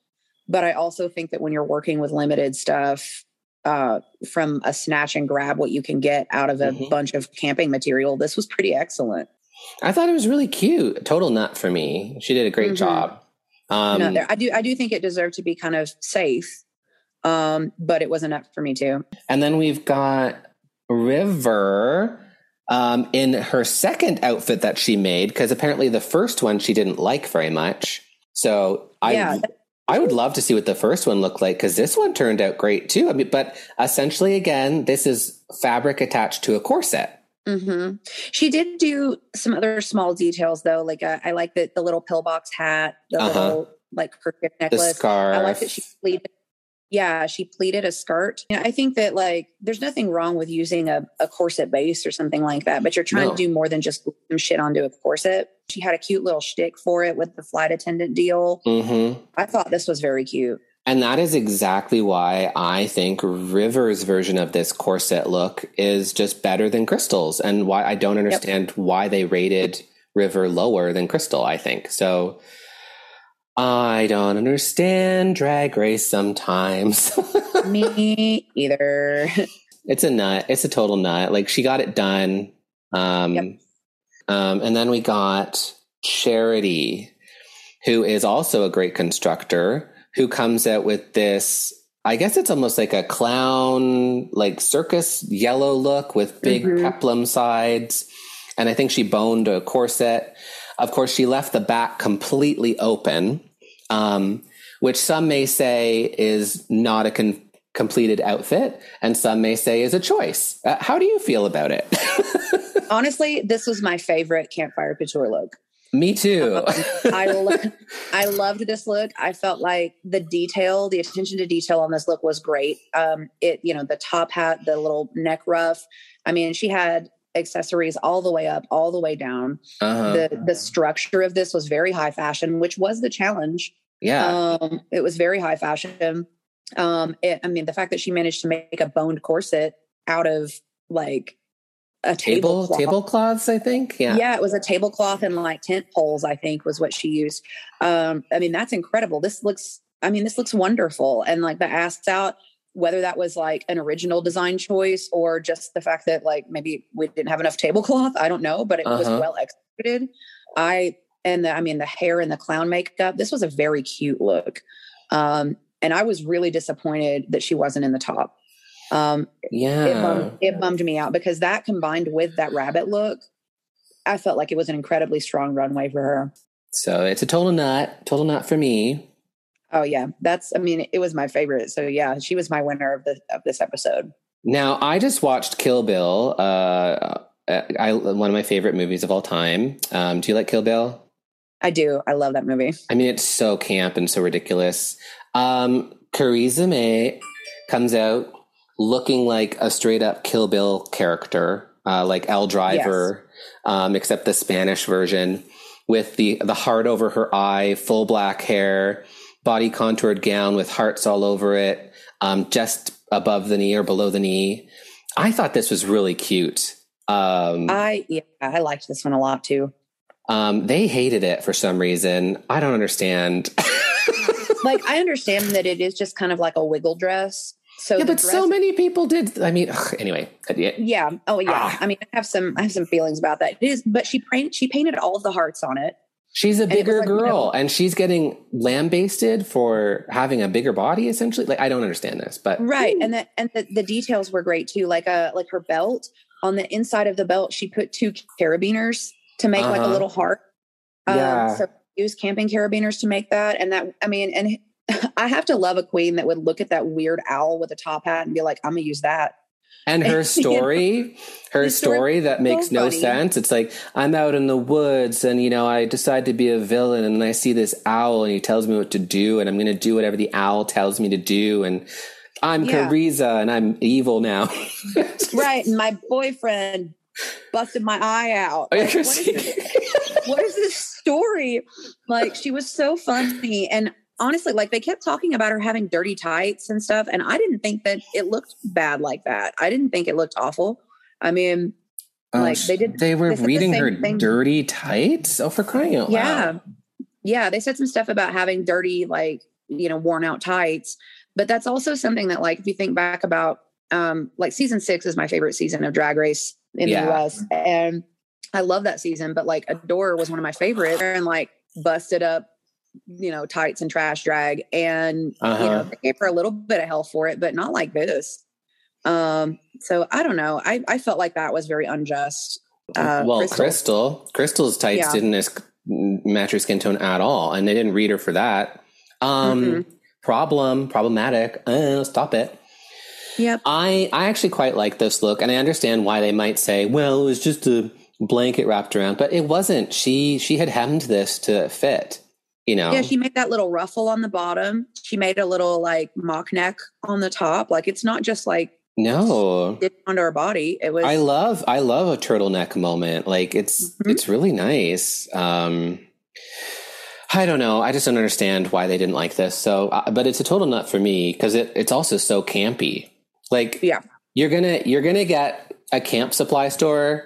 [0.48, 3.26] but I also think that when you're working with limited stuff,
[3.66, 4.00] uh,
[4.30, 6.90] from a snatch and grab what you can get out of a Mhm.
[6.90, 9.28] bunch of camping material, this was pretty excellent.
[9.82, 11.04] I thought it was really cute.
[11.04, 12.18] Total nut for me.
[12.22, 12.78] She did a great Mhm.
[12.78, 13.20] job.
[13.70, 16.64] Um, no, there, I do, I do think it deserved to be kind of safe,
[17.28, 19.04] um, but it was enough for me too.
[19.30, 20.36] And then we've got
[20.90, 22.20] River
[22.70, 27.00] um, in her second outfit that she made, because apparently the first one she didn't
[27.00, 28.02] like very much.
[28.34, 29.38] So I, Yeah.
[29.90, 32.42] I would love to see what the first one looked like because this one turned
[32.42, 33.10] out great too.
[33.10, 37.10] I mean, but essentially, again, this is fabric attached to a corset.
[37.48, 37.92] hmm
[38.34, 40.84] She did do some other small details though.
[40.84, 43.40] Like uh, I like the the little pillbox hat, the Uh-huh.
[43.48, 44.98] little like kerchief The necklace.
[44.98, 45.38] scarf.
[45.38, 46.28] I like that she pleated.
[46.90, 48.46] Yeah, she pleated a skirt.
[48.50, 52.06] You know, I think that like there's nothing wrong with using a, a corset base
[52.06, 53.36] or something like that, but you're trying No.
[53.36, 55.50] to do more than just some shit onto a corset.
[55.70, 58.62] She had a cute little shtick for it with the flight attendant deal.
[58.64, 60.62] hmm I thought this was very cute.
[60.86, 66.42] And that is exactly why I think River's version of this corset look is just
[66.42, 69.84] better than Crystal's, and why I don't understand why they rated
[70.16, 71.44] River lower than Crystal.
[71.44, 72.40] I think so.
[73.58, 77.12] I don't understand Drag Race sometimes.
[77.66, 79.28] Me either.
[79.86, 80.46] it's a nut.
[80.48, 81.32] It's a total nut.
[81.32, 82.52] Like she got it done.
[82.94, 83.46] Um, Yep.
[84.28, 85.74] um, and then we got
[86.04, 87.12] Charity,
[87.86, 91.74] who is also a great constructor, who comes out with this.
[92.06, 96.82] I guess it's almost like a clown, like circus yellow look with big Mhm.
[96.84, 98.06] peplum sides.
[98.58, 100.36] And I think she boned a corset.
[100.80, 103.42] Of course, she left the back completely open,
[103.90, 104.44] um,
[104.80, 107.42] which some may say is not a con-
[107.74, 110.60] completed outfit, and some may say is a choice.
[110.66, 111.88] Uh, how do you feel about it?
[112.90, 115.56] Honestly, this was my favorite campfire couture look.
[115.94, 116.64] Me too.
[117.06, 117.72] I lo-
[118.14, 119.12] I loved this look.
[119.18, 122.78] I felt like the detail, the attention to detail on this look was great.
[122.94, 125.86] Um, it, you know, the top hat, the little neck ruff.
[126.26, 127.10] I mean, she had
[127.40, 129.60] accessories all the way up, all the way down.
[129.82, 130.14] uh-huh.
[130.14, 133.74] The the structure of this was very high fashion, which was the challenge.
[134.02, 134.58] yeah.
[134.62, 136.28] Um, it was very high fashion.
[136.76, 139.76] Um, it, I mean, the fact that she managed to make a boned corset
[140.08, 140.52] out of
[140.90, 141.38] like
[142.04, 142.80] a Table tablecloth.
[142.80, 144.00] tablecloths, I think.
[144.00, 144.16] Yeah.
[144.16, 144.36] Yeah.
[144.36, 147.44] it was a tablecloth and like tent poles, I think was what she used.
[147.82, 149.20] Um, I mean, that's incredible.
[149.20, 151.24] This looks, I mean, this looks wonderful.
[151.24, 152.36] And like the ass out,
[152.78, 156.86] whether that was like an original design choice or just the fact that like maybe
[156.94, 159.18] we didn't have enough tablecloth, I don't know, but it was Uh-huh.
[159.20, 160.10] well executed.
[160.56, 160.96] I,
[161.26, 164.22] and the, I mean, the hair and the clown makeup, this was a very cute
[164.22, 164.62] look.
[165.10, 168.38] Um, and I was really disappointed that she wasn't in the top.
[168.92, 170.02] Um, it, Yeah.
[170.02, 173.20] bummed, it bummed me out because that combined with that rabbit look,
[174.06, 176.34] I felt like it was an incredibly strong runway for her.
[176.72, 178.06] So it's a total nut.
[178.06, 179.10] Total nut for me.
[179.72, 180.54] Oh yeah, that's.
[180.56, 181.70] I mean, it was my favorite.
[181.70, 184.12] So yeah, she was my winner of the of this episode.
[184.44, 186.36] Now, I just watched Kill Bill.
[186.38, 189.78] Uh, I one of my favorite movies of all time.
[189.92, 191.04] Um, do you like Kill Bill?
[191.62, 192.02] I do.
[192.08, 192.74] I love that movie.
[192.90, 194.98] I mean, it's so camp and so ridiculous.
[195.34, 197.20] Um, Choriza May
[197.70, 198.32] comes out
[198.78, 203.28] looking like a straight up Kill Bill character, uh, like Elle Driver,
[203.66, 205.44] um, except the Spanish version,
[205.88, 209.06] with the the heart over her eye, full black hair,
[209.48, 214.10] body contoured gown with hearts all over it, um, just above the knee or below
[214.10, 214.68] the knee.
[215.16, 216.76] I thought this was really cute.
[217.08, 219.72] Um, I yeah, I liked this one a lot too.
[220.28, 222.44] um, they hated it for some reason.
[222.50, 223.50] I don't understand.
[224.64, 227.54] Like I understand that it is just kind of like a wiggle dress.
[227.78, 229.40] So yeah, but so many people did.
[229.40, 231.12] I mean, ugh, anyway, yeah, Yeah.
[231.28, 231.52] Oh yeah.
[231.54, 231.78] Ah.
[231.80, 233.58] I mean, I have some I have some feelings about that.
[233.62, 235.96] It is, but she painted she painted all of the hearts on it.
[236.40, 240.72] She's a bigger like, you girl, know- and she's getting lambasted for having a bigger
[240.74, 241.08] body.
[241.10, 244.42] Essentially, like I don't understand this, but right and the and the, the details were
[244.44, 246.08] great too like a like her belt
[246.44, 249.10] on the inside of the belt she put two carabiners
[249.40, 249.92] to make like a Uh-huh.
[249.94, 250.40] little heart
[251.08, 251.56] um, Yeah.
[251.56, 254.60] so use camping carabiners to make that and that i mean and
[255.18, 257.76] i have to love a queen that would look at that weird owl with a
[257.76, 259.34] top hat and be like i'm gonna use that
[259.86, 261.18] and her You know, story,
[261.52, 263.00] her story story that so makes no funny.
[263.00, 263.38] sense.
[263.38, 266.60] It's like I'm out in the woods, and you know I decide to be a
[266.60, 269.56] villain, and I see this owl, and he tells me what to do, and I'm
[269.56, 271.88] going to do whatever the owl tells me to do, and
[272.44, 272.88] I'm Yeah.
[272.88, 274.50] Choriza, and I'm evil now.
[275.34, 276.94] right and my boyfriend
[277.52, 278.68] busted my eye out.
[278.72, 279.28] Like, what, is
[280.28, 281.62] what is this story?
[282.08, 283.68] Like she was so funny.
[283.70, 287.08] And honestly, like they kept talking about her having dirty tights and stuff.
[287.12, 289.54] And I didn't think that it looked bad like that.
[289.60, 290.82] I didn't think it looked awful.
[291.22, 291.74] I mean,
[292.34, 294.18] Oh, Like, they did- They were they said the reading her thing.
[294.18, 295.40] dirty tights.
[295.40, 296.46] Oh, for crying out yeah.
[296.46, 296.62] loud!
[297.24, 297.50] Yeah.
[297.50, 300.98] They said some stuff about having dirty, like, you know, worn out tights.
[301.38, 303.62] But that's also something that, like, if you think back about,
[303.92, 307.06] um, like season six is my favorite season of Drag Race in Yeah.
[307.06, 307.44] the US.
[307.50, 308.04] And
[308.54, 311.50] I love that season, but like Adore was one of my favorites and like
[311.82, 312.50] busted up,
[313.06, 314.64] you know, tights and trash drag.
[314.74, 315.66] And, you Uh-huh.
[315.66, 318.44] know, they gave her a little bit of hell for it, but not like this.
[319.06, 320.62] Um, so I don't know.
[320.64, 322.60] I, I felt like that was very unjust.
[322.96, 325.12] Uh, well, Crystal- Crystal, Crystal's tights Yeah.
[325.14, 325.50] didn't as-
[325.86, 328.82] match her skin tone at all, and they didn't read her for that.
[329.22, 329.86] Um, Mhm.
[330.22, 331.64] Problem, problematic.
[331.66, 332.54] Uh, stop it.
[333.38, 333.62] Yep.
[333.66, 337.22] I I actually quite like this look, and I understand why they might say, "Well,
[337.22, 339.94] it was just a blanket wrapped around," but it wasn't.
[339.94, 342.20] She she had hemmed this to fit.
[342.68, 342.92] You know.
[342.92, 344.88] Yeah, she made that little ruffle on the bottom.
[345.02, 347.72] She made a little like mock neck on the top.
[347.72, 349.80] Like it's not just like no.
[350.06, 350.78] onto her body.
[350.82, 353.26] It was I love I love a turtleneck moment.
[353.26, 354.12] Like it's Mhm.
[354.12, 355.34] it's really nice.
[355.34, 356.00] Um
[357.34, 357.82] I don't know.
[357.82, 359.54] I just don't understand why they didn't like this.
[359.54, 363.10] So, uh, but it's a total nut for me because it, it's also so campy.
[363.52, 364.00] Like, Yeah.
[364.34, 367.26] you're gonna you're gonna get a camp supply store,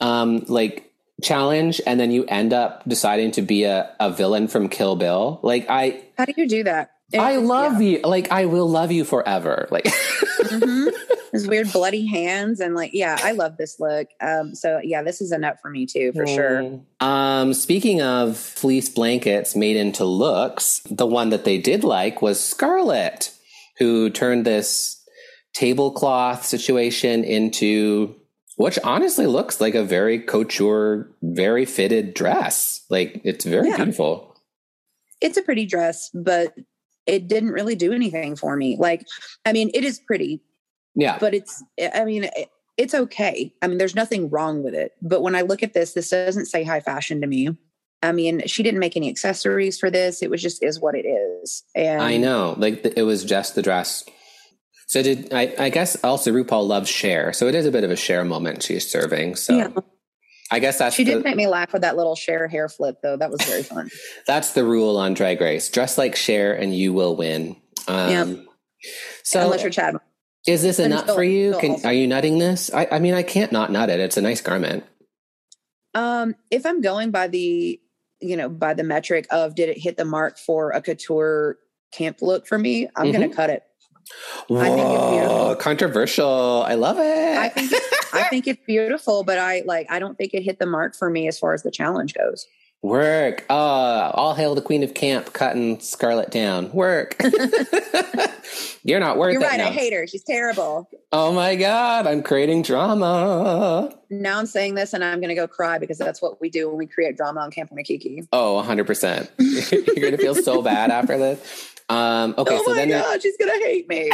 [0.00, 0.87] um, like
[1.22, 5.40] challenge, and then you end up deciding to be a, a villain from Kill Bill.
[5.42, 6.90] Like, I how do you do that?
[7.18, 8.00] I It- love you.
[8.00, 9.66] Like, I will love you forever.
[9.70, 9.84] Like.
[9.84, 10.92] Mhm.
[11.32, 14.08] His weird bloody hands and like yeah, I love this look.
[14.18, 16.80] Um, so yeah, this is a nut for me too for sure.
[17.00, 22.40] Um, speaking of fleece blankets made into looks, the one that they did like was
[22.42, 23.30] Scarlett,
[23.76, 25.04] who turned this
[25.52, 28.14] tablecloth situation into
[28.58, 32.84] which honestly looks like a very couture, very fitted dress.
[32.90, 33.76] Like it's very Yeah.
[33.76, 34.36] beautiful.
[35.20, 36.54] It's a pretty dress, but
[37.06, 38.76] it didn't really do anything for me.
[38.78, 39.06] Like,
[39.46, 40.40] I mean, it is pretty,
[40.94, 41.16] Yeah.
[41.18, 41.62] but it's
[41.94, 45.40] i mean it- it's okay i mean there's nothing wrong with it but when i
[45.40, 47.48] look at this this doesn't say high fashion to me
[48.04, 51.04] i mean she didn't make any accessories for this it was just is what it
[51.04, 52.54] is and I know.
[52.56, 54.04] Like it was just the dress.
[54.88, 57.32] So did I, I guess also RuPaul loves Cher.
[57.32, 59.36] So it is a bit of a Cher moment she's serving.
[59.36, 59.68] So Yeah.
[60.50, 62.96] I guess that's she the, did make me laugh with that little Cher hair flip
[63.02, 63.90] though that was very fun
[64.26, 65.68] That's the rule on Drag Race.
[65.70, 67.56] Dress like Cher, and you will win.
[67.86, 68.34] Um, Yeah.
[69.24, 69.96] So unless you're chad
[70.46, 71.56] is this a nut for you?
[71.60, 72.72] Can, also- are you nutting this?
[72.72, 74.00] I, I mean, I can't not nut it.
[74.00, 74.84] It's a nice garment.
[75.94, 77.78] um if i'm going by the
[78.20, 81.58] you know by the metric of did it hit the mark for a couture
[81.92, 83.62] camp look for me i'm gonna cut it
[84.50, 85.56] I think it's beautiful.
[85.56, 86.64] controversial.
[86.66, 87.38] I love it.
[87.38, 87.72] i think
[88.14, 91.10] i think it's beautiful but i like i don't think it hit the mark for
[91.10, 92.46] me as far as the challenge goes
[92.80, 93.44] Work.
[93.50, 96.70] Uh, all hail the queen of camp cutting Scarlett down.
[96.70, 97.16] Work.
[98.84, 99.46] You're not worth You're it.
[99.46, 99.60] right.
[99.60, 100.06] I hate her.
[100.06, 100.88] She's terrible.
[101.10, 102.06] Oh my God.
[102.06, 103.92] I'm creating drama.
[104.10, 106.68] Now I'm saying this and I'm going to go cry because that's what we do
[106.68, 108.28] when we create drama on Camp Makiki.
[108.32, 109.28] Oh, 100%.
[109.72, 111.74] You're going to feel so bad after this.
[111.88, 114.10] Um, okay, oh so my then there- God, she's going to hate me.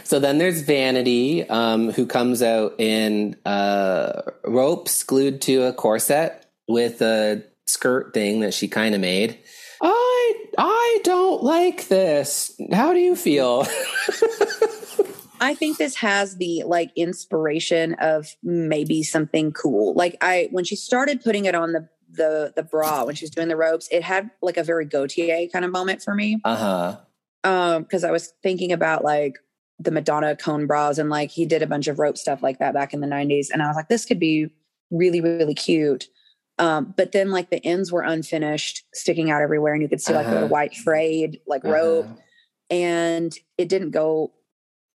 [0.04, 6.46] so then there's Vanity, um, who comes out in uh, ropes glued to a corset
[6.68, 9.38] with a skirt thing that she kind of made.
[9.80, 12.58] I I don't like this.
[12.72, 13.66] How do you feel?
[15.40, 19.94] I think this has the like inspiration of maybe something cool.
[19.94, 23.30] Like I, when she started putting it on the, the, the bra, when she was
[23.30, 26.38] doing the ropes, it had like a very Gaultier kind of moment for me.
[26.44, 26.96] Uh huh.
[27.44, 29.38] Um, cause I was thinking about like
[29.78, 32.74] the Madonna cone bras and like he did a bunch of rope stuff like that
[32.74, 33.50] back in the nineties.
[33.50, 34.50] And I was like, this could be
[34.90, 36.08] really, really cute.
[36.58, 40.14] Um, but then like the ends were unfinished, sticking out everywhere, and you could see
[40.14, 40.40] like Uh-huh.
[40.40, 42.08] the white frayed like rope,
[42.70, 44.32] and it didn't go.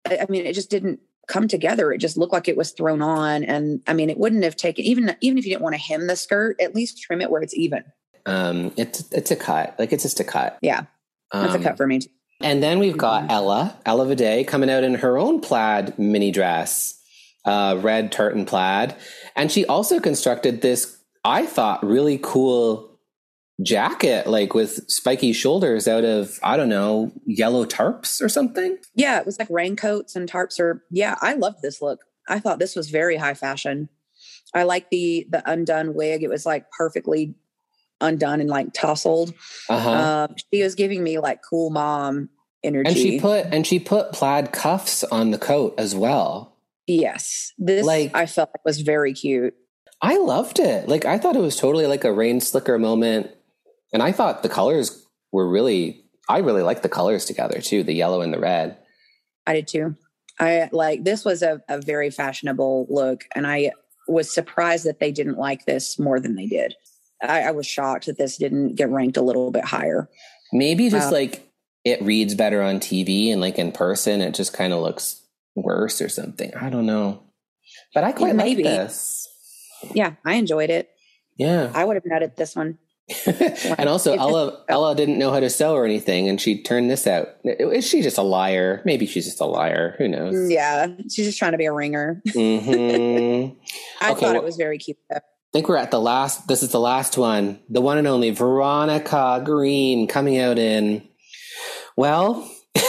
[0.05, 0.99] I mean, it just didn't
[1.31, 1.91] come together.
[1.91, 4.85] It just looked like it was thrown on, and I mean, it wouldn't have taken
[4.85, 7.41] even even if you didn't want to hem the skirt, at least trim it where
[7.41, 7.83] it's even.
[8.25, 9.75] Um, it's it's a cut.
[9.79, 10.57] Like it's just a cut.
[10.61, 10.83] Yeah,
[11.31, 11.99] that's Um, a cut for me.
[11.99, 12.09] Too.
[12.41, 16.99] And then we've got Ella, Ella Vaday, coming out in her own plaid mini dress,
[17.45, 18.95] uh, red tartan plaid.
[19.35, 22.90] And she also constructed this, I thought, really cool
[23.61, 28.77] jacket, like with spiky shoulders out of, I don't know, yellow tarps or something.
[28.95, 30.59] Yeah, it was like raincoats and tarps.
[30.59, 31.99] Or yeah, I loved this look.
[32.27, 33.89] I thought this was very high fashion.
[34.53, 36.23] I like the the undone wig.
[36.23, 37.35] It was like perfectly
[37.99, 39.33] undone and like tousled.
[39.69, 39.91] Uh-huh.
[40.29, 42.29] Um, she was giving me like cool mom
[42.63, 42.87] energy.
[42.89, 46.57] and she put and she put plaid cuffs on the coat as well.
[46.87, 47.53] Yes.
[47.57, 49.53] This Like- I felt like was very cute.
[50.01, 50.89] I loved it.
[50.89, 53.29] Like I thought it was totally like a rain slicker moment,
[53.93, 56.05] and I thought the colors were really.
[56.29, 58.77] I really liked the colors together too, the yellow and the red.
[59.45, 59.95] I did too.
[60.39, 63.71] I like this was a, a very fashionable look, and I
[64.07, 66.73] was surprised that they didn't like this more than they did.
[67.21, 70.09] I, I was shocked that this didn't get ranked a little bit higher.
[70.53, 71.17] Maybe just Wow.
[71.19, 71.47] like
[71.83, 75.21] it reads better on TV and like in person, it just kind of looks
[75.55, 76.51] worse or something.
[76.55, 77.23] I don't know,
[77.93, 78.63] but I quite like maybe.
[78.63, 79.27] this.
[79.93, 80.89] Yeah, I enjoyed it.
[81.37, 82.77] Yeah, I would have nutted this one.
[83.77, 87.07] and also Ella Ella didn't know how to sew or anything, and she turned this
[87.07, 87.29] out.
[87.43, 88.81] Is she just a liar?
[88.85, 89.95] Maybe she's just a liar.
[89.97, 90.33] Who knows?
[90.35, 92.21] Mm, Yeah, she's just trying to be a ringer.
[92.33, 93.51] hmm I Okay,
[94.01, 94.97] thought well- it was very cute.
[95.09, 95.17] Though.
[95.17, 96.47] I think we're at the last.
[96.47, 101.07] This is the last one, the one and only Veronica Green coming out in.
[101.97, 102.49] Well,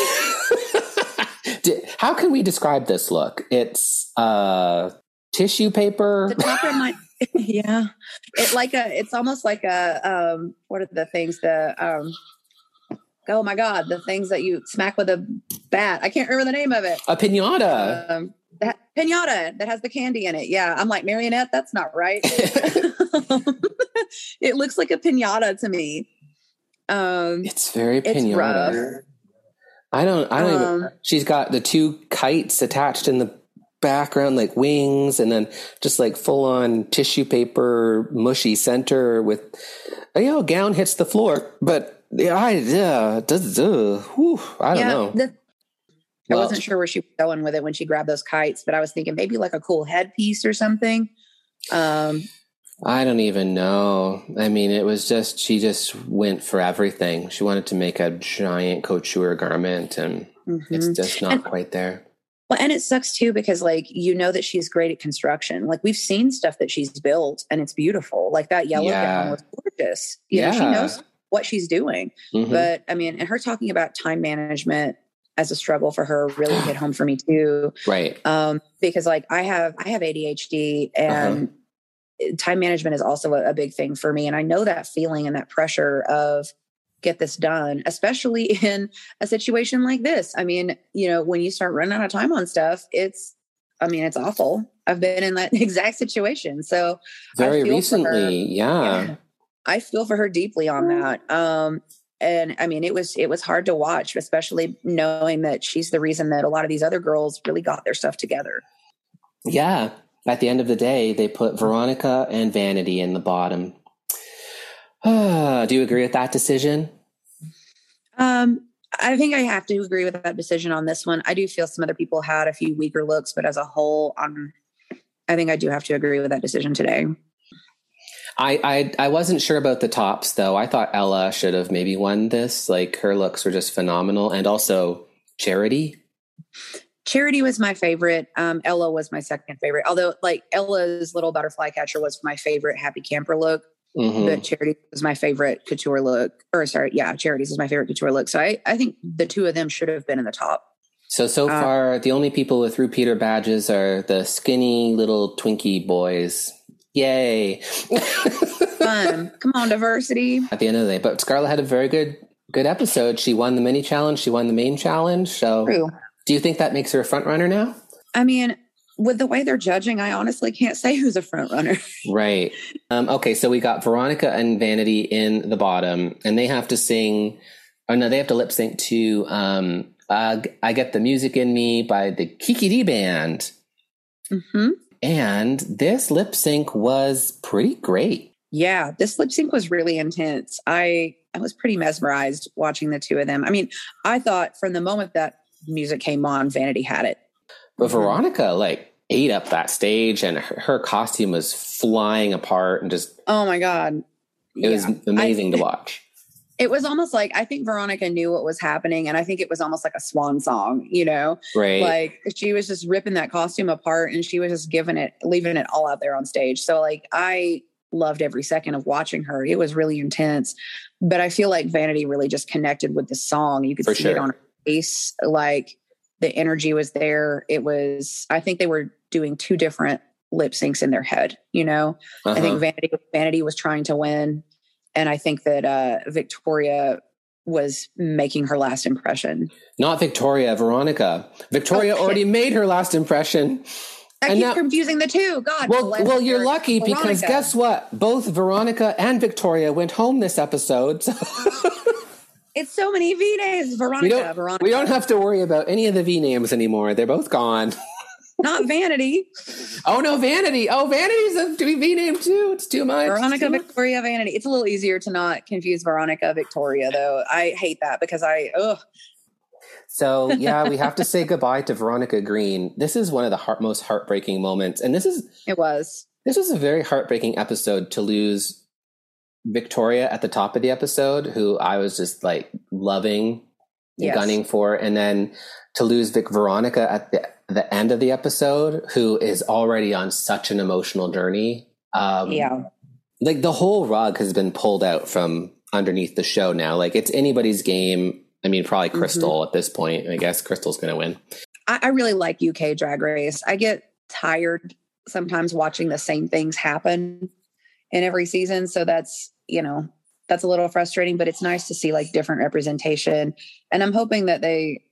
[1.99, 3.43] how can we describe this look?
[3.51, 4.91] It's uh,
[5.33, 6.29] tissue paper.
[6.37, 6.95] The top of my
[7.35, 7.87] yeah,
[8.35, 8.99] it like a.
[8.99, 10.35] It's almost like a.
[10.35, 11.41] Um, what are the things?
[11.41, 12.13] The um.
[13.29, 15.25] Oh my god, the things that you smack with a
[15.71, 16.01] bat.
[16.03, 17.01] I can't remember the name of it.
[17.07, 18.11] A pinata.
[18.11, 20.49] Um, that pinata that has the candy in it.
[20.49, 21.51] Yeah, I'm like marionette.
[21.53, 22.21] That's not right.
[24.41, 26.09] it looks like a pinata to me.
[26.89, 28.37] Um, it's very it's pinata.
[28.37, 29.05] rough.
[29.93, 30.33] I don't.
[30.33, 30.85] I don't even.
[30.85, 33.42] Um, She's got the two kites attached in the
[33.83, 35.47] background, like wings, and then
[35.83, 39.43] just like full on tissue paper, mushy center with.
[40.17, 44.79] You know, gown hits the floor, but the I yeah, duh, duh, whew, I don't
[44.79, 45.11] yeah, know.
[45.13, 45.35] the-
[46.31, 48.63] I Well, wasn't sure where she was going with it when she grabbed those kites,
[48.65, 51.09] but I was thinking maybe like a cool headpiece or something.
[51.71, 52.23] Um,
[52.85, 54.23] I don't even know.
[54.39, 57.29] I mean, it was just she just went for everything.
[57.31, 60.27] She wanted to make a giant couture garment, and
[60.71, 60.95] it's mhm.
[60.97, 62.05] just not And- quite there.
[62.53, 65.67] Well, and it sucks too because like you know that she's great at construction.
[65.67, 68.31] Like we've seen stuff that she's built and it's beautiful.
[68.33, 69.23] Like that yellow Yeah.
[69.23, 69.43] gown was
[69.79, 70.19] gorgeous.
[70.29, 72.11] You know, she knows what she's doing.
[72.35, 72.51] Mhm.
[72.51, 74.97] But I mean, and her talking about time management
[75.39, 77.73] as a struggle for her really hit home for me too.
[77.87, 78.19] right.
[78.27, 81.11] Um, because like I have I have ADHD Uh-huh.
[81.15, 84.27] and time management is also a, a big thing for me.
[84.27, 86.47] And I know that feeling and that pressure of
[87.03, 90.35] get this done, especially in a situation like this.
[90.37, 93.35] I mean, you know, when you start running out of time on stuff, it's
[93.81, 94.71] I mean, it's awful.
[94.87, 96.63] I've been in that exact situation.
[96.63, 97.01] So
[97.37, 97.77] Very feel her.
[97.77, 98.83] recently, yeah.
[98.83, 99.15] yeah.
[99.67, 101.29] I feel for her deeply on that.
[101.31, 101.83] Um,
[102.21, 106.01] and I mean, it was it was hard to watch, especially knowing that she's the
[106.01, 108.63] reason that a lot of these other girls really got their stuff together.
[109.45, 109.91] Yeah.
[110.25, 113.75] At the end of the day, they put Veronica and Vanity in the bottom.
[115.05, 116.89] Do you agree with that decision?
[118.19, 118.67] Um,
[119.01, 121.23] I think I have to agree with that decision on this one.
[121.25, 124.15] I do feel some other people had a few weaker looks, but as a whole,
[124.19, 124.53] um,
[125.29, 127.07] I think I do have to agree with that decision today.
[128.39, 130.57] I, I I wasn't sure about the tops though.
[130.57, 132.69] I thought Ella should have maybe won this.
[132.69, 135.07] Like her looks were just phenomenal, and also
[135.39, 135.97] Charity.
[137.05, 138.29] Charity was my favorite.
[138.37, 139.85] Um, Ella was my second favorite.
[139.89, 143.65] Although, like Ella's little butterfly catcher was my favorite happy camper look,
[143.97, 144.27] Mhm.
[144.27, 146.33] but Charity was my favorite couture look.
[146.53, 148.29] Or sorry, yeah, Charity's was my favorite couture look.
[148.29, 150.65] So I, I think the two of them should have been in the top.
[151.09, 155.87] So so Uh, far, the only people with repeater badges are the skinny little Twinkie
[155.87, 156.51] boys.
[156.95, 157.61] Yay!
[158.79, 160.41] Fun, come on, diversity.
[160.51, 162.17] At the end of the day, but Scarlett had a very good
[162.51, 163.19] good episode.
[163.19, 164.19] She won the mini challenge.
[164.19, 165.29] She won the main challenge.
[165.31, 165.89] So, True.
[166.27, 167.75] do you think that makes her a front runner now?
[168.15, 168.57] I mean,
[169.05, 171.77] with the way they're judging, I honestly can't say who's a front runner.
[172.09, 172.53] Right.
[172.91, 176.77] Um, okay, so we got Veronica and Vanity in the bottom, and they have to
[176.77, 177.39] sing.
[177.89, 181.53] Oh no, they have to lip sync to um, uh, "I Get the Music in
[181.53, 183.51] Me" by the Kiki Dee Band,
[184.29, 184.71] hmm
[185.03, 188.33] and this lip sync was pretty great.
[188.53, 190.61] Yeah, this lip sync was really intense.
[190.67, 193.45] I I was pretty mesmerized watching the two of them.
[193.45, 193.69] I mean,
[194.05, 197.19] I thought from the moment that music came on, Vanity had it.
[197.79, 197.93] But Mhm.
[197.93, 203.21] Veronica like ate up that stage, and her, her costume was flying apart, and just
[203.27, 204.03] Oh my god,
[204.57, 206.03] it was amazing I- to watch.
[206.59, 209.51] It was almost like I think Veronica knew what was happening, and I think it
[209.51, 210.87] was almost like a swan song.
[210.89, 211.83] You know, Right.
[211.83, 215.57] like she was just ripping that costume apart, and she was just giving it, leaving
[215.57, 216.61] it all out there on stage.
[216.61, 219.45] So like I loved every second of watching her.
[219.45, 220.55] It was really intense,
[221.01, 223.65] but I feel like Vanity really just connected with the song.
[223.65, 225.77] You could For see it on her face, like
[226.21, 227.45] the energy was there.
[227.49, 228.25] It was.
[228.31, 230.01] I think they were doing two different
[230.33, 231.39] lip syncs in their head.
[231.53, 232.41] You know, I Uh-huh.
[232.41, 234.43] think Vanity Vanity was trying to win,
[234.97, 236.99] and I think that uh, Victoria
[237.45, 239.51] was making her last impression.
[239.79, 241.29] Not Victoria, Veronica.
[241.51, 243.65] Victoria Oh, already made her last impression.
[244.23, 245.43] I And keep now- confusing the two.
[245.43, 245.69] God.
[245.69, 247.89] Well, well, you're lucky because guess what?
[247.99, 251.03] Both Veronica and Victoria went home this episode.
[251.03, 251.13] So
[252.55, 253.75] It's so many V names.
[253.77, 254.65] Veronica, we don't Veronica.
[254.65, 256.95] we don't have to worry about any of the V names anymore.
[256.95, 257.73] They're both gone.
[258.43, 259.27] Not Vanity.
[259.87, 260.69] Oh no, Vanity.
[260.69, 262.51] Oh, Vanity's a to be V name too.
[262.53, 263.07] It's too much.
[263.09, 263.63] Veronica Too much.
[263.63, 264.33] Victoria Vanity.
[264.33, 267.23] It's a little easier to not confuse Veronica Victoria, though.
[267.31, 268.79] I hate that because I, ugh.
[269.89, 272.75] So yeah, we have to say goodbye to Veronica Green.
[272.77, 276.07] This is one of the heart, most heartbreaking moments, and this is It was.
[276.25, 278.65] this was a very heartbreaking episode to lose
[279.45, 283.33] Victoria at the top of the episode, who I was just like loving
[283.99, 284.15] and Yes.
[284.15, 285.33] gunning for, and then
[285.75, 290.11] to lose Vic Veronica at the the end of the episode, who is already on
[290.11, 291.69] such an emotional journey.
[291.95, 292.65] Um, Yeah.
[293.21, 296.77] like the whole rug has been pulled out from underneath the show now.
[296.77, 298.25] Like it's anybody's game.
[298.45, 298.99] I mean, probably Mm-hmm.
[298.99, 300.09] Crystal at this point.
[300.09, 301.17] I guess Crystal's going to win.
[301.69, 303.43] I, I really like UK Drag Race.
[303.47, 304.75] I get tired
[305.09, 307.31] sometimes watching the same things happen
[307.91, 308.67] in every season.
[308.67, 309.89] So that's, you know,
[310.29, 313.35] that's a little frustrating, but it's nice to see like different representation.
[313.71, 314.83] And I'm hoping that they,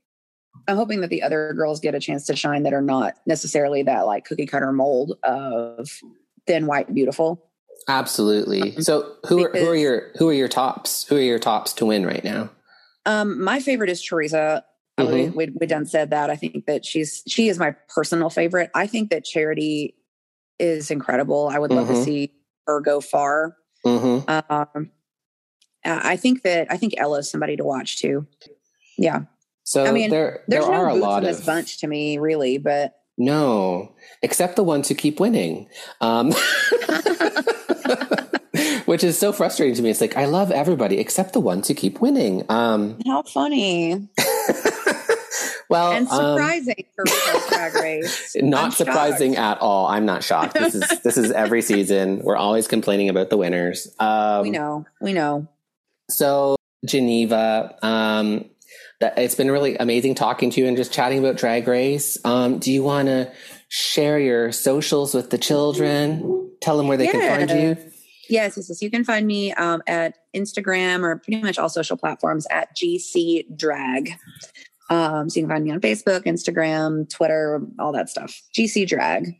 [0.68, 3.82] I'm hoping that the other girls get a chance to shine that are not necessarily
[3.84, 5.88] that like cookie cutter mold of
[6.46, 7.44] thin, white, beautiful.
[7.88, 8.76] Absolutely.
[8.76, 11.04] Um, So who are, who are your who are your tops?
[11.08, 12.50] Who are your tops to win right now?
[13.06, 14.64] Um, my favorite is Teresa.
[14.98, 15.34] Mhm.
[15.34, 16.28] We, we, we done said that.
[16.30, 18.70] I think that she's she is my personal favorite.
[18.74, 19.94] I think that Charity
[20.58, 21.48] is incredible.
[21.50, 21.94] I would love Mhm.
[21.94, 22.32] to see
[22.66, 23.56] her go far.
[23.86, 24.28] Mm-hmm.
[24.50, 24.90] Um,
[25.84, 28.26] I think that I think Ella's somebody to watch too.
[28.98, 29.22] Yeah,
[29.70, 31.86] So I mean, there there there's are no a lot in this of bunch to
[31.86, 32.58] me, really.
[32.58, 35.68] But no, except the ones who keep winning.
[36.00, 36.34] Um,
[38.86, 39.90] which is so frustrating to me.
[39.90, 42.44] It's like I love everybody except the ones who keep winning.
[42.48, 43.92] Um, how funny
[45.68, 48.34] well, and um, surprising for RuPaul's Drag Race.
[48.40, 49.58] not I'm surprising shocked.
[49.58, 49.86] at all.
[49.86, 50.54] I'm not shocked.
[50.54, 52.22] This is this is every season.
[52.24, 53.94] We're always complaining about the winners.
[54.00, 55.46] Um, we know, we know.
[56.08, 58.46] So Geneva, um,
[59.00, 62.18] it's been really amazing talking to you and just chatting about Drag Race.
[62.24, 63.32] Um, do you want to
[63.68, 66.50] share your socials with the children?
[66.60, 67.76] Tell them where they can find you.
[68.28, 68.82] Yes, yes, yes.
[68.82, 73.56] You can find me um, at Instagram or pretty much all social platforms at GC
[73.56, 74.12] Drag.
[74.88, 78.40] Um, so you can find me on Facebook, Instagram, Twitter, all that stuff.
[78.56, 79.36] GC Drag.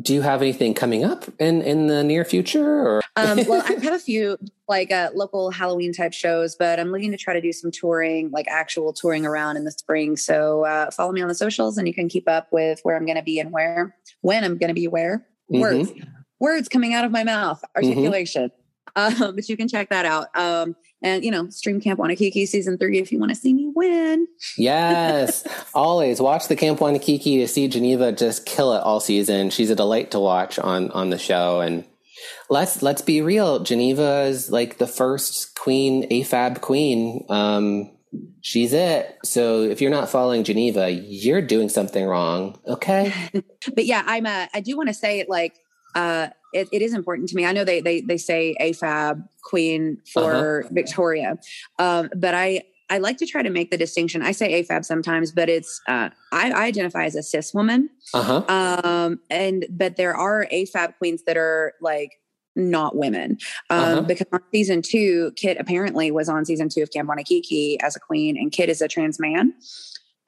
[0.00, 2.66] Do you have anything coming up in in the near future?
[2.66, 4.36] Or Um, well, I've had a few
[4.68, 8.30] like uh, local Halloween type shows, but I'm looking to try to do some touring,
[8.30, 10.16] like actual touring around in the spring.
[10.16, 13.06] So uh, follow me on the socials, and you can keep up with where I'm
[13.06, 15.26] going to be and where, when I'm going to be where.
[15.52, 15.60] Mhm.
[15.60, 15.92] Words,
[16.40, 18.50] words coming out of my mouth, articulation.
[18.96, 20.26] Um, but you can check that out.
[20.34, 23.70] Um, and you know, stream Camp Wannakiki season three if you want to see me
[23.74, 24.26] win.
[24.56, 29.50] yes, always watch the Camp Wannakiki to see Geneva just kill it all season.
[29.50, 31.84] She's a delight to watch on on the show and.
[32.50, 33.60] Let's let's be real.
[33.60, 37.24] Geneva is like the first queen, AFAB queen.
[37.28, 37.96] Um,
[38.40, 39.18] she's it.
[39.24, 42.58] So if you're not following Geneva, you're doing something wrong.
[42.66, 43.12] Okay.
[43.74, 45.54] but yeah, I'm a, I do want to say it like,
[45.94, 47.44] uh, it, it is important to me.
[47.44, 51.38] I know they, they, they say AFAB queen for Victoria.
[51.78, 54.22] Um, but I, I like to try to make the distinction.
[54.22, 57.90] I say AFAB sometimes, but it's, uh, I, I identify as a cis woman.
[58.14, 58.82] Uh huh.
[58.82, 62.12] Um, and, but there are AFAB queens that are like,
[62.56, 63.38] not women.
[63.70, 64.00] Um, Uh-huh.
[64.00, 68.00] because on season two, Kit apparently was on season two of Camp Wannakiki as a
[68.00, 69.52] queen, and Kit is a trans man.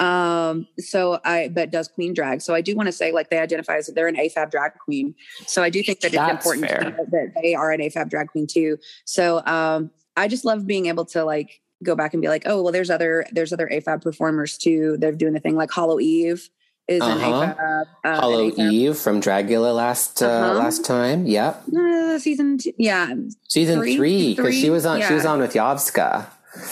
[0.01, 2.41] Um, so I, but does queen drag.
[2.41, 5.15] So I do want to say, like, they identify as they're an AFAB drag queen.
[5.47, 8.29] So I do think that it's important to know that they are an AFAB drag
[8.29, 8.79] queen too.
[9.05, 12.63] So um, I just love being able to like go back and be like, oh,
[12.63, 14.97] well, there's other there's other AFAB performers too.
[14.99, 16.49] They're doing the thing like Hollow Eve
[16.89, 17.55] is an Uh-huh.
[17.55, 17.85] AFAB.
[18.05, 20.59] Uh, Hollow an AFAB Eve from Dragula last uh, Uh-huh.
[20.59, 21.27] last time.
[21.27, 21.63] Yep.
[21.77, 23.15] Uh, season two, yeah,
[23.49, 24.35] Season Three?
[24.35, 25.01] because she was on.
[25.03, 26.27] She was on with Yovska.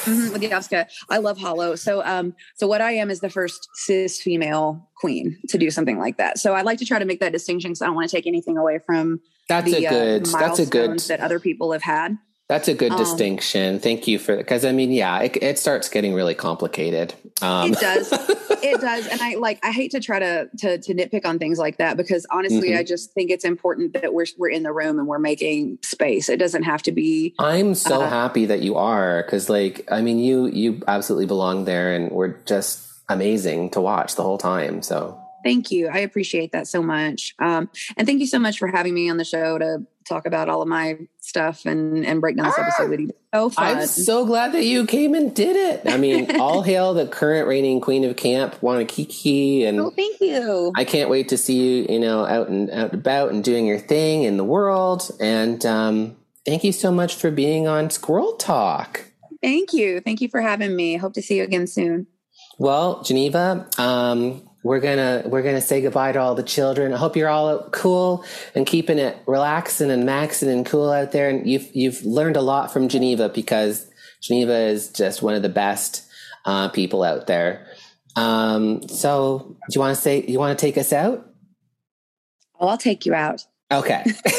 [0.04, 0.88] Mhm, with.
[1.08, 1.76] I love Hollow.
[1.76, 5.98] So, um, so what I am is the first cis female queen to do something
[5.98, 6.38] like that.
[6.38, 8.26] So I like to try to make that distinction because I don't want to take
[8.26, 10.28] anything away from That's the a good.
[10.28, 10.78] uh, that's a good.
[10.90, 12.16] milestones that other people have had.
[12.48, 13.78] That's a good Um, distinction.
[13.78, 17.12] Thank you for because I mean, yeah, it, it starts getting really complicated.
[17.42, 18.10] Um, It does.
[18.62, 19.06] it does.
[19.06, 21.98] And I like I hate to try to to to nitpick on things like that
[21.98, 22.78] because honestly, Mhm.
[22.78, 26.30] I just think it's important that we're we're in the room and we're making space.
[26.30, 30.00] It doesn't have to be I'm so Uh, happy that you are because, like, I
[30.00, 32.80] mean, you you absolutely belong there, and we're just
[33.10, 34.80] amazing to watch the whole time.
[34.82, 35.18] So
[35.48, 35.88] Thank you.
[35.88, 37.34] I appreciate that so much.
[37.38, 40.48] Um, and thank you so much for having me on the show to talk about
[40.48, 43.10] all of my stuff and, and break down this episode with you.
[43.34, 43.78] So fun.
[43.78, 45.90] I'm so glad that you came and did it.
[45.90, 50.72] I mean, all hail the current reigning queen of camp, Wannakiki, and oh, thank you.
[50.76, 53.78] I can't wait to see you, you know, out and out about and doing your
[53.78, 55.10] thing in the world.
[55.18, 59.04] And um, thank you so much for being on Squirrel Talk.
[59.42, 60.00] Thank you.
[60.00, 60.96] Thank you for having me.
[60.96, 62.06] Hope to see you again soon.
[62.58, 66.92] Well, Geneva, um, we're gonna we're gonna say goodbye to all the children.
[66.92, 68.24] I hope you're all cool
[68.54, 71.28] and keeping it relaxing and maxing and cool out there.
[71.30, 73.88] And you've you've learned a lot from Geneva because
[74.20, 76.04] Geneva is just one of the best
[76.44, 77.66] uh, people out there.
[78.16, 81.24] Um, so, do you want to say you want to take us out?
[82.58, 83.46] Oh, I'll take you out.
[83.70, 84.02] Okay.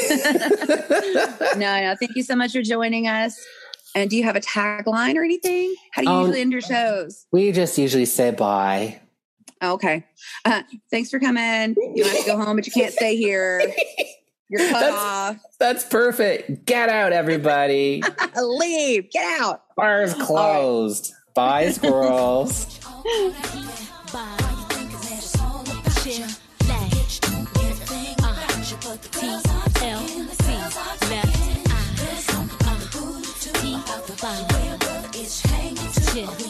[1.56, 1.94] no, no.
[1.98, 3.40] Thank you so much for joining us.
[3.94, 5.74] And do you have a tagline or anything?
[5.92, 7.26] How do you Um, usually end your shows?
[7.32, 9.00] we just usually say bye.
[9.62, 10.06] Oh, okay.
[10.44, 11.76] Uh, thanks for coming.
[11.94, 13.62] You have to go home, but you can't stay here.
[14.48, 15.36] You're cut That's- off.
[15.58, 16.64] That's perfect.
[16.64, 18.02] Get out, everybody.
[18.36, 19.10] Leave.
[19.10, 19.62] Get out.
[19.76, 21.12] Bars closed.
[21.34, 22.80] Bye, squirrels.